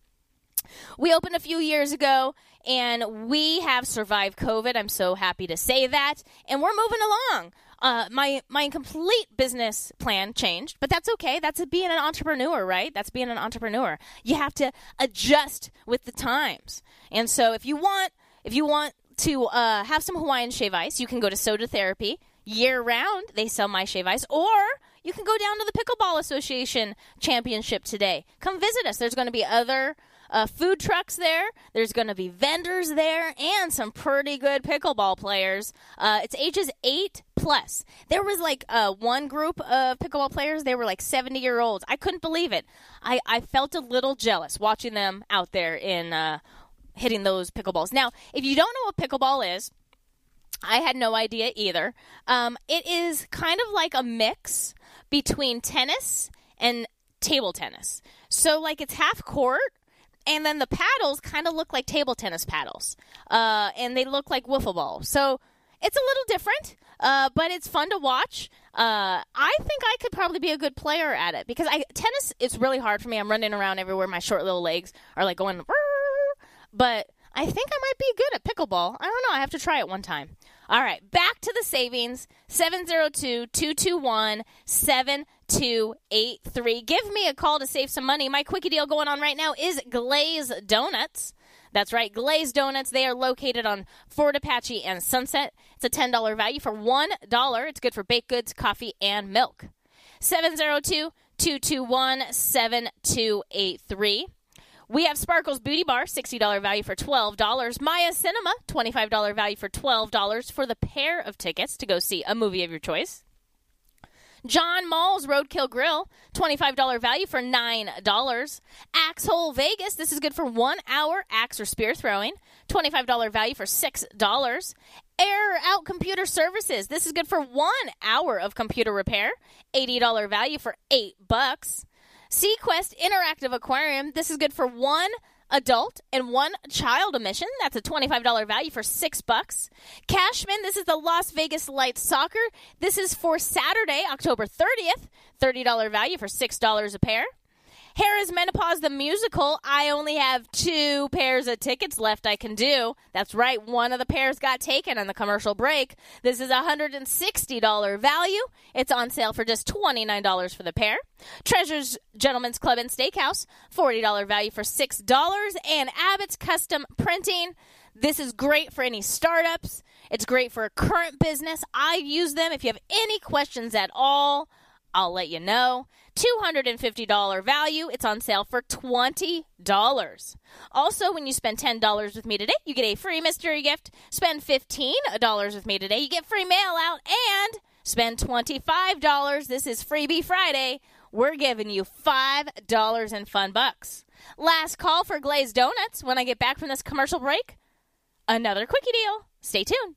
We 0.99 1.13
opened 1.13 1.37
a 1.37 1.41
few 1.41 1.59
years 1.59 1.93
ago 1.93 2.35
and 2.67 3.29
we 3.29 3.61
have 3.61 3.87
survived 3.87 4.39
COVID. 4.39 4.77
I'm 4.77 4.89
so 4.89 5.15
happy 5.15 5.47
to 5.47 5.57
say 5.57 5.87
that. 5.87 6.23
And 6.49 6.63
we're 6.63 6.71
moving 6.71 7.01
along. 7.33 7.53
Uh, 7.85 8.09
my 8.11 8.41
my 8.49 8.71
complete 8.71 9.27
business 9.37 9.93
plan 9.99 10.33
changed, 10.33 10.79
but 10.81 10.89
that's 10.89 11.07
okay. 11.07 11.39
That's 11.39 11.61
a, 11.61 11.67
being 11.67 11.91
an 11.91 11.99
entrepreneur, 11.99 12.65
right? 12.65 12.95
That's 12.95 13.11
being 13.11 13.29
an 13.29 13.37
entrepreneur. 13.37 13.99
You 14.23 14.37
have 14.37 14.55
to 14.55 14.73
adjust 14.99 15.71
with 15.87 16.07
the 16.07 16.13
times. 16.13 16.83
And 17.13 17.29
so, 17.29 17.53
if 17.53 17.67
you 17.67 17.77
want, 17.77 18.15
if 18.43 18.55
you 18.55 18.65
want 18.65 18.95
to 19.19 19.45
uh, 19.45 19.85
have 19.85 20.03
some 20.03 20.17
Hawaiian 20.17 20.51
shave 20.51 20.73
ice, 20.73 20.99
you 20.99 21.07
can 21.07 21.21
go 21.21 21.29
to 21.29 21.37
Soda 21.37 21.67
Therapy 21.67 22.19
year 22.47 22.81
round. 22.81 23.27
They 23.35 23.49
sell 23.49 23.69
my 23.69 23.85
shave 23.85 24.07
ice, 24.07 24.25
or 24.31 24.49
you 25.03 25.13
can 25.13 25.25
go 25.25 25.37
down 25.37 25.59
to 25.59 25.71
the 25.71 25.79
Pickleball 25.79 26.19
Association 26.19 26.95
Championship 27.21 27.85
today. 27.85 28.25
Come 28.41 28.59
visit 28.61 28.87
us. 28.87 28.97
There's 28.97 29.15
going 29.15 29.29
to 29.29 29.33
be 29.33 29.45
other 29.45 29.95
uh, 30.35 30.47
food 30.47 30.81
trucks 30.81 31.15
there. 31.15 31.45
There's 31.73 31.93
going 31.93 32.09
to 32.09 32.15
be 32.15 32.29
vendors 32.29 32.91
there 32.91 33.33
and 33.39 33.73
some 33.73 33.93
pretty 33.93 34.37
good 34.37 34.65
pickleball 34.65 35.17
players. 35.17 35.73
Uh, 35.97 36.21
it's 36.25 36.35
ages 36.35 36.71
eight 36.83 37.23
plus. 37.37 37.85
There 38.09 38.23
was 38.23 38.41
like 38.41 38.65
uh, 38.69 38.93
one 38.93 39.29
group 39.29 39.61
of 39.61 39.99
pickleball 40.01 40.33
players. 40.33 40.65
They 40.65 40.75
were 40.75 40.85
like 40.85 41.01
70 41.01 41.39
year 41.39 41.61
olds. 41.61 41.85
I 41.87 41.97
couldn't 41.97 42.21
believe 42.21 42.53
it. 42.53 42.67
I, 43.01 43.21
I 43.25 43.41
felt 43.41 43.77
a 43.77 43.81
little 43.81 44.17
jealous 44.17 44.59
watching 44.59 44.95
them 44.95 45.25
out 45.31 45.53
there 45.53 45.77
in 45.77 46.13
uh, 46.13 46.41
hitting 46.95 47.23
those 47.23 47.51
pickleballs. 47.51 47.93
Now, 47.93 48.11
if 48.35 48.45
you 48.45 48.57
don't 48.57 48.75
know 48.75 48.87
what 48.87 48.97
pickleball 48.97 49.57
is, 49.57 49.71
I 50.65 50.79
had 50.79 50.97
no 50.97 51.15
idea 51.15 51.53
either. 51.55 51.95
Um, 52.27 52.59
it 52.69 52.85
is 52.87 53.29
kind 53.31 53.61
of 53.61 53.73
like 53.73 53.95
a 53.95 54.03
mix 54.03 54.75
between 55.11 55.61
tennis 55.61 56.29
and 56.59 56.89
table 57.21 57.53
tennis. 57.53 58.03
So, 58.29 58.61
like, 58.61 58.81
it's 58.81 58.95
half 58.95 59.25
court, 59.25 59.61
and 60.27 60.45
then 60.45 60.59
the 60.59 60.67
paddles 60.67 61.21
kind 61.21 61.47
of 61.47 61.55
look 61.55 61.73
like 61.73 61.87
table 61.87 62.15
tennis 62.15 62.45
paddles, 62.45 62.97
uh, 63.31 63.71
and 63.77 63.97
they 63.97 64.05
look 64.05 64.31
like 64.31 64.47
wiffle 64.47 64.75
balls. 64.75 65.09
So, 65.09 65.41
it's 65.83 65.97
a 65.97 66.01
little 66.01 66.25
different, 66.29 66.77
uh, 67.01 67.31
but 67.35 67.51
it's 67.51 67.69
fun 67.69 67.91
to 67.91 67.99
watch. 67.99 68.51
Uh, 68.75 69.23
I 69.35 69.57
think 69.59 69.83
I 69.85 69.97
could 70.01 70.13
probably 70.13 70.39
be 70.39 70.51
a 70.51 70.59
good 70.59 70.75
player 70.75 71.13
at 71.15 71.35
it 71.35 71.47
because 71.47 71.69
I 71.71 71.85
tennis. 71.95 72.33
It's 72.41 72.57
really 72.57 72.79
hard 72.79 73.03
for 73.03 73.09
me. 73.09 73.19
I'm 73.19 73.31
running 73.31 73.55
around 73.55 73.79
everywhere. 73.79 74.07
My 74.07 74.19
short 74.19 74.45
little 74.45 74.63
legs 74.63 74.93
are 75.17 75.25
like 75.25 75.37
going. 75.37 75.63
But 76.73 77.09
I 77.35 77.47
think 77.47 77.69
I 77.73 77.79
might 77.81 77.99
be 77.99 78.13
good 78.17 78.35
at 78.35 78.45
pickleball. 78.45 78.97
I 78.99 79.05
don't 79.05 79.25
know. 79.29 79.37
I 79.37 79.41
have 79.41 79.51
to 79.51 79.59
try 79.59 79.79
it 79.79 79.89
one 79.89 80.03
time. 80.03 80.37
All 80.67 80.81
right, 80.81 81.03
back 81.11 81.41
to 81.41 81.53
the 81.59 81.65
savings 81.65 82.27
702 82.49 83.49
221 83.49 84.45
7283. 84.65 86.83
Give 86.83 87.13
me 87.13 87.29
a 87.29 87.35
call 87.35 87.59
to 87.59 87.67
save 87.67 87.91
some 87.91 88.07
money. 88.07 88.31
My 88.31 88.43
quickie 88.43 88.71
deal 88.71 88.87
going 88.87 89.09
on 89.09 89.21
right 89.21 89.37
now 89.37 89.53
is 89.59 89.83
Glaze 89.91 90.51
Donuts. 90.65 91.35
That's 91.73 91.93
right, 91.93 92.11
Glaze 92.11 92.53
Donuts. 92.53 92.91
They 92.91 93.05
are 93.05 93.15
located 93.15 93.67
on 93.67 93.85
Fort 94.09 94.37
Apache 94.37 94.85
and 94.85 95.03
Sunset. 95.03 95.53
It's 95.77 95.85
a 95.85 95.91
$10 95.91 96.37
value 96.37 96.61
for 96.61 96.73
$1. 96.73 97.69
It's 97.69 97.81
good 97.81 97.95
for 97.95 98.05
baked 98.05 98.29
goods, 98.29 98.55
coffee, 98.55 98.95
and 99.03 99.31
milk. 99.31 99.67
702 100.21 101.11
221 101.37 102.33
7283. 102.33 104.27
We 104.89 105.07
have 105.07 105.17
Sparkles 105.17 105.61
Beauty 105.61 105.83
Bar, 105.83 106.05
$60 106.05 106.61
value 106.61 106.83
for 106.83 106.95
$12. 106.95 107.81
Maya 107.81 108.13
Cinema, 108.13 108.55
$25 108.69 109.35
value 109.35 109.57
for 109.57 109.69
$12 109.69 110.53
for 110.53 110.67
the 110.67 110.77
pair 110.77 111.21
of 111.21 111.39
tickets 111.39 111.77
to 111.79 111.87
go 111.87 111.99
see 111.99 112.23
a 112.27 112.35
movie 112.35 112.65
of 112.65 112.71
your 112.71 112.81
choice. 112.81 113.25
John 114.47 114.91
Mull's 114.91 115.27
Roadkill 115.27 115.71
Grill, 115.71 116.11
$25 116.35 117.01
value 117.01 117.27
for 117.27 117.41
$9. 117.41 118.61
Axe 118.95 119.27
Hole 119.27 119.53
Vegas, 119.55 119.95
this 119.95 120.13
is 120.13 120.21
good 120.21 120.35
for 120.35 120.45
one 120.45 120.77
hour 120.87 121.25
axe 121.31 121.59
or 121.59 121.65
spear 121.65 121.95
throwing, 121.95 122.35
$25 122.69 123.33
value 123.33 123.55
for 123.55 123.65
$6. 123.65 124.75
Air 125.19 125.59
Out 125.65 125.87
Computer 125.87 126.27
Services, 126.27 126.89
this 126.89 127.07
is 127.07 127.13
good 127.13 127.27
for 127.27 127.41
one 127.41 127.73
hour 128.03 128.39
of 128.39 128.55
computer 128.55 128.93
repair, 128.93 129.31
$80 129.75 130.29
value 130.29 130.59
for 130.59 130.77
8 130.91 131.15
bucks. 131.27 131.87
SeaQuest 132.35 132.95
Interactive 132.99 133.55
Aquarium. 133.55 134.11
This 134.13 134.29
is 134.29 134.39
good 134.39 134.53
for 134.53 134.67
one 134.67 135.11
adult 135.51 136.01
and 136.13 136.31
one 136.31 136.51
child 136.69 137.15
admission. 137.15 137.47
That's 137.63 137.77
a 137.77 137.81
$25 137.81 138.49
value 138.49 138.73
for 138.73 138.83
6 138.83 139.21
bucks. 139.21 139.71
Cashman, 140.09 140.57
this 140.63 140.77
is 140.77 140.85
the 140.85 140.97
Las 140.97 141.31
Vegas 141.31 141.69
Lights 141.69 142.03
Soccer. 142.03 142.41
This 142.81 142.99
is 142.99 143.15
for 143.15 143.39
Saturday, 143.39 144.03
October 144.13 144.47
30th. 144.47 145.07
$30 145.41 145.93
value 145.93 146.19
for 146.19 146.27
$6 146.27 146.95
a 146.95 146.99
pair. 146.99 147.25
Harrah's 147.97 148.33
Menopause 148.33 148.81
the 148.81 148.91
Musical, 148.91 149.61
I 149.63 149.91
only 149.91 150.17
have 150.17 150.51
two 150.51 151.09
pairs 151.11 151.47
of 151.47 151.61
tickets 151.61 152.01
left 152.01 152.27
I 152.27 152.35
can 152.35 152.57
do. 152.57 152.95
That's 153.13 153.37
right, 153.37 153.65
one 153.65 153.93
of 153.93 154.01
the 154.01 154.07
pairs 154.07 154.41
got 154.41 154.59
taken 154.59 154.99
on 154.99 155.07
the 155.07 155.15
commercial 155.15 155.55
break. 155.55 155.95
This 156.23 156.41
is 156.41 156.51
a 156.51 156.55
$160 156.55 158.01
value. 158.01 158.41
It's 158.75 158.91
on 158.91 159.11
sale 159.11 159.33
for 159.33 159.45
just 159.45 159.69
$29 159.69 160.57
for 160.57 160.65
the 160.65 160.73
pair. 160.73 160.97
Treasures 161.45 161.97
Gentlemen's 162.17 162.59
Club 162.59 162.79
and 162.79 162.91
Steakhouse, 162.91 163.47
$40 163.73 164.27
value 164.27 164.51
for 164.51 164.63
$6. 164.63 165.57
And 165.65 165.91
Abbott's 165.97 166.37
Custom 166.37 166.87
Printing. 166.97 167.53
This 167.95 168.19
is 168.19 168.33
great 168.33 168.73
for 168.73 168.83
any 168.83 169.03
startups. 169.03 169.85
It's 170.11 170.25
great 170.25 170.51
for 170.51 170.65
a 170.65 170.71
current 170.71 171.21
business. 171.21 171.63
I 171.73 172.03
use 172.05 172.35
them. 172.35 172.51
If 172.51 172.65
you 172.65 172.69
have 172.69 172.81
any 172.91 173.21
questions 173.21 173.73
at 173.73 173.91
all, 173.95 174.49
I'll 174.95 175.13
let 175.13 175.29
you 175.29 175.41
know. 175.41 175.89
$250 176.17 177.45
value. 177.45 177.89
It's 177.93 178.05
on 178.05 178.21
sale 178.21 178.45
for 178.45 178.63
$20. 178.63 180.37
Also, 180.71 181.13
when 181.13 181.27
you 181.27 181.33
spend 181.33 181.59
$10 181.59 182.15
with 182.15 182.25
me 182.25 182.39
today, 182.39 182.55
you 182.65 182.75
get 182.75 182.85
a 182.85 182.95
free 182.95 183.21
mystery 183.21 183.63
gift. 183.63 183.91
Spend 184.11 184.43
$15 184.43 184.95
with 185.55 185.67
me 185.67 185.79
today, 185.79 185.99
you 185.99 186.09
get 186.09 186.25
free 186.27 186.45
mail 186.45 186.77
out. 186.79 187.01
And 187.07 187.61
spend 187.83 188.19
$25. 188.19 189.47
This 189.49 189.67
is 189.67 189.83
Freebie 189.83 190.25
Friday. 190.25 190.81
We're 191.11 191.37
giving 191.37 191.71
you 191.71 191.85
$5 191.85 193.13
in 193.13 193.25
fun 193.25 193.53
bucks. 193.53 194.05
Last 194.39 194.79
call 194.79 195.05
for 195.05 195.21
glazed 195.21 195.57
donuts 195.57 196.03
when 196.03 196.19
I 196.19 196.25
get 196.25 196.39
back 196.39 196.59
from 196.59 196.69
this 196.69 196.83
commercial 196.83 197.21
break. 197.21 197.57
Another 198.29 198.67
quickie 198.67 198.93
deal. 198.93 199.27
Stay 199.41 199.65
tuned. 199.65 199.97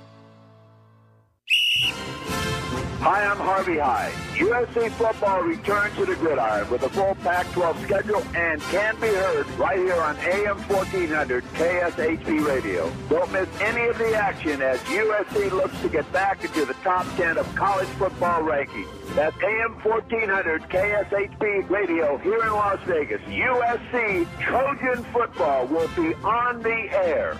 Hi, 1.83 3.25
I'm 3.25 3.37
Harvey 3.37 3.79
Hyde. 3.79 4.13
USC 4.35 4.91
football 4.91 5.41
returns 5.41 5.95
to 5.95 6.05
the 6.05 6.15
gridiron 6.15 6.69
with 6.69 6.83
a 6.83 6.89
full 6.89 7.15
Pac-12 7.15 7.81
schedule 7.83 8.23
and 8.35 8.61
can 8.61 8.95
be 8.99 9.07
heard 9.07 9.49
right 9.51 9.79
here 9.79 9.99
on 9.99 10.15
AM 10.17 10.59
1400 10.69 11.43
KSHP 11.43 12.45
Radio. 12.45 12.91
Don't 13.09 13.31
miss 13.31 13.49
any 13.59 13.87
of 13.87 13.97
the 13.97 14.13
action 14.13 14.61
as 14.61 14.79
USC 14.81 15.51
looks 15.51 15.79
to 15.81 15.89
get 15.89 16.11
back 16.13 16.43
into 16.43 16.63
the 16.65 16.75
top 16.75 17.07
10 17.17 17.39
of 17.39 17.55
college 17.55 17.87
football 17.89 18.43
rankings. 18.43 19.15
That's 19.15 19.35
AM 19.41 19.73
1400 19.81 20.61
KSHP 20.69 21.67
Radio 21.69 22.17
here 22.19 22.43
in 22.43 22.51
Las 22.51 22.79
Vegas. 22.85 23.21
USC 23.21 24.27
Trojan 24.39 25.03
football 25.05 25.65
will 25.65 25.89
be 25.95 26.13
on 26.23 26.61
the 26.61 26.89
air. 26.91 27.39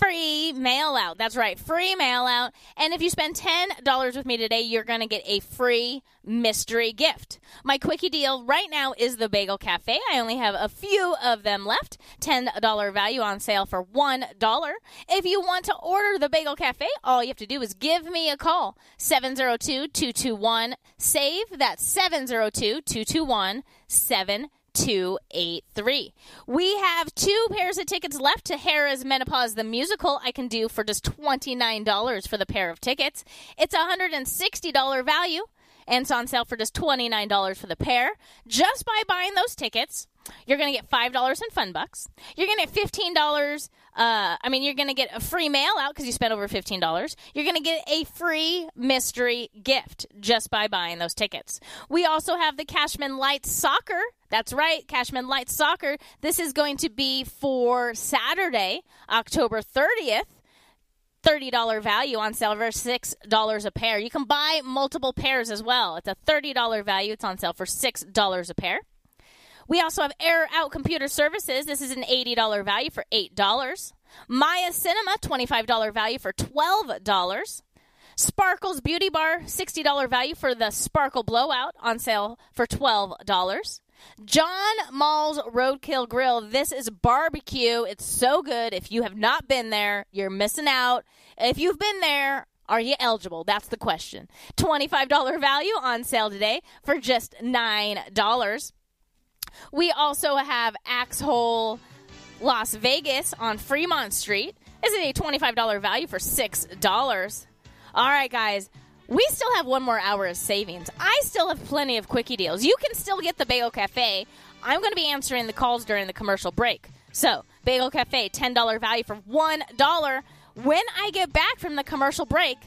free 0.00 0.52
mail 0.52 0.96
out. 0.96 1.18
That's 1.18 1.36
right, 1.36 1.58
free 1.58 1.94
mail 1.94 2.24
out. 2.26 2.52
And 2.76 2.94
if 2.94 3.02
you 3.02 3.10
spend 3.10 3.36
$10 3.36 4.16
with 4.16 4.26
me 4.26 4.36
today, 4.36 4.62
you're 4.62 4.84
going 4.84 5.00
to 5.00 5.06
get 5.06 5.22
a 5.26 5.40
free 5.40 6.02
mystery 6.24 6.92
gift. 6.92 7.40
My 7.64 7.78
quickie 7.78 8.08
deal 8.08 8.44
right 8.44 8.68
now 8.70 8.94
is 8.96 9.16
the 9.16 9.28
Bagel 9.28 9.58
Cafe. 9.58 9.98
I 10.12 10.18
only 10.18 10.36
have 10.36 10.54
a 10.58 10.68
few 10.68 11.16
of 11.22 11.42
them 11.42 11.66
left. 11.66 11.98
$10 12.20 12.92
value 12.92 13.20
on 13.20 13.40
sale 13.40 13.66
for 13.66 13.84
$1. 13.84 14.72
If 15.08 15.24
you 15.24 15.40
want 15.40 15.64
to 15.66 15.74
order 15.76 16.18
the 16.18 16.28
Bagel 16.28 16.56
Cafe, 16.56 16.88
all 17.04 17.22
you 17.22 17.28
have 17.28 17.36
to 17.38 17.46
do 17.46 17.62
is 17.62 17.74
give 17.74 18.10
me 18.10 18.30
a 18.30 18.36
call. 18.36 18.76
702-221-SAVE. 18.98 21.58
That's 21.58 21.94
702-221-7 21.94 24.48
283. 24.74 26.12
We 26.46 26.76
have 26.76 27.14
two 27.14 27.46
pairs 27.50 27.78
of 27.78 27.86
tickets 27.86 28.18
left 28.18 28.44
to 28.46 28.54
Harrah's 28.54 29.04
Menopause 29.04 29.54
the 29.54 29.64
Musical. 29.64 30.20
I 30.24 30.32
can 30.32 30.48
do 30.48 30.68
for 30.68 30.84
just 30.84 31.04
$29 31.04 32.28
for 32.28 32.36
the 32.36 32.46
pair 32.46 32.70
of 32.70 32.80
tickets. 32.80 33.24
It's 33.58 33.74
a 33.74 33.78
$160 33.78 35.04
value 35.04 35.42
and 35.86 36.02
it's 36.02 36.10
on 36.10 36.26
sale 36.26 36.44
for 36.44 36.56
just 36.56 36.74
$29 36.74 37.56
for 37.56 37.66
the 37.66 37.76
pair. 37.76 38.12
Just 38.46 38.84
by 38.84 39.02
buying 39.08 39.34
those 39.34 39.54
tickets, 39.54 40.06
you're 40.46 40.58
going 40.58 40.72
to 40.72 40.78
get 40.78 40.90
$5 40.90 41.42
in 41.42 41.50
fun 41.50 41.72
bucks. 41.72 42.08
You're 42.36 42.46
going 42.46 42.58
to 42.58 42.72
get 42.72 42.92
$15. 42.92 43.68
Uh, 43.96 44.36
I 44.40 44.48
mean, 44.48 44.62
you're 44.62 44.74
going 44.74 44.88
to 44.88 44.94
get 44.94 45.10
a 45.14 45.20
free 45.20 45.48
mail 45.48 45.72
out 45.78 45.90
because 45.90 46.06
you 46.06 46.12
spent 46.12 46.32
over 46.32 46.46
$15. 46.46 47.16
You're 47.34 47.44
going 47.44 47.56
to 47.56 47.62
get 47.62 47.82
a 47.88 48.04
free 48.04 48.68
mystery 48.76 49.50
gift 49.62 50.06
just 50.20 50.50
by 50.50 50.68
buying 50.68 50.98
those 50.98 51.14
tickets. 51.14 51.60
We 51.88 52.04
also 52.04 52.36
have 52.36 52.56
the 52.56 52.64
Cashman 52.64 53.18
Lights 53.18 53.50
Soccer. 53.50 54.00
That's 54.30 54.52
right, 54.52 54.86
Cashman 54.86 55.26
Lights 55.26 55.54
Soccer. 55.54 55.96
This 56.20 56.38
is 56.38 56.52
going 56.52 56.76
to 56.78 56.88
be 56.88 57.24
for 57.24 57.94
Saturday, 57.94 58.82
October 59.08 59.60
30th. 59.60 60.22
$30 61.22 61.82
value 61.82 62.16
on 62.16 62.32
sale 62.32 62.54
for 62.54 62.68
$6 62.70 63.66
a 63.66 63.70
pair. 63.70 63.98
You 63.98 64.08
can 64.08 64.24
buy 64.24 64.62
multiple 64.64 65.12
pairs 65.12 65.50
as 65.50 65.62
well. 65.62 65.96
It's 65.96 66.08
a 66.08 66.16
$30 66.26 66.82
value. 66.82 67.12
It's 67.12 67.24
on 67.24 67.36
sale 67.36 67.52
for 67.52 67.66
$6 67.66 68.50
a 68.50 68.54
pair. 68.54 68.80
We 69.70 69.80
also 69.80 70.02
have 70.02 70.12
Air 70.18 70.48
Out 70.52 70.72
Computer 70.72 71.06
Services. 71.06 71.64
This 71.64 71.80
is 71.80 71.92
an 71.92 72.02
$80 72.02 72.64
value 72.64 72.90
for 72.90 73.04
$8. 73.12 73.92
Maya 74.26 74.72
Cinema, 74.72 75.14
$25 75.22 75.94
value 75.94 76.18
for 76.18 76.32
$12. 76.32 77.62
Sparkles 78.16 78.80
Beauty 78.80 79.10
Bar, 79.10 79.42
$60 79.42 80.10
value 80.10 80.34
for 80.34 80.56
the 80.56 80.72
Sparkle 80.72 81.22
Blowout 81.22 81.76
on 81.80 82.00
sale 82.00 82.36
for 82.52 82.66
$12. 82.66 83.80
John 84.24 84.74
Mull's 84.92 85.38
Roadkill 85.38 86.08
Grill. 86.08 86.40
This 86.40 86.72
is 86.72 86.90
barbecue. 86.90 87.84
It's 87.84 88.04
so 88.04 88.42
good. 88.42 88.74
If 88.74 88.90
you 88.90 89.04
have 89.04 89.16
not 89.16 89.46
been 89.46 89.70
there, 89.70 90.04
you're 90.10 90.30
missing 90.30 90.66
out. 90.66 91.04
If 91.38 91.58
you've 91.58 91.78
been 91.78 92.00
there, 92.00 92.48
are 92.68 92.80
you 92.80 92.96
eligible? 92.98 93.44
That's 93.44 93.68
the 93.68 93.76
question. 93.76 94.28
$25 94.56 95.40
value 95.40 95.74
on 95.80 96.02
sale 96.02 96.28
today 96.28 96.60
for 96.82 96.98
just 96.98 97.36
$9. 97.40 98.72
We 99.72 99.90
also 99.90 100.36
have 100.36 100.76
Axe 100.86 101.20
Hole 101.20 101.80
Las 102.40 102.74
Vegas 102.74 103.34
on 103.38 103.58
Fremont 103.58 104.12
Street. 104.12 104.56
This 104.82 104.92
is 104.94 104.98
a 104.98 105.12
$25 105.12 105.80
value 105.80 106.06
for 106.06 106.18
$6. 106.18 107.46
All 107.94 108.08
right, 108.08 108.30
guys. 108.30 108.70
We 109.08 109.26
still 109.30 109.52
have 109.56 109.66
one 109.66 109.82
more 109.82 109.98
hour 109.98 110.26
of 110.26 110.36
savings. 110.36 110.88
I 111.00 111.20
still 111.24 111.48
have 111.48 111.62
plenty 111.64 111.98
of 111.98 112.08
quickie 112.08 112.36
deals. 112.36 112.64
You 112.64 112.76
can 112.80 112.94
still 112.94 113.20
get 113.20 113.38
the 113.38 113.44
Bagel 113.44 113.72
Cafe. 113.72 114.24
I'm 114.62 114.80
going 114.80 114.92
to 114.92 114.96
be 114.96 115.08
answering 115.08 115.48
the 115.48 115.52
calls 115.52 115.84
during 115.84 116.06
the 116.06 116.12
commercial 116.12 116.52
break. 116.52 116.88
So, 117.12 117.44
Bagel 117.64 117.90
Cafe, 117.90 118.28
$10 118.28 118.80
value 118.80 119.02
for 119.02 119.16
$1. 119.16 120.22
When 120.54 120.82
I 120.96 121.10
get 121.10 121.32
back 121.32 121.58
from 121.58 121.74
the 121.74 121.82
commercial 121.82 122.24
break, 122.24 122.58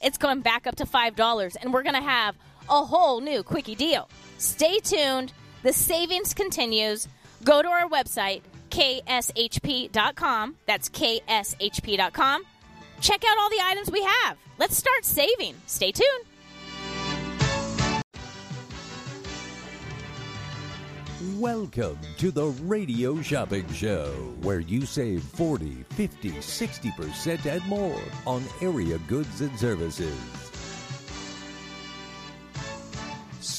it's 0.00 0.18
going 0.18 0.40
back 0.40 0.68
up 0.68 0.76
to 0.76 0.84
$5, 0.84 1.56
and 1.60 1.72
we're 1.72 1.82
going 1.82 1.96
to 1.96 2.00
have 2.00 2.36
a 2.70 2.84
whole 2.84 3.20
new 3.20 3.42
quickie 3.42 3.74
deal. 3.74 4.08
Stay 4.38 4.78
tuned. 4.78 5.32
The 5.62 5.72
savings 5.72 6.34
continues. 6.34 7.08
Go 7.44 7.62
to 7.62 7.68
our 7.68 7.88
website, 7.88 8.42
kshp.com. 8.70 10.56
That's 10.66 10.88
kshp.com. 10.88 12.42
Check 13.00 13.24
out 13.24 13.38
all 13.38 13.50
the 13.50 13.60
items 13.62 13.90
we 13.90 14.02
have. 14.02 14.36
Let's 14.58 14.76
start 14.76 15.04
saving. 15.04 15.54
Stay 15.66 15.92
tuned. 15.92 16.24
Welcome 21.36 21.98
to 22.18 22.30
the 22.30 22.46
Radio 22.62 23.20
Shopping 23.20 23.66
Show, 23.72 24.12
where 24.42 24.60
you 24.60 24.86
save 24.86 25.24
40, 25.24 25.84
50, 25.90 26.30
60% 26.30 27.46
and 27.46 27.64
more 27.66 28.00
on 28.24 28.44
area 28.60 28.98
goods 29.08 29.40
and 29.40 29.58
services. 29.58 30.47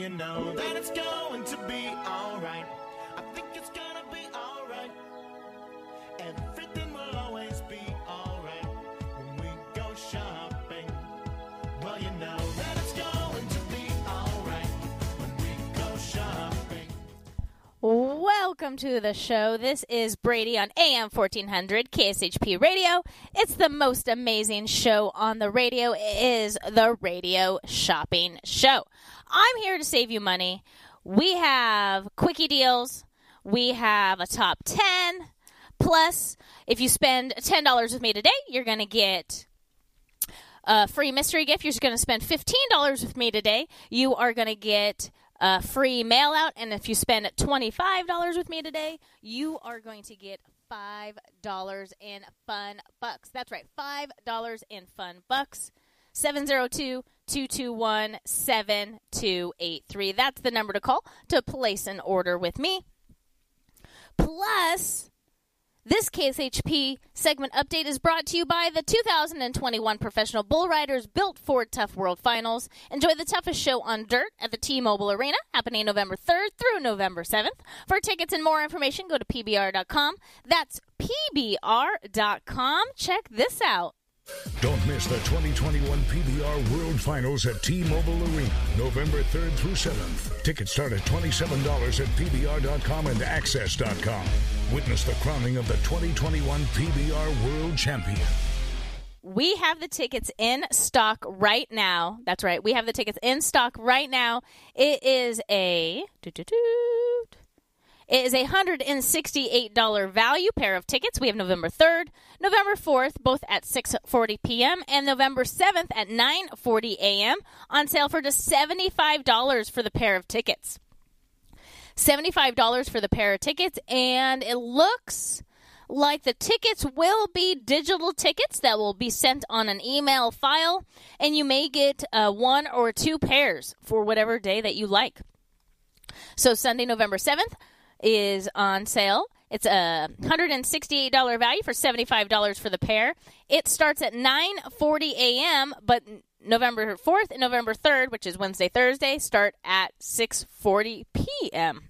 you 0.00 0.08
know 0.08 0.54
that 0.54 0.76
it's 0.76 0.90
going 0.90 1.44
to 1.44 1.58
be 1.68 1.88
alright. 2.06 2.79
Welcome 17.82 18.76
to 18.76 19.00
the 19.00 19.14
show. 19.14 19.56
This 19.56 19.86
is 19.88 20.14
Brady 20.14 20.58
on 20.58 20.68
AM 20.76 21.08
1400 21.08 21.90
KSHP 21.90 22.60
Radio. 22.60 23.02
It's 23.34 23.54
the 23.54 23.70
most 23.70 24.06
amazing 24.06 24.66
show 24.66 25.10
on 25.14 25.38
the 25.38 25.50
radio. 25.50 25.92
It 25.92 26.22
is 26.22 26.58
the 26.68 26.98
Radio 27.00 27.58
Shopping 27.64 28.38
Show. 28.44 28.84
I'm 29.28 29.56
here 29.62 29.78
to 29.78 29.84
save 29.84 30.10
you 30.10 30.20
money. 30.20 30.62
We 31.04 31.36
have 31.36 32.08
quickie 32.16 32.48
deals. 32.48 33.04
We 33.44 33.72
have 33.72 34.20
a 34.20 34.26
top 34.26 34.58
10. 34.66 35.20
Plus, 35.78 36.36
if 36.66 36.80
you 36.80 36.88
spend 36.90 37.32
$10 37.38 37.92
with 37.94 38.02
me 38.02 38.12
today, 38.12 38.28
you're 38.46 38.64
going 38.64 38.80
to 38.80 38.86
get 38.86 39.46
a 40.64 40.86
free 40.86 41.12
mystery 41.12 41.46
gift. 41.46 41.64
You're 41.64 41.72
going 41.80 41.94
to 41.94 41.98
spend 41.98 42.22
$15 42.22 42.52
with 43.02 43.16
me 43.16 43.30
today. 43.30 43.68
You 43.88 44.14
are 44.14 44.34
going 44.34 44.48
to 44.48 44.54
get 44.54 45.10
a 45.40 45.62
free 45.62 46.04
mail 46.04 46.32
out. 46.32 46.52
And 46.56 46.72
if 46.72 46.88
you 46.88 46.94
spend 46.94 47.30
$25 47.36 48.36
with 48.36 48.48
me 48.48 48.62
today, 48.62 48.98
you 49.20 49.58
are 49.62 49.80
going 49.80 50.02
to 50.04 50.16
get 50.16 50.40
$5 50.70 51.92
in 52.00 52.22
fun 52.46 52.76
bucks. 53.00 53.30
That's 53.30 53.50
right, 53.50 53.66
$5 53.78 54.62
in 54.70 54.86
fun 54.96 55.16
bucks. 55.28 55.72
702 56.12 57.04
221 57.26 58.18
7283. 58.24 60.12
That's 60.12 60.40
the 60.40 60.50
number 60.50 60.72
to 60.72 60.80
call 60.80 61.04
to 61.28 61.40
place 61.42 61.86
an 61.86 62.00
order 62.00 62.36
with 62.36 62.58
me. 62.58 62.84
Plus, 64.16 65.09
this 65.90 66.08
KSHP 66.08 66.98
segment 67.12 67.52
update 67.52 67.84
is 67.84 67.98
brought 67.98 68.24
to 68.26 68.36
you 68.36 68.46
by 68.46 68.70
the 68.72 68.80
2021 68.80 69.98
Professional 69.98 70.44
Bull 70.44 70.68
Riders 70.68 71.08
Built 71.08 71.36
Ford 71.36 71.72
Tough 71.72 71.96
World 71.96 72.20
Finals. 72.20 72.68
Enjoy 72.92 73.14
the 73.14 73.24
toughest 73.24 73.60
show 73.60 73.82
on 73.82 74.06
dirt 74.06 74.30
at 74.38 74.52
the 74.52 74.56
T-Mobile 74.56 75.10
Arena, 75.10 75.36
happening 75.52 75.84
November 75.84 76.14
3rd 76.16 76.50
through 76.56 76.80
November 76.80 77.24
7th. 77.24 77.48
For 77.88 77.98
tickets 77.98 78.32
and 78.32 78.44
more 78.44 78.62
information, 78.62 79.08
go 79.08 79.18
to 79.18 79.24
pbr.com. 79.24 80.14
That's 80.46 80.80
pbr.com. 81.00 82.84
Check 82.94 83.28
this 83.28 83.60
out. 83.60 83.94
Don't 84.60 84.86
miss 84.86 85.06
the 85.06 85.16
2021 85.16 85.98
PBR 86.00 86.70
World 86.76 87.00
Finals 87.00 87.46
at 87.46 87.62
T-Mobile 87.62 88.22
Arena, 88.34 88.52
November 88.76 89.22
3rd 89.22 89.52
through 89.52 89.72
7th. 89.72 90.42
Tickets 90.42 90.72
start 90.72 90.92
at 90.92 91.00
$27 91.00 92.00
at 92.00 92.08
PBR.com 92.16 93.06
and 93.06 93.20
AXS.com. 93.20 94.26
Witness 94.74 95.04
the 95.04 95.14
crowning 95.14 95.56
of 95.56 95.66
the 95.66 95.74
2021 95.76 96.60
PBR 96.60 97.44
World 97.44 97.76
Champion. 97.78 98.26
We 99.22 99.54
have 99.56 99.80
the 99.80 99.88
tickets 99.88 100.30
in 100.38 100.64
stock 100.72 101.24
right 101.26 101.68
now. 101.70 102.18
That's 102.24 102.42
right. 102.42 102.62
We 102.62 102.72
have 102.72 102.86
the 102.86 102.92
tickets 102.92 103.18
in 103.22 103.42
stock 103.42 103.76
right 103.78 104.08
now. 104.08 104.42
It 104.74 105.02
is 105.02 105.40
a 105.50 106.04
doo-doo-doo. 106.22 107.39
It 108.10 108.26
is 108.26 108.34
a 108.34 108.44
$168 108.44 110.10
value 110.10 110.50
pair 110.56 110.74
of 110.74 110.84
tickets. 110.84 111.20
We 111.20 111.28
have 111.28 111.36
November 111.36 111.68
3rd, 111.68 112.08
November 112.40 112.74
4th, 112.74 113.14
both 113.22 113.44
at 113.48 113.62
6:40 113.62 114.38
p.m. 114.42 114.82
and 114.88 115.06
November 115.06 115.44
7th 115.44 115.92
at 115.94 116.08
9:40 116.08 116.96
a.m. 116.98 117.36
on 117.70 117.86
sale 117.86 118.08
for 118.08 118.20
just 118.20 118.50
$75 118.50 119.70
for 119.70 119.84
the 119.84 119.92
pair 119.92 120.16
of 120.16 120.26
tickets. 120.26 120.80
$75 121.96 122.90
for 122.90 123.00
the 123.00 123.08
pair 123.08 123.34
of 123.34 123.40
tickets 123.40 123.78
and 123.86 124.42
it 124.42 124.56
looks 124.56 125.42
like 125.88 126.22
the 126.22 126.32
tickets 126.32 126.84
will 126.96 127.28
be 127.28 127.54
digital 127.54 128.12
tickets 128.12 128.60
that 128.60 128.78
will 128.78 128.94
be 128.94 129.10
sent 129.10 129.44
on 129.50 129.68
an 129.68 129.84
email 129.84 130.30
file, 130.30 130.84
and 131.18 131.36
you 131.36 131.44
may 131.44 131.68
get 131.68 132.04
uh, 132.12 132.30
one 132.32 132.66
or 132.66 132.92
two 132.92 133.18
pairs 133.18 133.74
for 133.82 134.04
whatever 134.04 134.38
day 134.38 134.60
that 134.60 134.76
you 134.76 134.86
like. 134.86 135.20
So, 136.36 136.54
Sunday, 136.54 136.86
November 136.86 137.16
7th 137.16 137.54
is 138.02 138.48
on 138.54 138.86
sale. 138.86 139.26
It's 139.50 139.66
a 139.66 140.08
$168 140.20 141.38
value 141.38 141.62
for 141.62 141.72
$75 141.72 142.58
for 142.58 142.70
the 142.70 142.78
pair. 142.78 143.14
It 143.48 143.66
starts 143.66 144.00
at 144.00 144.14
9:40 144.14 145.12
a.m., 145.12 145.74
but 145.84 146.04
November 146.44 146.96
4th 146.96 147.30
and 147.30 147.40
November 147.40 147.74
3rd, 147.74 148.12
which 148.12 148.26
is 148.26 148.38
Wednesday, 148.38 148.68
Thursday, 148.68 149.18
start 149.18 149.56
at 149.64 149.92
6:40 150.00 151.04
p.m. 151.12 151.88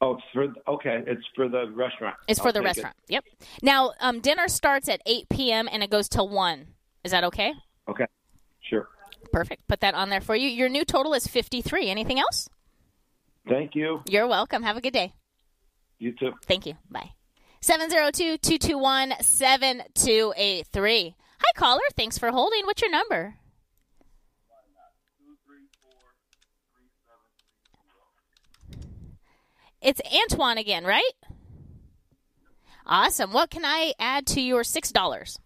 Oh, 0.00 0.14
it's 0.14 0.22
for 0.32 0.72
okay. 0.74 1.02
It's 1.06 1.22
for 1.34 1.48
the 1.48 1.70
restaurant. 1.70 2.16
It's 2.28 2.38
for 2.38 2.48
I'll 2.48 2.52
the 2.52 2.58
take 2.60 2.64
it. 2.64 2.68
restaurant. 2.68 2.96
Yep. 3.08 3.24
Now, 3.62 3.92
um, 4.00 4.20
dinner 4.20 4.46
starts 4.48 4.88
at 4.88 5.00
8 5.06 5.28
p.m. 5.30 5.68
and 5.72 5.82
it 5.82 5.90
goes 5.90 6.08
till 6.08 6.28
1. 6.28 6.66
Is 7.04 7.12
that 7.12 7.24
okay? 7.24 7.52
Okay, 7.88 8.04
sure. 8.68 8.88
Perfect. 9.32 9.66
Put 9.68 9.80
that 9.80 9.94
on 9.94 10.10
there 10.10 10.20
for 10.20 10.36
you. 10.36 10.48
Your 10.48 10.68
new 10.68 10.84
total 10.84 11.14
is 11.14 11.26
53. 11.26 11.88
Anything 11.88 12.18
else? 12.18 12.48
Thank 13.48 13.74
you. 13.74 14.02
You're 14.08 14.26
welcome. 14.26 14.62
Have 14.64 14.76
a 14.76 14.80
good 14.80 14.92
day. 14.92 15.14
You 15.98 16.12
too. 16.12 16.32
Thank 16.46 16.66
you. 16.66 16.74
Bye. 16.90 17.12
702 17.62 18.38
221 18.38 19.14
7283. 19.22 21.16
Hi, 21.38 21.44
caller. 21.56 21.80
Thanks 21.96 22.18
for 22.18 22.30
holding. 22.30 22.66
What's 22.66 22.82
your 22.82 22.90
number? 22.90 23.36
It's 29.86 30.00
Antoine 30.12 30.58
again, 30.58 30.84
right? 30.84 31.12
Awesome. 32.84 33.32
What 33.32 33.50
can 33.50 33.64
I 33.64 33.92
add 34.00 34.26
to 34.26 34.40
your 34.40 34.62
$6? 34.62 35.38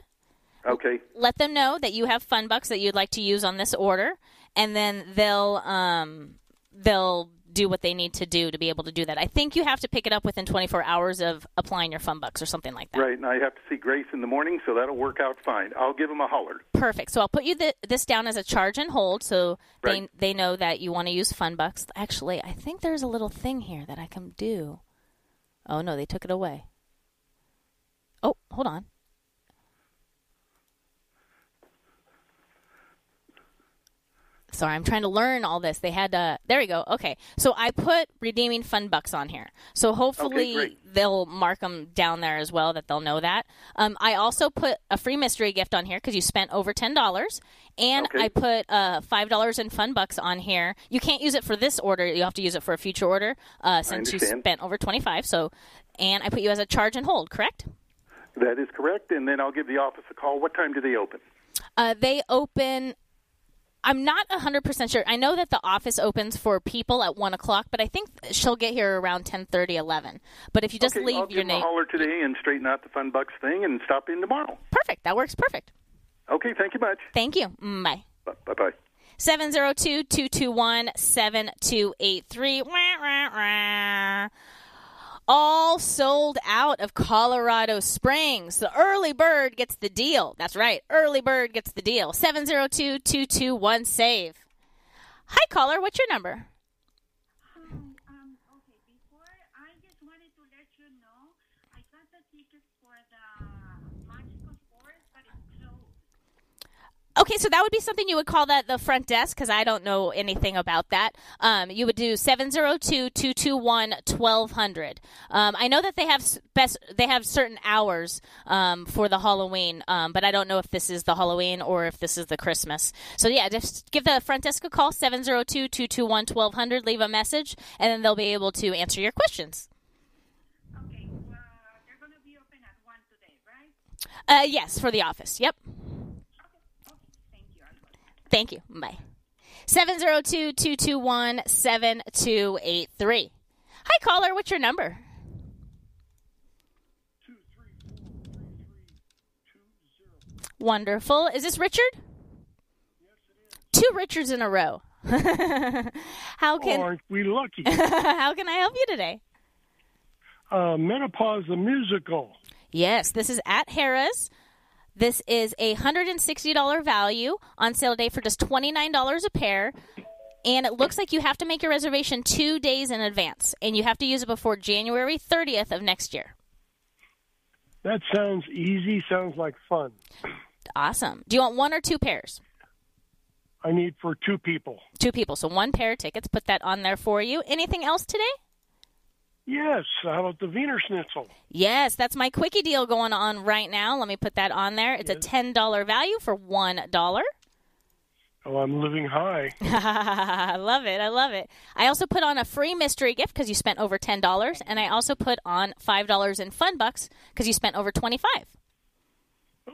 Okay. 0.66 0.98
Let 1.14 1.38
them 1.38 1.54
know 1.54 1.78
that 1.80 1.92
you 1.92 2.06
have 2.06 2.22
fun 2.22 2.48
bucks 2.48 2.68
that 2.70 2.80
you'd 2.80 2.94
like 2.94 3.10
to 3.10 3.20
use 3.20 3.44
on 3.44 3.56
this 3.56 3.72
order, 3.72 4.12
and 4.56 4.74
then 4.74 5.04
they'll 5.14 5.62
um, 5.64 6.34
they'll 6.72 7.30
do 7.52 7.68
what 7.68 7.80
they 7.82 7.94
need 7.94 8.12
to 8.14 8.26
do 8.26 8.50
to 8.50 8.58
be 8.58 8.68
able 8.68 8.82
to 8.84 8.92
do 8.92 9.04
that. 9.06 9.16
I 9.16 9.26
think 9.26 9.54
you 9.56 9.64
have 9.64 9.80
to 9.80 9.88
pick 9.88 10.06
it 10.06 10.12
up 10.12 10.24
within 10.26 10.44
24 10.44 10.82
hours 10.84 11.20
of 11.22 11.46
applying 11.56 11.92
your 11.92 12.00
fun 12.00 12.18
bucks 12.20 12.42
or 12.42 12.46
something 12.46 12.74
like 12.74 12.90
that. 12.92 12.98
Right, 13.00 13.16
and 13.16 13.24
I 13.24 13.38
have 13.38 13.54
to 13.54 13.60
see 13.70 13.76
Grace 13.76 14.04
in 14.12 14.20
the 14.20 14.26
morning, 14.26 14.58
so 14.66 14.74
that'll 14.74 14.96
work 14.96 15.20
out 15.20 15.36
fine. 15.42 15.70
I'll 15.78 15.94
give 15.94 16.08
them 16.10 16.20
a 16.20 16.26
holler. 16.26 16.60
Perfect. 16.74 17.12
So 17.12 17.20
I'll 17.22 17.28
put 17.28 17.44
you 17.44 17.54
th- 17.54 17.76
this 17.88 18.04
down 18.04 18.26
as 18.26 18.36
a 18.36 18.42
charge 18.42 18.76
and 18.76 18.90
hold, 18.90 19.22
so 19.22 19.58
Right. 19.84 20.10
they 20.18 20.28
they 20.28 20.34
know 20.34 20.56
that 20.56 20.80
you 20.80 20.90
want 20.92 21.06
to 21.06 21.14
use 21.14 21.32
fun 21.32 21.54
bucks. 21.54 21.86
Actually, 21.94 22.42
I 22.42 22.52
think 22.52 22.80
there's 22.80 23.02
a 23.02 23.06
little 23.06 23.28
thing 23.30 23.60
here 23.62 23.84
that 23.86 24.00
I 24.00 24.06
can 24.08 24.30
do. 24.36 24.80
Oh 25.68 25.80
no, 25.80 25.94
they 25.96 26.06
took 26.06 26.24
it 26.24 26.30
away. 26.30 26.64
Oh, 28.26 28.36
hold 28.50 28.66
on. 28.66 28.86
Sorry, 34.52 34.74
I'm 34.74 34.84
trying 34.84 35.02
to 35.02 35.08
learn 35.08 35.44
all 35.44 35.60
this. 35.60 35.80
They 35.80 35.90
had 35.90 36.14
uh 36.14 36.38
there 36.46 36.58
we 36.58 36.66
go. 36.66 36.82
Okay. 36.88 37.16
So 37.36 37.52
I 37.58 37.70
put 37.72 38.08
redeeming 38.20 38.62
fun 38.62 38.88
bucks 38.88 39.12
on 39.12 39.28
here. 39.28 39.50
So 39.74 39.92
hopefully 39.92 40.54
great. 40.54 40.94
they'll 40.94 41.26
mark 41.26 41.58
them 41.60 41.88
down 41.94 42.20
there 42.22 42.38
as 42.38 42.50
well 42.50 42.72
that 42.72 42.88
they'll 42.88 43.02
know 43.02 43.20
that. 43.20 43.44
Um, 43.76 43.98
I 44.00 44.14
also 44.14 44.48
put 44.48 44.78
a 44.90 44.96
free 44.96 45.16
mystery 45.16 45.52
gift 45.52 45.74
on 45.74 45.84
here 45.84 45.98
because 45.98 46.14
you 46.14 46.22
spent 46.22 46.50
over 46.52 46.72
$10 46.72 47.40
and 47.76 48.06
Okay. 48.06 48.18
I 48.24 48.28
put 48.28 48.64
uh, 48.70 49.02
$5 49.02 49.58
in 49.58 49.68
fun 49.68 49.92
bucks 49.92 50.18
on 50.18 50.38
here. 50.38 50.74
You 50.88 51.00
can't 51.00 51.20
use 51.20 51.34
it 51.34 51.44
for 51.44 51.54
this 51.56 51.78
order. 51.78 52.06
You 52.06 52.22
have 52.22 52.34
to 52.34 52.42
use 52.42 52.54
it 52.54 52.62
for 52.62 52.72
a 52.72 52.78
future 52.78 53.06
order 53.06 53.36
uh, 53.60 53.82
since 53.82 54.10
you 54.12 54.18
spent 54.18 54.62
over 54.62 54.78
25 54.78 55.26
So 55.26 55.50
and 55.98 56.22
I 56.22 56.30
put 56.30 56.40
you 56.40 56.48
as 56.50 56.58
a 56.58 56.66
charge 56.66 56.96
and 56.96 57.04
hold, 57.04 57.28
correct? 57.28 57.66
That 58.36 58.58
is 58.58 58.68
correct, 58.74 59.10
and 59.10 59.26
then 59.26 59.40
I'll 59.40 59.52
give 59.52 59.66
the 59.66 59.78
office 59.78 60.04
a 60.10 60.14
call. 60.14 60.40
What 60.40 60.54
time 60.54 60.72
do 60.72 60.80
they 60.80 60.94
open? 60.96 61.20
Uh, 61.76 61.94
they 61.98 62.22
open. 62.28 62.94
I'm 63.82 64.04
not 64.04 64.28
100% 64.28 64.90
sure. 64.90 65.04
I 65.06 65.16
know 65.16 65.36
that 65.36 65.50
the 65.50 65.60
office 65.62 65.98
opens 65.98 66.36
for 66.36 66.58
people 66.60 67.02
at 67.04 67.16
1 67.16 67.34
o'clock, 67.34 67.66
but 67.70 67.80
I 67.80 67.86
think 67.86 68.08
she'll 68.32 68.56
get 68.56 68.74
here 68.74 69.00
around 69.00 69.24
10:30, 69.24 69.76
11. 69.76 70.20
But 70.52 70.64
if 70.64 70.72
you 70.74 70.80
just 70.80 70.96
okay, 70.96 71.04
leave 71.04 71.16
I'll 71.16 71.30
your 71.30 71.44
name. 71.44 71.62
a 71.62 71.64
holler 71.64 71.84
today 71.84 72.20
and 72.22 72.36
straighten 72.40 72.66
out 72.66 72.82
the 72.82 72.88
fun 72.88 73.10
bucks 73.10 73.32
thing 73.40 73.64
and 73.64 73.80
stop 73.84 74.08
in 74.08 74.20
tomorrow. 74.20 74.58
Perfect. 74.72 75.04
That 75.04 75.14
works 75.16 75.34
perfect. 75.34 75.70
Okay, 76.30 76.52
thank 76.58 76.74
you 76.74 76.80
much. 76.80 76.98
Thank 77.14 77.36
you. 77.36 77.48
Mm, 77.62 77.84
Bye. 77.84 78.04
Bye 78.24 78.54
bye. 78.54 78.70
702 79.18 80.02
221 80.02 80.90
7283. 80.96 82.62
All 85.28 85.80
sold 85.80 86.38
out 86.46 86.80
of 86.80 86.94
Colorado 86.94 87.80
Springs. 87.80 88.58
The 88.58 88.72
early 88.78 89.12
bird 89.12 89.56
gets 89.56 89.74
the 89.74 89.88
deal. 89.88 90.36
That's 90.38 90.54
right. 90.54 90.82
Early 90.88 91.20
bird 91.20 91.52
gets 91.52 91.72
the 91.72 91.82
deal. 91.82 92.12
702 92.12 93.00
221 93.00 93.84
SAVE. 93.84 94.34
Hi, 95.26 95.44
caller. 95.50 95.80
What's 95.80 95.98
your 95.98 96.08
number? 96.08 96.46
Okay, 107.18 107.38
so 107.38 107.48
that 107.48 107.62
would 107.62 107.72
be 107.72 107.80
something 107.80 108.06
you 108.08 108.16
would 108.16 108.26
call 108.26 108.44
that 108.46 108.66
the 108.66 108.76
front 108.76 109.06
desk 109.06 109.34
because 109.34 109.48
I 109.48 109.64
don't 109.64 109.82
know 109.82 110.10
anything 110.10 110.54
about 110.54 110.90
that. 110.90 111.12
Um, 111.40 111.70
you 111.70 111.86
would 111.86 111.96
do 111.96 112.12
702-221-1200. 112.12 114.98
Um, 115.30 115.56
I 115.58 115.68
know 115.68 115.80
that 115.80 115.96
they 115.96 116.04
have 116.04 116.22
best 116.52 116.76
they 116.94 117.06
have 117.06 117.24
certain 117.24 117.58
hours 117.64 118.20
um, 118.46 118.84
for 118.84 119.08
the 119.08 119.20
Halloween, 119.20 119.82
um, 119.88 120.12
but 120.12 120.24
I 120.24 120.30
don't 120.30 120.46
know 120.46 120.58
if 120.58 120.68
this 120.68 120.90
is 120.90 121.04
the 121.04 121.14
Halloween 121.14 121.62
or 121.62 121.86
if 121.86 121.98
this 121.98 122.18
is 122.18 122.26
the 122.26 122.36
Christmas. 122.36 122.92
So 123.16 123.28
yeah, 123.28 123.48
just 123.48 123.90
give 123.90 124.04
the 124.04 124.20
front 124.20 124.42
desk 124.42 124.62
a 124.64 124.70
call 124.70 124.92
702-221-1200, 124.92 126.84
leave 126.84 127.00
a 127.00 127.08
message, 127.08 127.56
and 127.78 127.90
then 127.90 128.02
they'll 128.02 128.14
be 128.14 128.34
able 128.34 128.52
to 128.52 128.74
answer 128.74 129.00
your 129.00 129.12
questions. 129.12 129.70
Okay, 130.84 131.08
well, 131.30 131.38
they're 131.86 131.96
going 131.98 132.12
to 132.12 132.20
be 132.22 132.36
open 132.36 132.58
at 132.62 132.76
1 132.84 132.94
today, 133.08 133.38
right? 133.48 133.72
Uh, 134.28 134.44
yes, 134.44 134.78
for 134.78 134.90
the 134.90 135.00
office. 135.00 135.40
Yep. 135.40 135.56
Thank 138.30 138.52
you. 138.52 138.60
Bye. 138.68 138.98
702 139.66 140.52
221 140.52 141.42
7283. 141.46 143.30
Hi, 143.84 143.98
caller. 144.02 144.34
What's 144.34 144.50
your 144.50 144.60
number? 144.60 144.98
Wonderful. 150.58 151.28
Is 151.34 151.42
this 151.42 151.58
Richard? 151.58 151.82
Yes, 151.94 152.00
Two 153.72 153.90
Richards 153.94 154.30
in 154.30 154.42
a 154.42 154.48
row. 154.48 154.82
How 155.04 156.58
can 156.58 156.80
Aren't 156.80 157.00
we 157.08 157.22
lucky? 157.24 157.62
How 157.66 158.34
can 158.34 158.48
I 158.48 158.54
help 158.54 158.74
you 158.74 158.84
today? 158.88 159.20
uh, 160.50 160.76
Menopause 160.76 161.44
the 161.48 161.56
musical. 161.56 162.32
Yes, 162.72 163.12
this 163.12 163.30
is 163.30 163.40
at 163.46 163.68
Harrah's. 163.68 164.30
This 164.98 165.20
is 165.26 165.54
a 165.58 165.74
$160 165.74 166.82
value 166.82 167.36
on 167.58 167.74
sale 167.74 167.92
today 167.92 168.08
for 168.08 168.22
just 168.22 168.40
$29 168.40 169.26
a 169.26 169.30
pair. 169.30 169.72
And 170.42 170.64
it 170.64 170.72
looks 170.72 170.96
like 170.96 171.12
you 171.12 171.20
have 171.20 171.36
to 171.38 171.44
make 171.44 171.62
your 171.62 171.70
reservation 171.70 172.22
two 172.22 172.58
days 172.58 172.90
in 172.90 173.02
advance. 173.02 173.54
And 173.60 173.76
you 173.76 173.82
have 173.82 173.98
to 173.98 174.06
use 174.06 174.22
it 174.22 174.26
before 174.26 174.56
January 174.56 175.18
30th 175.18 175.70
of 175.70 175.82
next 175.82 176.14
year. 176.14 176.34
That 177.82 178.00
sounds 178.14 178.44
easy. 178.48 179.04
Sounds 179.10 179.36
like 179.36 179.54
fun. 179.68 179.92
Awesome. 180.74 181.24
Do 181.28 181.36
you 181.36 181.42
want 181.42 181.56
one 181.56 181.74
or 181.74 181.82
two 181.82 181.98
pairs? 181.98 182.40
I 183.62 183.72
need 183.72 183.96
for 184.00 184.14
two 184.14 184.38
people. 184.38 184.80
Two 184.98 185.12
people. 185.12 185.36
So 185.36 185.46
one 185.46 185.72
pair 185.72 185.92
of 185.92 185.98
tickets. 185.98 186.26
Put 186.26 186.46
that 186.46 186.62
on 186.62 186.82
there 186.82 186.96
for 186.96 187.20
you. 187.20 187.42
Anything 187.46 187.84
else 187.84 188.06
today? 188.06 188.24
Yes. 189.46 189.84
How 190.02 190.20
about 190.26 190.40
the 190.40 190.48
Wiener 190.48 190.78
Schnitzel? 190.84 191.28
Yes, 191.50 191.94
that's 191.94 192.16
my 192.16 192.30
quickie 192.30 192.62
deal 192.62 192.84
going 192.84 193.12
on 193.12 193.44
right 193.44 193.70
now. 193.70 193.96
Let 193.96 194.08
me 194.08 194.16
put 194.16 194.34
that 194.34 194.50
on 194.50 194.74
there. 194.74 194.94
It's 194.94 195.08
a 195.10 195.14
$10 195.16 195.86
value 195.86 196.18
for 196.20 196.36
$1. 196.36 197.22
Oh, 198.48 198.58
I'm 198.58 198.80
living 198.80 199.06
high. 199.06 199.50
I 199.60 200.56
love 200.56 200.84
it. 200.86 201.00
I 201.00 201.08
love 201.08 201.32
it. 201.32 201.48
I 201.74 201.86
also 201.88 202.06
put 202.06 202.22
on 202.22 202.38
a 202.38 202.44
free 202.44 202.74
mystery 202.74 203.14
gift 203.14 203.34
because 203.34 203.48
you 203.48 203.54
spent 203.54 203.78
over 203.78 203.98
$10. 203.98 204.62
And 204.66 204.78
I 204.78 204.88
also 204.88 205.14
put 205.14 205.38
on 205.44 205.74
$5 205.84 206.40
in 206.40 206.50
fun 206.50 206.76
bucks 206.76 207.08
because 207.32 207.46
you 207.46 207.52
spent 207.52 207.76
over 207.76 207.90
25 207.90 208.30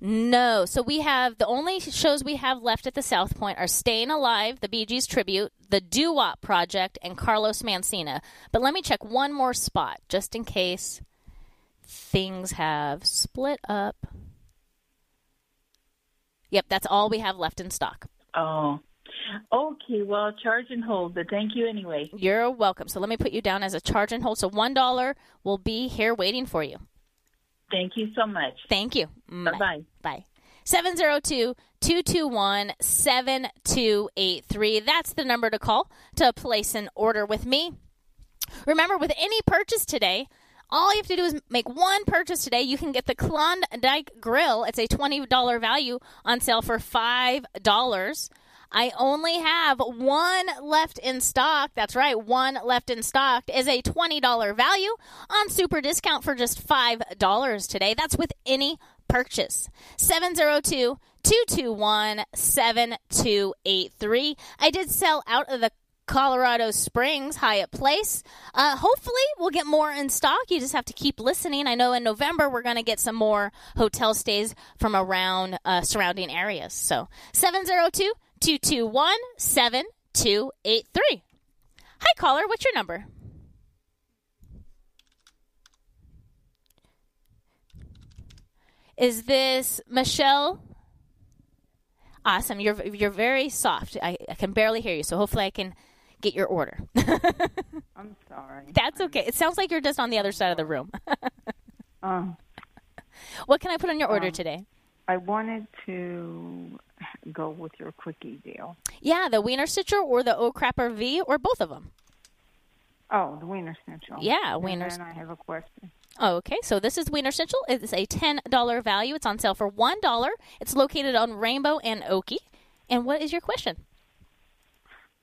No. 0.00 0.64
So 0.64 0.82
we 0.82 1.00
have 1.00 1.38
the 1.38 1.46
only 1.46 1.80
shows 1.80 2.22
we 2.22 2.36
have 2.36 2.62
left 2.62 2.86
at 2.86 2.94
the 2.94 3.02
South 3.02 3.36
Point 3.36 3.58
are 3.58 3.66
Staying 3.66 4.10
Alive, 4.10 4.60
the 4.60 4.68
Bee 4.68 4.86
Gees 4.86 5.06
tribute, 5.06 5.52
the 5.68 5.80
Doo 5.80 6.12
Wop 6.12 6.40
Project, 6.40 6.98
and 7.02 7.16
Carlos 7.16 7.62
Mencia. 7.62 8.20
But 8.52 8.62
let 8.62 8.74
me 8.74 8.82
check 8.82 9.04
one 9.04 9.32
more 9.32 9.54
spot 9.54 10.00
just 10.08 10.34
in 10.34 10.44
case 10.44 11.00
things 11.82 12.52
have 12.52 13.04
split 13.06 13.60
up. 13.68 13.96
Yep, 16.50 16.66
that's 16.68 16.86
all 16.86 17.08
we 17.08 17.18
have 17.18 17.36
left 17.36 17.60
in 17.60 17.70
stock. 17.70 18.06
Oh. 18.34 18.80
Okay, 19.52 20.02
well, 20.02 20.32
charge 20.42 20.66
and 20.70 20.82
hold, 20.82 21.14
but 21.14 21.28
thank 21.28 21.54
you 21.54 21.68
anyway. 21.68 22.10
You're 22.16 22.50
welcome. 22.50 22.88
So 22.88 22.98
let 22.98 23.10
me 23.10 23.16
put 23.16 23.32
you 23.32 23.42
down 23.42 23.62
as 23.62 23.74
a 23.74 23.80
charge 23.80 24.12
and 24.12 24.22
hold. 24.22 24.38
So 24.38 24.48
$1 24.48 25.14
will 25.44 25.58
be 25.58 25.88
here 25.88 26.14
waiting 26.14 26.46
for 26.46 26.62
you. 26.62 26.78
Thank 27.70 27.92
you 27.96 28.08
so 28.16 28.26
much. 28.26 28.54
Thank 28.70 28.94
you. 28.94 29.08
Bye-bye. 29.28 29.82
Bye. 30.00 30.24
702 30.64 31.54
221 31.80 32.72
7283. 32.80 34.80
That's 34.80 35.12
the 35.12 35.24
number 35.24 35.50
to 35.50 35.58
call 35.58 35.90
to 36.16 36.32
place 36.32 36.74
an 36.74 36.88
order 36.94 37.24
with 37.24 37.46
me. 37.46 37.72
Remember, 38.66 38.96
with 38.96 39.12
any 39.18 39.40
purchase 39.46 39.84
today, 39.84 40.26
all 40.70 40.92
you 40.92 40.98
have 40.98 41.06
to 41.06 41.16
do 41.16 41.24
is 41.24 41.40
make 41.48 41.68
one 41.68 42.04
purchase 42.04 42.44
today. 42.44 42.62
You 42.62 42.76
can 42.76 42.92
get 42.92 43.06
the 43.06 43.14
Klondike 43.14 44.12
Grill. 44.20 44.64
It's 44.64 44.78
a 44.78 44.86
$20 44.86 45.60
value 45.60 45.98
on 46.24 46.40
sale 46.40 46.62
for 46.62 46.78
$5. 46.78 48.30
I 48.70 48.92
only 48.98 49.38
have 49.38 49.78
one 49.78 50.46
left 50.62 50.98
in 50.98 51.22
stock. 51.22 51.70
That's 51.74 51.96
right, 51.96 52.18
one 52.18 52.58
left 52.62 52.90
in 52.90 53.02
stock 53.02 53.44
is 53.52 53.66
a 53.66 53.80
$20 53.80 54.54
value 54.54 54.94
on 55.30 55.48
super 55.48 55.80
discount 55.80 56.22
for 56.22 56.34
just 56.34 56.66
$5 56.66 57.68
today. 57.68 57.94
That's 57.96 58.18
with 58.18 58.32
any 58.44 58.78
purchase. 59.08 59.70
702 59.96 60.98
221 61.22 62.24
7283. 62.34 64.36
I 64.58 64.70
did 64.70 64.90
sell 64.90 65.22
out 65.26 65.52
of 65.52 65.60
the 65.60 65.70
Colorado 66.08 66.70
Springs 66.70 67.36
Hyatt 67.36 67.70
Place. 67.70 68.24
Uh, 68.54 68.76
hopefully, 68.76 69.14
we'll 69.38 69.50
get 69.50 69.66
more 69.66 69.92
in 69.92 70.08
stock. 70.08 70.40
You 70.48 70.58
just 70.58 70.72
have 70.72 70.86
to 70.86 70.92
keep 70.92 71.20
listening. 71.20 71.66
I 71.66 71.74
know 71.74 71.92
in 71.92 72.02
November 72.02 72.48
we're 72.48 72.62
going 72.62 72.76
to 72.76 72.82
get 72.82 72.98
some 72.98 73.14
more 73.14 73.52
hotel 73.76 74.14
stays 74.14 74.54
from 74.78 74.96
around 74.96 75.58
uh, 75.64 75.82
surrounding 75.82 76.30
areas. 76.30 76.72
So 76.72 77.08
702 77.34 78.12
221 78.40 79.16
7283. 79.36 81.22
Hi, 82.00 82.06
caller. 82.16 82.42
What's 82.46 82.64
your 82.64 82.74
number? 82.74 83.04
Is 88.96 89.24
this 89.24 89.80
Michelle? 89.88 90.60
Awesome. 92.24 92.60
You're 92.60 92.84
you're 92.86 93.10
very 93.10 93.48
soft. 93.48 93.96
I, 94.02 94.16
I 94.28 94.34
can 94.34 94.52
barely 94.52 94.80
hear 94.80 94.94
you, 94.94 95.02
so 95.02 95.16
hopefully 95.16 95.44
I 95.44 95.50
can 95.50 95.74
get 96.20 96.34
your 96.34 96.46
order. 96.46 96.78
I'm 97.96 98.16
sorry. 98.28 98.64
That's 98.74 99.00
okay. 99.00 99.24
It 99.26 99.34
sounds 99.34 99.56
like 99.56 99.70
you're 99.70 99.80
just 99.80 99.98
on 100.00 100.10
the 100.10 100.18
other 100.18 100.32
side 100.32 100.50
of 100.50 100.56
the 100.56 100.66
room. 100.66 100.90
Um, 102.02 102.36
what 103.46 103.60
can 103.60 103.70
I 103.70 103.76
put 103.76 103.88
on 103.90 103.98
your 103.98 104.08
order 104.08 104.26
Um, 104.26 104.32
today? 104.32 104.64
I 105.06 105.16
wanted 105.16 105.66
to 105.86 106.78
go 107.32 107.48
with 107.50 107.72
your 107.78 107.92
quickie 107.92 108.40
deal. 108.44 108.76
Yeah, 109.00 109.28
the 109.30 109.40
Wiener 109.40 109.66
Schnitzel 109.66 110.04
or 110.06 110.22
the 110.22 110.36
O 110.36 110.52
Crapper 110.52 110.92
V 110.94 111.20
or 111.22 111.38
both 111.38 111.60
of 111.60 111.70
them. 111.70 111.92
Oh, 113.10 113.36
the 113.40 113.46
Wiener 113.46 113.74
Schnitzel. 113.84 114.18
Yeah, 114.20 114.54
And 114.54 114.62
Wiener- 114.62 114.90
then 114.90 115.00
I 115.00 115.12
have 115.12 115.30
a 115.30 115.36
question. 115.36 115.90
Okay, 116.20 116.58
so 116.62 116.80
this 116.80 116.98
is 116.98 117.10
Wiener 117.10 117.30
Schnitzel. 117.30 117.60
It's 117.68 117.92
a 117.92 118.04
$10 118.04 118.82
value. 118.82 119.14
It's 119.14 119.26
on 119.26 119.38
sale 119.38 119.54
for 119.54 119.70
$1. 119.70 120.28
It's 120.60 120.74
located 120.74 121.14
on 121.14 121.32
Rainbow 121.32 121.78
and 121.78 122.02
Oakey. 122.08 122.38
And 122.90 123.04
what 123.04 123.22
is 123.22 123.30
your 123.30 123.40
question? 123.40 123.76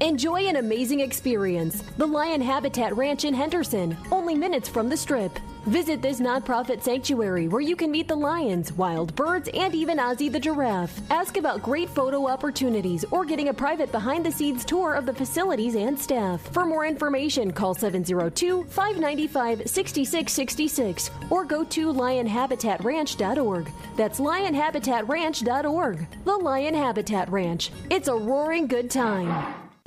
Enjoy 0.00 0.46
an 0.46 0.54
amazing 0.56 1.00
experience. 1.00 1.82
The 1.96 2.06
Lion 2.06 2.40
Habitat 2.40 2.96
Ranch 2.96 3.24
in 3.24 3.34
Henderson, 3.34 3.96
only 4.12 4.36
minutes 4.36 4.68
from 4.68 4.88
the 4.88 4.96
strip. 4.96 5.36
Visit 5.66 6.00
this 6.00 6.20
nonprofit 6.20 6.84
sanctuary 6.84 7.48
where 7.48 7.60
you 7.60 7.74
can 7.74 7.90
meet 7.90 8.06
the 8.06 8.14
lions, 8.14 8.72
wild 8.72 9.12
birds, 9.16 9.48
and 9.52 9.74
even 9.74 9.98
Ozzy 9.98 10.30
the 10.30 10.38
giraffe. 10.38 11.00
Ask 11.10 11.36
about 11.36 11.62
great 11.62 11.90
photo 11.90 12.28
opportunities 12.28 13.04
or 13.10 13.24
getting 13.24 13.48
a 13.48 13.52
private 13.52 13.90
behind 13.90 14.24
the 14.24 14.30
scenes 14.30 14.64
tour 14.64 14.94
of 14.94 15.04
the 15.04 15.12
facilities 15.12 15.74
and 15.74 15.98
staff. 15.98 16.42
For 16.52 16.64
more 16.64 16.86
information, 16.86 17.50
call 17.50 17.74
702 17.74 18.66
595 18.66 19.68
6666 19.68 21.10
or 21.28 21.44
go 21.44 21.64
to 21.64 21.92
lionhabitatranch.org. 21.92 23.72
That's 23.96 24.20
lionhabitatranch.org. 24.20 26.06
The 26.24 26.36
Lion 26.36 26.74
Habitat 26.74 27.28
Ranch. 27.30 27.72
It's 27.90 28.06
a 28.06 28.14
roaring 28.14 28.68
good 28.68 28.92
time. 28.92 29.67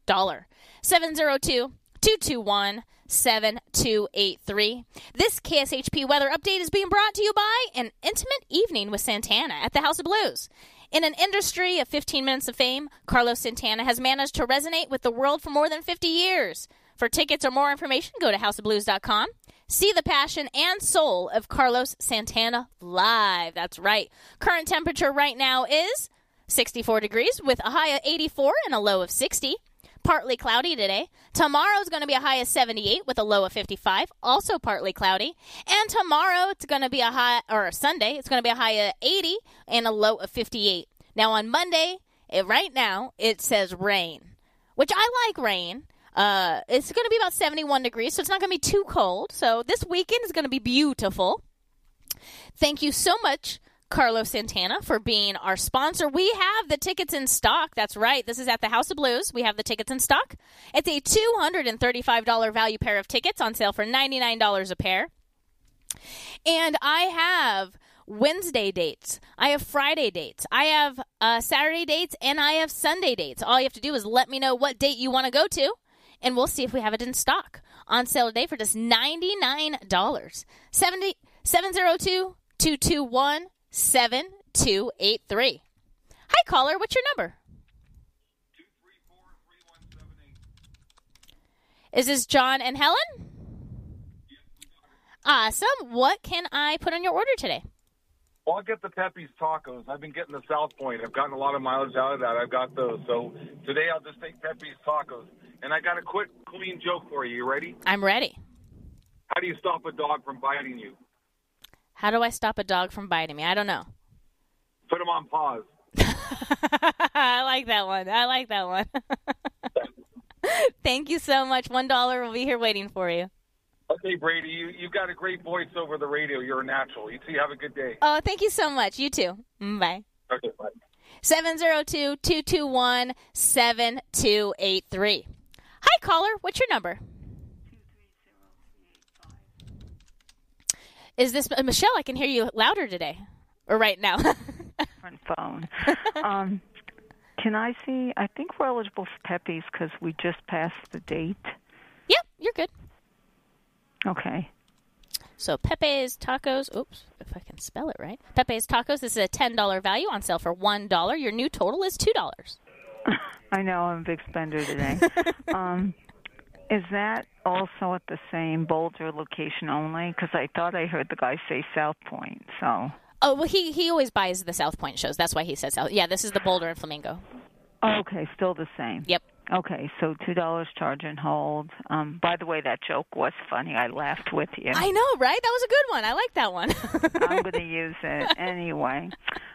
702 0.83 1.73
221 2.01 2.83
7283. 3.09 4.85
This 5.15 5.41
KSHP 5.41 6.07
weather 6.07 6.31
update 6.31 6.61
is 6.61 6.71
being 6.71 6.89
brought 6.89 7.15
to 7.15 7.23
you 7.23 7.33
by 7.35 7.67
an 7.75 7.91
intimate 8.03 8.45
evening 8.51 8.91
with 8.91 9.01
Santana 9.01 9.55
at 9.55 9.73
the 9.73 9.81
House 9.81 9.99
of 9.99 10.05
Blues. 10.05 10.49
In 10.91 11.05
an 11.05 11.15
industry 11.21 11.81
of 11.81 11.89
15 11.89 12.25
minutes 12.25 12.49
of 12.49 12.57
fame, 12.57 12.89
Carlos 13.07 13.41
Santana 13.41 13.85
has 13.85 14.01
managed 14.01 14.35
to 14.37 14.47
resonate 14.47 14.91
with 14.91 15.03
the 15.03 15.11
world 15.11 15.43
for 15.43 15.51
more 15.51 15.69
than 15.69 15.83
50 15.83 16.07
years. 16.07 16.69
For 16.97 17.09
tickets 17.09 17.45
or 17.45 17.51
more 17.51 17.71
information, 17.71 18.13
go 18.21 18.31
to 18.31 18.39
houseofblues.com. 18.39 19.29
See 19.71 19.93
the 19.93 20.03
passion 20.03 20.49
and 20.55 20.81
soul 20.81 21.29
of 21.29 21.49
Carlos 21.49 21.95
Santana 21.99 22.71
live. 22.81 23.53
That's 23.53 23.79
right. 23.79 24.11
Current 24.39 24.67
temperature 24.67 25.13
right 25.13 25.37
now 25.37 25.65
is 25.65 26.09
64 26.47 27.01
degrees 27.01 27.39
with 27.45 27.61
a 27.63 27.69
high 27.69 27.89
of 27.89 28.01
84 28.03 28.55
and 28.65 28.75
a 28.75 28.79
low 28.79 29.03
of 29.03 29.11
60. 29.11 29.57
Partly 30.03 30.39
cloudy 30.39 30.75
today. 30.75 31.09
Tomorrow's 31.35 31.91
going 31.91 32.01
to 32.01 32.07
be 32.07 32.15
a 32.15 32.21
high 32.21 32.37
of 32.37 32.49
78 32.49 33.03
with 33.07 33.19
a 33.19 33.23
low 33.23 33.45
of 33.45 33.53
55, 33.53 34.11
also 34.23 34.59
partly 34.59 34.95
cloudy. 34.95 35.35
And 35.67 35.91
tomorrow 35.91 36.49
it's 36.49 36.65
going 36.65 36.81
to 36.81 36.89
be 36.89 37.03
a 37.03 37.11
high, 37.11 37.43
or 37.51 37.71
Sunday, 37.71 38.13
it's 38.13 38.31
going 38.31 38.39
to 38.39 38.43
be 38.43 38.49
a 38.49 38.55
high 38.55 38.71
of 38.71 38.95
80 39.03 39.37
and 39.67 39.87
a 39.87 39.91
low 39.91 40.15
of 40.15 40.31
58. 40.31 40.89
Now 41.15 41.33
on 41.33 41.51
Monday, 41.51 41.99
it, 42.31 42.47
right 42.47 42.73
now, 42.73 43.13
it 43.19 43.43
says 43.43 43.75
rain, 43.75 44.31
which 44.77 44.93
I 44.95 45.27
like 45.27 45.45
rain. 45.45 45.83
Uh, 46.19 46.63
it's 46.69 46.91
going 46.91 47.05
to 47.05 47.11
be 47.11 47.17
about 47.17 47.33
71 47.33 47.85
degrees, 47.85 48.13
so 48.13 48.21
it's 48.21 48.29
not 48.29 48.41
going 48.41 48.51
to 48.51 48.55
be 48.55 48.59
too 48.59 48.83
cold. 48.89 49.31
So 49.31 49.63
this 49.63 49.85
weekend 49.89 50.21
is 50.25 50.33
going 50.33 50.45
to 50.45 50.49
be 50.49 50.59
beautiful. 50.59 51.45
Thank 52.57 52.83
you 52.83 52.91
so 52.91 53.15
much, 53.23 53.61
Carlos 53.89 54.31
Santana, 54.31 54.83
for 54.83 54.99
being 54.99 55.37
our 55.37 55.57
sponsor. 55.57 56.09
We 56.09 56.29
have 56.33 56.69
the 56.69 56.77
tickets 56.77 57.15
in 57.15 57.29
stock. 57.29 57.77
That's 57.77 57.97
right. 57.97 58.27
This 58.27 58.41
is 58.41 58.49
at 58.49 58.61
the 58.61 58.69
House 58.69 58.91
of 58.91 58.97
Blues. 58.97 59.33
We 59.33 59.43
have 59.43 59.57
the 59.57 59.63
tickets 59.63 59.93
in 59.93 60.01
stock. 60.01 60.35
It's 60.75 60.89
a 60.89 61.01
$235 61.01 62.53
value 62.53 62.79
pair 62.79 62.99
of 62.99 63.07
tickets 63.07 63.41
on 63.41 63.55
sale 63.55 63.73
for 63.73 63.85
$99 63.85 64.73
a 64.73 64.77
pair. 64.77 65.07
And 66.45 66.77
I 66.83 67.03
have 67.03 67.79
Wednesday 68.09 68.73
dates. 68.73 69.21
I 69.39 69.51
have 69.51 69.63
Friday 69.63 70.11
dates. 70.11 70.47
I 70.51 70.65
have 70.65 71.01
uh, 71.21 71.41
Saturday 71.41 71.85
dates, 71.85 72.17
and 72.21 72.41
I 72.41 72.55
have 72.55 72.73
Sunday 72.73 73.15
dates. 73.15 73.41
All 73.41 73.61
you 73.61 73.67
have 73.67 73.73
to 73.75 73.81
do 73.81 73.95
is 73.95 74.05
let 74.05 74.29
me 74.29 74.41
know 74.41 74.57
what 74.57 74.81
date 74.81 74.99
you 74.99 75.13
want 75.13 75.27
to 75.27 75.31
go 75.31 75.47
to, 75.47 75.75
and 76.21 76.37
we'll 76.37 76.47
see 76.47 76.65
if 76.65 76.73
we 76.73 76.81
have 76.81 76.95
it 76.95 77.03
in 77.03 77.15
stock. 77.15 77.61
On 77.87 78.07
sale 78.07 78.29
today 78.29 78.47
for 78.47 78.57
just 78.57 78.77
$99. 78.77 80.45
70, 80.71 81.15
702 81.45 82.37
221 82.59 83.47
7283. 83.71 85.63
Hi, 86.29 86.43
caller. 86.47 86.79
What's 86.79 86.95
your 86.95 87.05
number? 87.17 87.35
Is 91.93 92.07
this 92.07 92.27
John 92.27 92.61
and 92.61 92.77
Helen? 92.77 92.97
Awesome. 95.25 95.69
What 95.91 96.23
can 96.23 96.45
I 96.53 96.77
put 96.81 96.93
on 96.93 97.03
your 97.03 97.13
order 97.13 97.31
today? 97.37 97.63
Well, 98.47 98.57
I'll 98.57 98.63
get 98.63 98.81
the 98.81 98.89
Pepe's 98.89 99.31
tacos. 99.41 99.85
I've 99.89 100.01
been 100.01 100.13
getting 100.13 100.33
the 100.33 100.41
South 100.49 100.71
Point. 100.79 101.03
I've 101.05 101.13
gotten 101.13 101.33
a 101.33 101.37
lot 101.37 101.55
of 101.55 101.61
mileage 101.61 101.97
out 101.97 102.15
of 102.15 102.21
that. 102.21 102.37
I've 102.37 102.51
got 102.51 102.75
those. 102.75 103.01
So 103.07 103.33
today 103.67 103.89
I'll 103.93 104.01
just 104.01 104.21
take 104.23 104.41
Pepe's 104.41 104.77
tacos. 104.87 105.27
And 105.63 105.73
I 105.73 105.81
got 105.81 105.99
a 105.99 106.03
quick, 106.03 106.29
clean 106.47 106.81
joke 106.85 107.09
for 107.09 107.25
you. 107.25 107.37
You 107.37 107.51
ready? 107.51 107.75
I'm 107.87 108.05
ready. 108.05 108.37
How 109.27 109.41
do 109.41 109.47
you 109.47 109.57
stop 109.59 109.85
a 109.87 109.93
dog 109.93 110.25
from 110.25 110.41
biting 110.41 110.79
you? 110.79 110.95
How 111.95 112.11
do 112.11 112.23
I 112.23 112.31
stop 112.31 112.59
a 112.59 112.65
dog 112.65 112.93
from 112.93 113.09
biting 113.09 113.37
me? 113.37 113.45
I 113.45 113.55
don't 113.55 113.67
know. 113.67 113.85
Put 114.89 115.01
him 115.01 115.09
on 115.09 115.27
pause. 115.27 115.63
I 117.15 117.43
like 117.43 117.67
that 117.67 117.87
one. 117.87 118.09
I 118.09 118.27
like 118.27 118.49
that 118.49 118.67
one. 118.67 118.87
Thank 120.85 121.11
you 121.11 121.19
so 121.19 121.45
much. 121.45 121.69
One 121.69 121.89
dollar 121.89 122.23
will 122.25 122.33
be 122.33 122.45
here 122.45 122.59
waiting 122.59 122.89
for 122.89 123.11
you. 123.11 123.29
Okay, 123.91 124.15
Brady, 124.15 124.49
you 124.49 124.69
you've 124.79 124.93
got 124.93 125.11
a 125.11 125.15
great 125.15 125.43
voice 125.43 125.69
over 125.77 125.99
the 125.99 126.07
radio. 126.07 126.41
You're 126.41 126.61
a 126.61 126.65
natural. 126.65 127.11
You 127.11 127.19
two 127.27 127.35
have 127.39 127.51
a 127.51 127.57
good 127.57 127.75
day. 127.75 127.97
Oh, 128.01 128.21
thank 128.25 128.41
you 128.43 128.51
so 128.51 128.71
much. 128.71 128.99
You 128.99 129.11
too. 129.11 129.39
Mm, 129.61 129.81
Bye. 129.81 130.05
Okay, 130.33 130.51
bye. 130.59 130.69
702 131.23 132.17
221 132.17 133.13
7283. 133.33 135.27
Hi, 135.81 135.99
caller. 136.01 136.31
What's 136.41 136.59
your 136.61 136.69
number? 136.71 136.99
Is 141.17 141.33
this 141.33 141.49
uh, 141.57 141.63
Michelle? 141.63 141.91
I 141.97 142.03
can 142.03 142.17
hear 142.17 142.29
you 142.29 142.49
louder 142.55 142.87
today, 142.87 143.19
or 143.67 143.77
right 143.79 144.01
now. 144.01 144.17
different 144.79 145.21
phone. 145.37 145.69
um, 146.23 146.61
can 147.43 147.55
I 147.55 147.75
see? 147.85 148.13
I 148.17 148.29
think 148.37 148.59
we're 148.59 148.67
eligible 148.67 149.05
for 149.05 149.29
Pepe's 149.29 149.65
because 149.73 149.91
we 150.01 150.15
just 150.21 150.39
passed 150.47 150.91
the 150.93 151.01
date. 151.01 151.37
Yep, 152.09 152.27
you're 152.39 152.53
good. 152.55 152.71
Okay. 154.07 154.49
So 155.37 155.57
Pepe's 155.57 156.17
Tacos. 156.17 156.75
Oops, 156.75 157.05
if 157.21 157.29
I 157.35 157.41
can 157.41 157.59
spell 157.59 157.89
it 157.89 157.97
right. 157.99 158.21
Pepe's 158.35 158.67
Tacos. 158.67 159.01
This 159.01 159.13
is 159.13 159.25
a 159.25 159.29
ten 159.29 159.55
dollar 159.57 159.81
value 159.81 160.09
on 160.11 160.23
sale 160.23 160.39
for 160.39 160.53
one 160.53 160.89
dollar. 160.89 161.17
Your 161.17 161.33
new 161.33 161.49
total 161.49 161.83
is 161.83 161.97
two 161.97 162.13
dollars. 162.15 162.59
I 163.53 163.63
know 163.63 163.83
I'm 163.83 164.01
a 164.01 164.05
big 164.05 164.21
spender 164.29 164.65
today. 164.65 164.99
um, 165.55 165.95
is 166.71 166.83
that 166.91 167.27
also 167.47 167.95
at 167.95 168.03
the 168.09 168.19
same 168.31 168.67
Boulder 168.67 169.11
location 169.11 169.71
only? 169.71 170.11
Because 170.11 170.31
I 170.33 170.49
thought 170.55 170.75
I 170.75 170.87
heard 170.87 171.09
the 171.09 171.17
guy 171.17 171.37
say 171.49 171.65
South 171.75 171.97
Point. 172.07 172.45
So. 172.61 172.91
Oh 173.21 173.35
well, 173.35 173.49
he 173.49 173.73
he 173.73 173.91
always 173.91 174.11
buys 174.11 174.45
the 174.45 174.53
South 174.53 174.79
Point 174.79 174.99
shows. 174.99 175.17
That's 175.17 175.35
why 175.35 175.45
he 175.45 175.55
says 175.55 175.75
South. 175.75 175.91
Yeah, 175.91 176.07
this 176.07 176.25
is 176.25 176.33
the 176.33 176.41
Boulder 176.41 176.69
and 176.69 176.79
Flamingo. 176.79 177.21
Okay, 177.83 178.29
still 178.35 178.55
the 178.55 178.67
same. 178.77 179.05
Yep. 179.07 179.23
Okay, 179.51 179.91
so 179.99 180.15
two 180.27 180.35
dollars 180.35 180.69
charge 180.77 181.01
and 181.05 181.19
hold. 181.19 181.71
Um, 181.89 182.19
by 182.21 182.37
the 182.37 182.45
way, 182.45 182.61
that 182.61 182.81
joke 182.87 183.07
was 183.17 183.33
funny. 183.49 183.75
I 183.75 183.87
laughed 183.87 184.31
with 184.33 184.51
you. 184.59 184.73
I 184.75 184.91
know, 184.91 185.07
right? 185.19 185.39
That 185.43 185.51
was 185.51 185.63
a 185.63 185.69
good 185.69 185.85
one. 185.91 186.05
I 186.05 186.13
like 186.13 186.35
that 186.35 186.53
one. 186.53 186.71
I'm 187.31 187.43
going 187.43 187.53
to 187.53 187.65
use 187.65 187.97
it 188.03 188.39
anyway. 188.39 189.09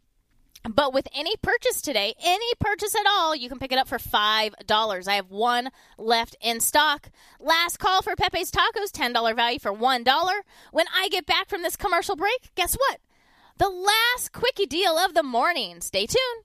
But 0.68 0.92
with 0.92 1.06
any 1.14 1.36
purchase 1.36 1.80
today, 1.80 2.14
any 2.22 2.52
purchase 2.58 2.94
at 2.94 3.06
all, 3.08 3.34
you 3.34 3.48
can 3.48 3.58
pick 3.58 3.72
it 3.72 3.78
up 3.78 3.88
for 3.88 3.98
$5. 3.98 5.08
I 5.08 5.14
have 5.14 5.30
one 5.30 5.70
left 5.96 6.36
in 6.40 6.60
stock. 6.60 7.10
Last 7.40 7.78
call 7.78 8.02
for 8.02 8.16
Pepe's 8.16 8.50
Tacos, 8.50 8.90
$10 8.90 9.36
value 9.36 9.60
for 9.60 9.72
$1. 9.72 10.32
When 10.72 10.86
I 10.94 11.08
get 11.08 11.26
back 11.26 11.48
from 11.48 11.62
this 11.62 11.76
commercial 11.76 12.16
break, 12.16 12.50
guess 12.54 12.74
what? 12.74 12.98
The 13.56 13.68
last 13.68 14.32
quickie 14.32 14.66
deal 14.66 14.98
of 14.98 15.14
the 15.14 15.22
morning. 15.22 15.80
Stay 15.80 16.06
tuned. 16.06 16.44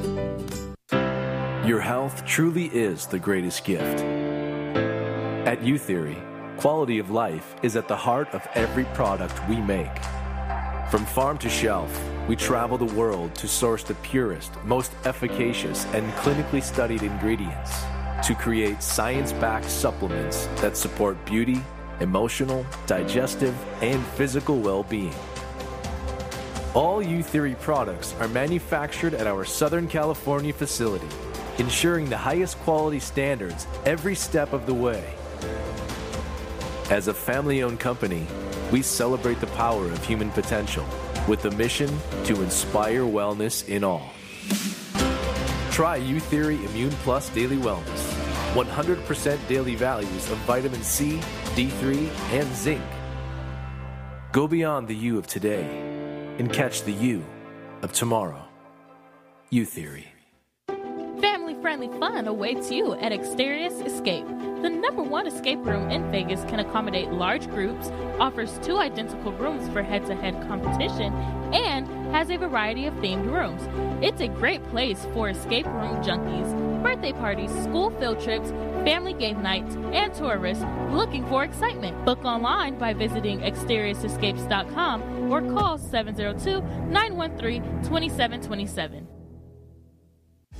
Your 1.65 1.79
health 1.79 2.25
truly 2.25 2.65
is 2.65 3.05
the 3.05 3.19
greatest 3.19 3.63
gift. 3.63 4.01
At 5.45 5.59
Youtheory, 5.59 6.17
quality 6.57 6.97
of 6.97 7.11
life 7.11 7.53
is 7.61 7.75
at 7.75 7.87
the 7.87 7.95
heart 7.95 8.29
of 8.33 8.47
every 8.55 8.85
product 8.95 9.47
we 9.47 9.57
make. 9.57 9.95
From 10.89 11.05
farm 11.05 11.37
to 11.37 11.49
shelf, 11.49 11.91
we 12.27 12.35
travel 12.35 12.79
the 12.79 12.91
world 12.95 13.35
to 13.35 13.47
source 13.47 13.83
the 13.83 13.93
purest, 13.95 14.51
most 14.63 14.91
efficacious, 15.05 15.85
and 15.93 16.11
clinically 16.13 16.63
studied 16.63 17.03
ingredients 17.03 17.83
to 18.23 18.33
create 18.33 18.81
science 18.81 19.31
backed 19.33 19.69
supplements 19.69 20.47
that 20.61 20.75
support 20.75 21.23
beauty, 21.27 21.61
emotional, 21.99 22.65
digestive, 22.87 23.55
and 23.83 24.03
physical 24.17 24.59
well 24.59 24.81
being. 24.81 25.13
All 26.73 27.03
Youtheory 27.03 27.59
products 27.59 28.15
are 28.19 28.29
manufactured 28.29 29.13
at 29.13 29.27
our 29.27 29.45
Southern 29.45 29.87
California 29.87 30.53
facility, 30.53 31.09
ensuring 31.57 32.09
the 32.09 32.17
highest 32.17 32.57
quality 32.59 32.99
standards 32.99 33.67
every 33.85 34.15
step 34.15 34.53
of 34.53 34.65
the 34.65 34.73
way. 34.73 35.03
As 36.89 37.07
a 37.07 37.13
family 37.13 37.63
owned 37.63 37.79
company, 37.79 38.27
we 38.71 38.81
celebrate 38.81 39.39
the 39.39 39.47
power 39.47 39.85
of 39.85 40.05
human 40.05 40.31
potential 40.31 40.85
with 41.27 41.41
the 41.41 41.51
mission 41.51 41.89
to 42.25 42.41
inspire 42.41 43.01
wellness 43.03 43.67
in 43.67 43.83
all. 43.83 44.11
Try 45.71 45.99
Youtheory 45.99 46.63
Immune 46.69 46.91
Plus 47.03 47.29
Daily 47.29 47.57
Wellness. 47.57 48.21
100% 48.53 49.47
daily 49.47 49.75
values 49.75 50.29
of 50.29 50.37
vitamin 50.39 50.83
C, 50.83 51.21
D3, 51.55 52.09
and 52.33 52.53
zinc. 52.53 52.83
Go 54.33 54.47
beyond 54.47 54.89
the 54.89 54.95
you 54.95 55.17
of 55.17 55.27
today 55.27 55.63
and 56.37 56.51
catch 56.51 56.83
the 56.83 56.91
you 56.91 57.25
of 57.81 57.93
tomorrow. 57.93 58.45
Youtheory. 59.51 60.05
Family 61.81 61.99
fun 61.99 62.27
awaits 62.27 62.69
you 62.69 62.93
at 62.93 63.11
Exterius 63.11 63.83
Escape. 63.83 64.27
The 64.61 64.69
number 64.69 65.01
one 65.01 65.25
escape 65.25 65.65
room 65.65 65.89
in 65.89 66.11
Vegas 66.11 66.43
can 66.43 66.59
accommodate 66.59 67.09
large 67.09 67.49
groups, 67.49 67.89
offers 68.19 68.59
two 68.61 68.77
identical 68.77 69.31
rooms 69.31 69.67
for 69.73 69.81
head 69.81 70.05
to 70.05 70.13
head 70.13 70.39
competition, 70.47 71.11
and 71.51 71.87
has 72.13 72.29
a 72.29 72.37
variety 72.37 72.85
of 72.85 72.93
themed 72.95 73.25
rooms. 73.31 73.63
It's 73.99 74.21
a 74.21 74.27
great 74.27 74.63
place 74.65 75.07
for 75.15 75.29
escape 75.29 75.65
room 75.65 76.03
junkies, 76.03 76.83
birthday 76.83 77.13
parties, 77.13 77.49
school 77.63 77.89
field 77.99 78.21
trips, 78.21 78.51
family 78.85 79.13
game 79.13 79.41
nights, 79.41 79.73
and 79.91 80.13
tourists 80.13 80.63
looking 80.91 81.25
for 81.29 81.43
excitement. 81.43 82.05
Book 82.05 82.23
online 82.23 82.77
by 82.77 82.93
visiting 82.93 83.39
exteriusescapes.com 83.39 85.31
or 85.31 85.41
call 85.41 85.79
702 85.79 86.61
913 86.91 87.63
2727. 87.81 89.10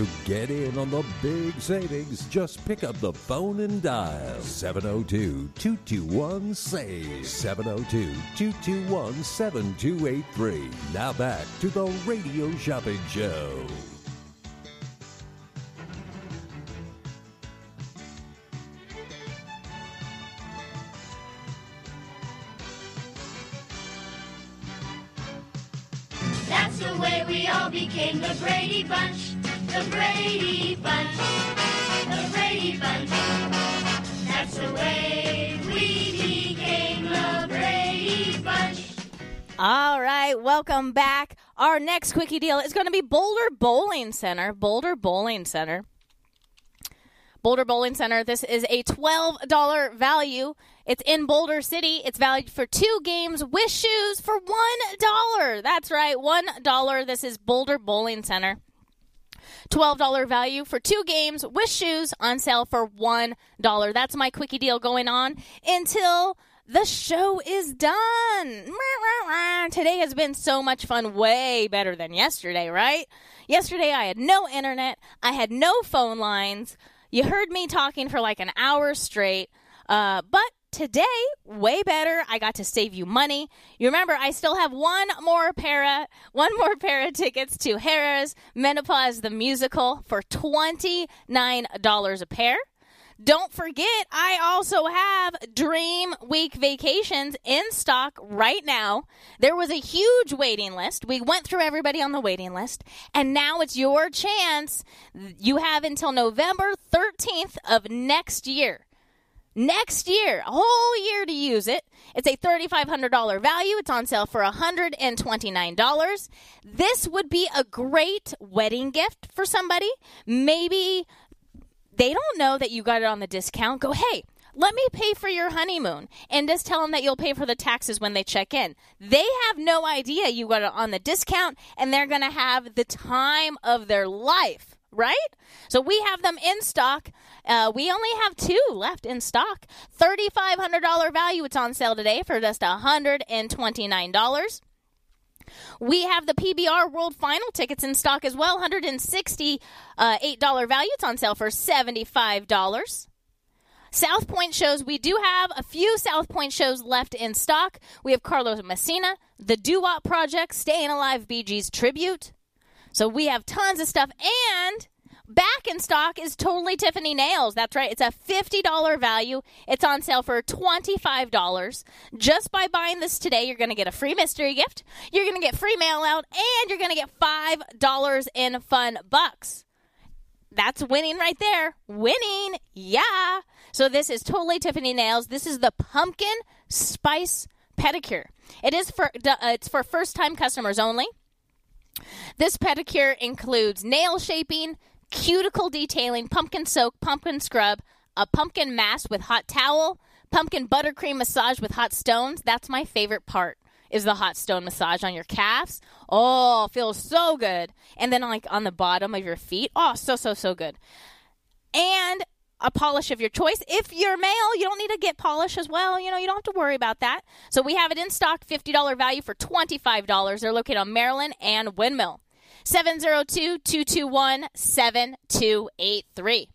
to 0.00 0.24
get 0.24 0.50
in 0.50 0.78
on 0.78 0.90
the 0.90 1.04
big 1.20 1.60
savings, 1.60 2.24
just 2.28 2.64
pick 2.64 2.84
up 2.84 2.98
the 3.00 3.12
phone 3.12 3.60
and 3.60 3.82
dial 3.82 4.40
702 4.40 5.50
221 5.54 6.54
SAVE 6.54 7.26
702 7.26 8.14
221 8.34 9.12
7283. 9.22 10.70
Now 10.94 11.12
back 11.12 11.44
to 11.60 11.68
the 11.68 11.84
Radio 12.06 12.50
Shopping 12.56 12.98
Show. 13.08 13.66
That's 26.48 26.78
the 26.78 26.96
way 26.98 27.24
we 27.28 27.46
all 27.48 27.68
became 27.68 28.20
the 28.20 28.34
Brady 28.40 28.84
Bunch. 28.84 29.29
The 29.72 29.88
Brady 29.88 30.74
Bunch. 30.74 31.16
The 32.06 32.28
Brady 32.32 32.76
Bunch. 32.76 33.10
That's 34.26 34.56
the 34.58 34.72
way 34.74 35.60
we 35.64 36.54
became 36.54 37.04
the 37.04 37.46
Brady 37.48 38.38
Bunch. 38.42 38.96
All 39.60 40.00
right, 40.00 40.34
welcome 40.34 40.90
back. 40.90 41.36
Our 41.56 41.78
next 41.78 42.14
quickie 42.14 42.40
deal 42.40 42.58
is 42.58 42.72
going 42.72 42.86
to 42.86 42.90
be 42.90 43.00
Boulder 43.00 43.48
Bowling 43.56 44.10
Center. 44.10 44.52
Boulder 44.52 44.96
Bowling 44.96 45.44
Center. 45.44 45.84
Boulder 47.40 47.64
Bowling 47.64 47.94
Center. 47.94 48.24
This 48.24 48.42
is 48.42 48.66
a 48.68 48.82
$12 48.82 49.94
value. 49.94 50.54
It's 50.84 51.02
in 51.06 51.26
Boulder 51.26 51.62
City. 51.62 52.02
It's 52.04 52.18
valued 52.18 52.50
for 52.50 52.66
two 52.66 53.00
games 53.04 53.44
with 53.44 53.70
shoes 53.70 54.20
for 54.20 54.40
$1. 54.40 55.62
That's 55.62 55.92
right, 55.92 56.16
$1. 56.16 57.06
This 57.06 57.22
is 57.22 57.38
Boulder 57.38 57.78
Bowling 57.78 58.24
Center. 58.24 58.58
$12 59.70 60.28
value 60.28 60.64
for 60.64 60.80
two 60.80 61.02
games 61.06 61.46
with 61.46 61.68
shoes 61.68 62.12
on 62.20 62.38
sale 62.38 62.64
for 62.64 62.88
$1. 62.88 63.34
That's 63.94 64.16
my 64.16 64.30
quickie 64.30 64.58
deal 64.58 64.78
going 64.78 65.08
on 65.08 65.36
until 65.66 66.36
the 66.66 66.84
show 66.84 67.40
is 67.46 67.74
done. 67.74 68.66
Today 69.70 69.98
has 69.98 70.14
been 70.14 70.34
so 70.34 70.62
much 70.62 70.86
fun, 70.86 71.14
way 71.14 71.68
better 71.68 71.96
than 71.96 72.12
yesterday, 72.12 72.68
right? 72.68 73.06
Yesterday 73.48 73.92
I 73.92 74.04
had 74.04 74.18
no 74.18 74.48
internet, 74.48 74.98
I 75.22 75.32
had 75.32 75.50
no 75.50 75.72
phone 75.82 76.18
lines. 76.18 76.76
You 77.10 77.24
heard 77.24 77.50
me 77.50 77.66
talking 77.66 78.08
for 78.08 78.20
like 78.20 78.40
an 78.40 78.52
hour 78.56 78.94
straight. 78.94 79.50
Uh, 79.88 80.22
but 80.30 80.50
today, 80.70 81.02
way 81.44 81.82
better. 81.82 82.22
I 82.28 82.38
got 82.38 82.54
to 82.56 82.64
save 82.64 82.94
you 82.94 83.06
money. 83.06 83.48
You 83.78 83.88
remember, 83.88 84.16
I 84.18 84.30
still 84.30 84.56
have 84.56 84.72
one 84.72 85.08
more 85.22 85.52
pair 85.52 86.06
one 86.32 86.50
more 86.58 86.76
pair 86.80 87.06
of 87.06 87.14
tickets 87.14 87.56
to 87.58 87.76
Harrah's 87.76 88.34
Menopause 88.54 89.20
the 89.20 89.30
Musical 89.30 90.04
for 90.06 90.22
$29 90.22 91.06
a 92.22 92.26
pair. 92.26 92.56
Don't 93.22 93.52
forget, 93.52 94.06
I 94.10 94.38
also 94.42 94.86
have 94.86 95.54
Dream 95.54 96.14
Week 96.26 96.54
vacations 96.54 97.36
in 97.44 97.70
stock 97.70 98.18
right 98.22 98.64
now. 98.64 99.04
There 99.38 99.54
was 99.54 99.68
a 99.70 99.74
huge 99.74 100.32
waiting 100.32 100.74
list. 100.74 101.04
We 101.04 101.20
went 101.20 101.44
through 101.44 101.60
everybody 101.60 102.00
on 102.00 102.12
the 102.12 102.20
waiting 102.20 102.54
list, 102.54 102.82
and 103.12 103.34
now 103.34 103.60
it's 103.60 103.76
your 103.76 104.08
chance. 104.08 104.84
You 105.38 105.58
have 105.58 105.84
until 105.84 106.12
November 106.12 106.72
13th 106.90 107.58
of 107.68 107.90
next 107.90 108.46
year. 108.46 108.86
Next 109.60 110.08
year, 110.08 110.42
a 110.46 110.50
whole 110.50 111.04
year 111.04 111.26
to 111.26 111.32
use 111.34 111.68
it. 111.68 111.84
It's 112.14 112.26
a 112.26 112.34
$3,500 112.34 113.42
value. 113.42 113.76
It's 113.76 113.90
on 113.90 114.06
sale 114.06 114.24
for 114.24 114.40
$129. 114.40 116.28
This 116.64 117.06
would 117.06 117.28
be 117.28 117.46
a 117.54 117.62
great 117.62 118.32
wedding 118.40 118.90
gift 118.90 119.28
for 119.30 119.44
somebody. 119.44 119.90
Maybe 120.24 121.06
they 121.94 122.14
don't 122.14 122.38
know 122.38 122.56
that 122.56 122.70
you 122.70 122.82
got 122.82 123.02
it 123.02 123.04
on 123.04 123.20
the 123.20 123.26
discount. 123.26 123.82
Go, 123.82 123.92
hey, 123.92 124.22
let 124.54 124.74
me 124.74 124.86
pay 124.94 125.12
for 125.12 125.28
your 125.28 125.50
honeymoon 125.50 126.08
and 126.30 126.48
just 126.48 126.64
tell 126.64 126.80
them 126.80 126.92
that 126.92 127.02
you'll 127.02 127.14
pay 127.14 127.34
for 127.34 127.44
the 127.44 127.54
taxes 127.54 128.00
when 128.00 128.14
they 128.14 128.24
check 128.24 128.54
in. 128.54 128.74
They 128.98 129.26
have 129.46 129.58
no 129.58 129.84
idea 129.84 130.30
you 130.30 130.48
got 130.48 130.62
it 130.62 130.72
on 130.72 130.90
the 130.90 130.98
discount 130.98 131.58
and 131.76 131.92
they're 131.92 132.06
going 132.06 132.22
to 132.22 132.30
have 132.30 132.76
the 132.76 132.84
time 132.86 133.58
of 133.62 133.88
their 133.88 134.08
life, 134.08 134.78
right? 134.92 135.16
So 135.68 135.80
we 135.80 136.00
have 136.06 136.22
them 136.22 136.38
in 136.38 136.62
stock. 136.62 137.10
Uh, 137.44 137.72
we 137.74 137.90
only 137.90 138.08
have 138.22 138.36
two 138.36 138.60
left 138.72 139.06
in 139.06 139.20
stock. 139.20 139.66
$3,500 139.98 141.12
value. 141.12 141.44
It's 141.44 141.56
on 141.56 141.74
sale 141.74 141.96
today 141.96 142.22
for 142.26 142.40
just 142.40 142.60
$129. 142.60 144.60
We 145.80 146.04
have 146.04 146.26
the 146.26 146.34
PBR 146.34 146.92
World 146.92 147.16
Final 147.16 147.48
tickets 147.52 147.82
in 147.82 147.94
stock 147.94 148.24
as 148.24 148.36
well. 148.36 148.60
$168 148.60 149.58
value. 149.98 150.90
It's 150.92 151.04
on 151.04 151.16
sale 151.16 151.34
for 151.34 151.48
$75. 151.48 153.06
South 153.92 154.28
Point 154.28 154.54
shows, 154.54 154.84
we 154.84 154.98
do 154.98 155.18
have 155.22 155.50
a 155.56 155.64
few 155.64 155.98
South 155.98 156.28
Point 156.28 156.52
shows 156.52 156.82
left 156.82 157.14
in 157.14 157.34
stock. 157.34 157.80
We 158.04 158.12
have 158.12 158.22
Carlos 158.22 158.62
Mencia, 158.62 159.16
the 159.38 159.56
Doo 159.56 159.80
Wop 159.80 160.04
Project, 160.04 160.54
Staying 160.54 160.90
Alive 160.90 161.26
Gees 161.26 161.70
Tribute. 161.70 162.32
So 162.92 163.08
we 163.08 163.26
have 163.26 163.46
tons 163.46 163.80
of 163.80 163.88
stuff. 163.88 164.10
And 164.64 164.88
back 165.28 165.66
in 165.68 165.78
stock 165.78 166.18
is 166.18 166.36
Totally 166.36 166.76
Tiffany 166.76 167.14
Nails. 167.14 167.54
That's 167.54 167.76
right. 167.76 167.90
It's 167.90 168.00
a 168.00 168.10
$50 168.10 168.98
value. 168.98 169.42
It's 169.68 169.84
on 169.84 170.02
sale 170.02 170.22
for 170.22 170.42
$25. 170.42 171.84
Just 172.16 172.50
by 172.50 172.66
buying 172.68 173.00
this 173.00 173.18
today, 173.18 173.44
you're 173.44 173.56
going 173.56 173.70
to 173.70 173.76
get 173.76 173.86
a 173.86 173.92
free 173.92 174.14
mystery 174.14 174.54
gift. 174.54 174.82
You're 175.12 175.24
going 175.24 175.40
to 175.40 175.46
get 175.46 175.56
free 175.56 175.76
mail 175.76 176.02
out 176.02 176.24
and 176.32 176.68
you're 176.68 176.78
going 176.78 176.90
to 176.90 176.96
get 176.96 177.18
$5 177.20 178.26
in 178.34 178.60
fun 178.60 178.98
bucks. 179.08 179.64
That's 180.52 180.82
winning 180.82 181.16
right 181.16 181.38
there. 181.38 181.76
Winning. 181.86 182.58
Yeah. 182.74 183.40
So 183.72 183.88
this 183.88 184.10
is 184.10 184.22
totally 184.22 184.58
Tiffany 184.58 184.92
Nails. 184.92 185.28
This 185.28 185.46
is 185.46 185.60
the 185.60 185.70
pumpkin 185.70 186.34
spice 186.68 187.46
pedicure. 187.78 188.24
It 188.64 188.74
is 188.74 188.90
for 188.90 189.06
uh, 189.06 189.36
it's 189.42 189.68
for 189.68 189.84
first 189.84 190.16
time 190.16 190.34
customers 190.34 190.80
only. 190.80 191.06
This 192.36 192.56
pedicure 192.56 193.16
includes 193.18 193.84
nail 193.84 194.18
shaping, 194.18 194.76
cuticle 195.10 195.70
detailing, 195.70 196.28
pumpkin 196.28 196.66
soak, 196.66 196.98
pumpkin 197.00 197.40
scrub, 197.40 197.80
a 198.16 198.26
pumpkin 198.26 198.74
mask 198.74 199.10
with 199.10 199.22
hot 199.22 199.46
towel, 199.48 199.98
pumpkin 200.30 200.68
buttercream 200.68 201.16
massage 201.16 201.60
with 201.60 201.72
hot 201.72 201.92
stones. 201.92 202.42
That's 202.44 202.68
my 202.68 202.84
favorite 202.84 203.26
part. 203.26 203.58
Is 203.90 204.04
the 204.04 204.14
hot 204.14 204.36
stone 204.36 204.64
massage 204.64 205.02
on 205.02 205.14
your 205.14 205.24
calves? 205.24 205.80
Oh, 206.08 206.68
feels 206.68 206.96
so 206.96 207.36
good. 207.36 207.72
And 207.96 208.12
then 208.12 208.22
like 208.22 208.46
on 208.48 208.64
the 208.64 208.70
bottom 208.72 209.14
of 209.14 209.24
your 209.24 209.36
feet. 209.36 209.72
Oh, 209.74 209.94
so 209.94 210.14
so 210.14 210.32
so 210.32 210.54
good. 210.54 210.76
And 211.74 212.22
a 212.60 212.70
polish 212.70 213.10
of 213.10 213.20
your 213.20 213.30
choice. 213.30 213.62
If 213.68 213.92
you're 213.92 214.16
male, 214.16 214.56
you 214.56 214.62
don't 214.62 214.78
need 214.78 214.90
to 214.90 214.98
get 214.98 215.16
polish 215.16 215.56
as 215.56 215.68
well. 215.68 215.98
You 216.00 216.10
know, 216.10 216.18
you 216.18 216.26
don't 216.26 216.36
have 216.36 216.54
to 216.54 216.58
worry 216.58 216.74
about 216.74 217.00
that. 217.00 217.22
So 217.50 217.62
we 217.62 217.74
have 217.74 217.90
it 217.90 217.98
in 217.98 218.10
stock, 218.10 218.46
$50 218.46 218.96
value 218.96 219.22
for 219.22 219.34
$25. 219.34 220.40
They're 220.40 220.52
located 220.52 220.78
on 220.78 220.92
Maryland 220.92 221.34
and 221.40 221.76
Windmill. 221.76 222.20
702 222.64 223.58
221 223.58 224.48
7283. 224.54 226.48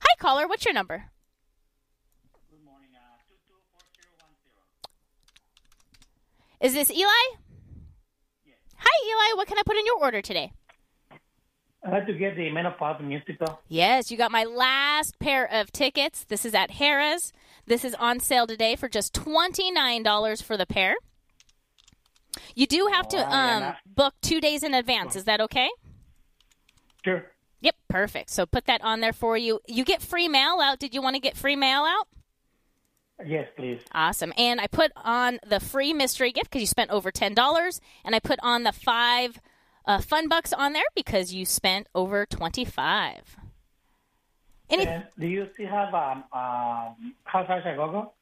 Hi, 0.00 0.14
caller. 0.18 0.46
What's 0.46 0.64
your 0.64 0.74
number? 0.74 1.10
Good 2.50 2.64
morning. 2.64 2.90
Uh, 2.94 3.00
Is 6.64 6.72
this 6.74 6.90
Eli? 6.90 7.06
Yes. 8.46 8.56
Hi, 8.76 9.06
Eli. 9.06 9.36
What 9.36 9.48
can 9.48 9.58
I 9.58 9.62
put 9.66 9.76
in 9.76 9.84
your 9.86 9.98
order 9.98 10.22
today? 10.22 10.52
I'd 11.82 11.92
like 11.92 12.06
to 12.06 12.12
get 12.12 12.36
the 12.36 12.50
menopause 12.50 13.00
musical. 13.02 13.60
Yes, 13.68 14.10
you 14.10 14.18
got 14.18 14.30
my 14.30 14.44
last 14.44 15.18
pair 15.18 15.50
of 15.50 15.72
tickets. 15.72 16.24
This 16.24 16.44
is 16.44 16.54
at 16.54 16.72
Harrah's. 16.72 17.32
This 17.66 17.84
is 17.84 17.94
on 17.94 18.20
sale 18.20 18.46
today 18.46 18.76
for 18.76 18.88
just 18.88 19.14
$29 19.14 20.42
for 20.42 20.56
the 20.56 20.66
pair. 20.66 20.96
You 22.54 22.66
do 22.66 22.90
have 22.92 23.08
to 23.08 23.34
um, 23.34 23.74
book 23.86 24.14
two 24.20 24.40
days 24.40 24.62
in 24.62 24.74
advance. 24.74 25.16
Is 25.16 25.24
that 25.24 25.40
okay? 25.40 25.70
Sure. 27.04 27.24
Yep, 27.62 27.76
perfect. 27.88 28.30
So 28.30 28.46
put 28.46 28.66
that 28.66 28.82
on 28.82 29.00
there 29.00 29.12
for 29.12 29.36
you. 29.36 29.60
You 29.66 29.84
get 29.84 30.02
free 30.02 30.28
mail 30.28 30.58
out. 30.62 30.78
Did 30.78 30.94
you 30.94 31.02
want 31.02 31.16
to 31.16 31.20
get 31.20 31.36
free 31.36 31.56
mail 31.56 31.82
out? 31.82 32.08
Yes, 33.26 33.48
please. 33.56 33.80
Awesome. 33.92 34.32
And 34.36 34.60
I 34.60 34.66
put 34.66 34.92
on 34.96 35.38
the 35.46 35.60
free 35.60 35.92
mystery 35.92 36.32
gift 36.32 36.50
because 36.50 36.62
you 36.62 36.66
spent 36.66 36.90
over 36.90 37.10
$10. 37.10 37.80
And 38.04 38.14
I 38.14 38.18
put 38.18 38.38
on 38.42 38.62
the 38.62 38.72
five 38.72 39.40
uh, 39.90 40.00
fun 40.00 40.28
bucks 40.28 40.52
on 40.52 40.72
there 40.72 40.84
because 40.94 41.34
you 41.34 41.44
spent 41.44 41.88
over 41.94 42.24
25 42.26 43.36
Any 44.70 44.86
do 45.18 45.26
you 45.26 45.48
still 45.54 45.68
have 45.68 45.92
um, 45.92 46.24
um, 46.32 47.14
House 47.24 47.48
House 47.48 47.62
a 47.66 47.74
Go-Go? 47.74 48.12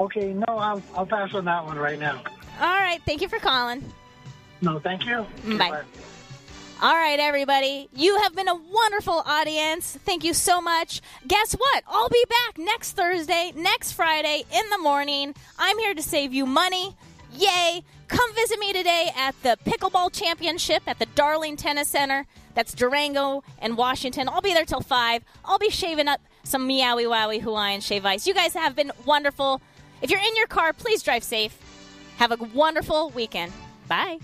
Okay, 0.00 0.32
no, 0.32 0.44
I'll 0.48 0.82
I'll 0.94 1.06
pass 1.06 1.34
on 1.34 1.44
that 1.46 1.64
one 1.64 1.78
right 1.78 1.98
now. 1.98 2.22
All 2.60 2.66
right. 2.66 3.00
Thank 3.06 3.22
you 3.22 3.28
for 3.28 3.38
calling. 3.38 3.82
No, 4.60 4.78
thank 4.78 5.06
you. 5.06 5.26
Bye. 5.56 5.82
All 6.80 6.94
right, 6.94 7.18
everybody. 7.18 7.88
You 7.92 8.18
have 8.20 8.36
been 8.36 8.46
a 8.46 8.54
wonderful 8.54 9.22
audience. 9.26 9.98
Thank 10.04 10.22
you 10.22 10.32
so 10.32 10.60
much. 10.60 11.00
Guess 11.26 11.54
what? 11.54 11.82
I'll 11.88 12.08
be 12.08 12.24
back 12.28 12.58
next 12.58 12.92
Thursday, 12.92 13.52
next 13.56 13.92
Friday 13.92 14.44
in 14.52 14.70
the 14.70 14.78
morning. 14.78 15.34
I'm 15.58 15.76
here 15.78 15.94
to 15.94 16.02
save 16.02 16.32
you 16.32 16.46
money. 16.46 16.96
Yay! 17.34 17.82
Come 18.06 18.34
visit 18.34 18.58
me 18.58 18.72
today 18.72 19.12
at 19.16 19.34
the 19.42 19.58
Pickleball 19.64 20.12
Championship 20.12 20.84
at 20.86 20.98
the 20.98 21.06
Darling 21.14 21.56
Tennis 21.56 21.88
Center. 21.88 22.26
That's 22.54 22.72
Durango 22.74 23.42
and 23.58 23.76
Washington. 23.76 24.28
I'll 24.28 24.40
be 24.40 24.54
there 24.54 24.64
till 24.64 24.80
5. 24.80 25.24
I'll 25.44 25.58
be 25.58 25.70
shaving 25.70 26.08
up 26.08 26.20
some 26.44 26.68
Meowie 26.68 27.04
Wowie 27.06 27.40
Hawaiian 27.40 27.80
shave 27.80 28.06
ice. 28.06 28.26
You 28.26 28.34
guys 28.34 28.54
have 28.54 28.74
been 28.74 28.92
wonderful. 29.04 29.60
If 30.00 30.10
you're 30.10 30.20
in 30.20 30.36
your 30.36 30.46
car, 30.46 30.72
please 30.72 31.02
drive 31.02 31.24
safe. 31.24 31.58
Have 32.16 32.32
a 32.32 32.36
wonderful 32.54 33.10
weekend. 33.10 33.52
Bye. 33.88 34.18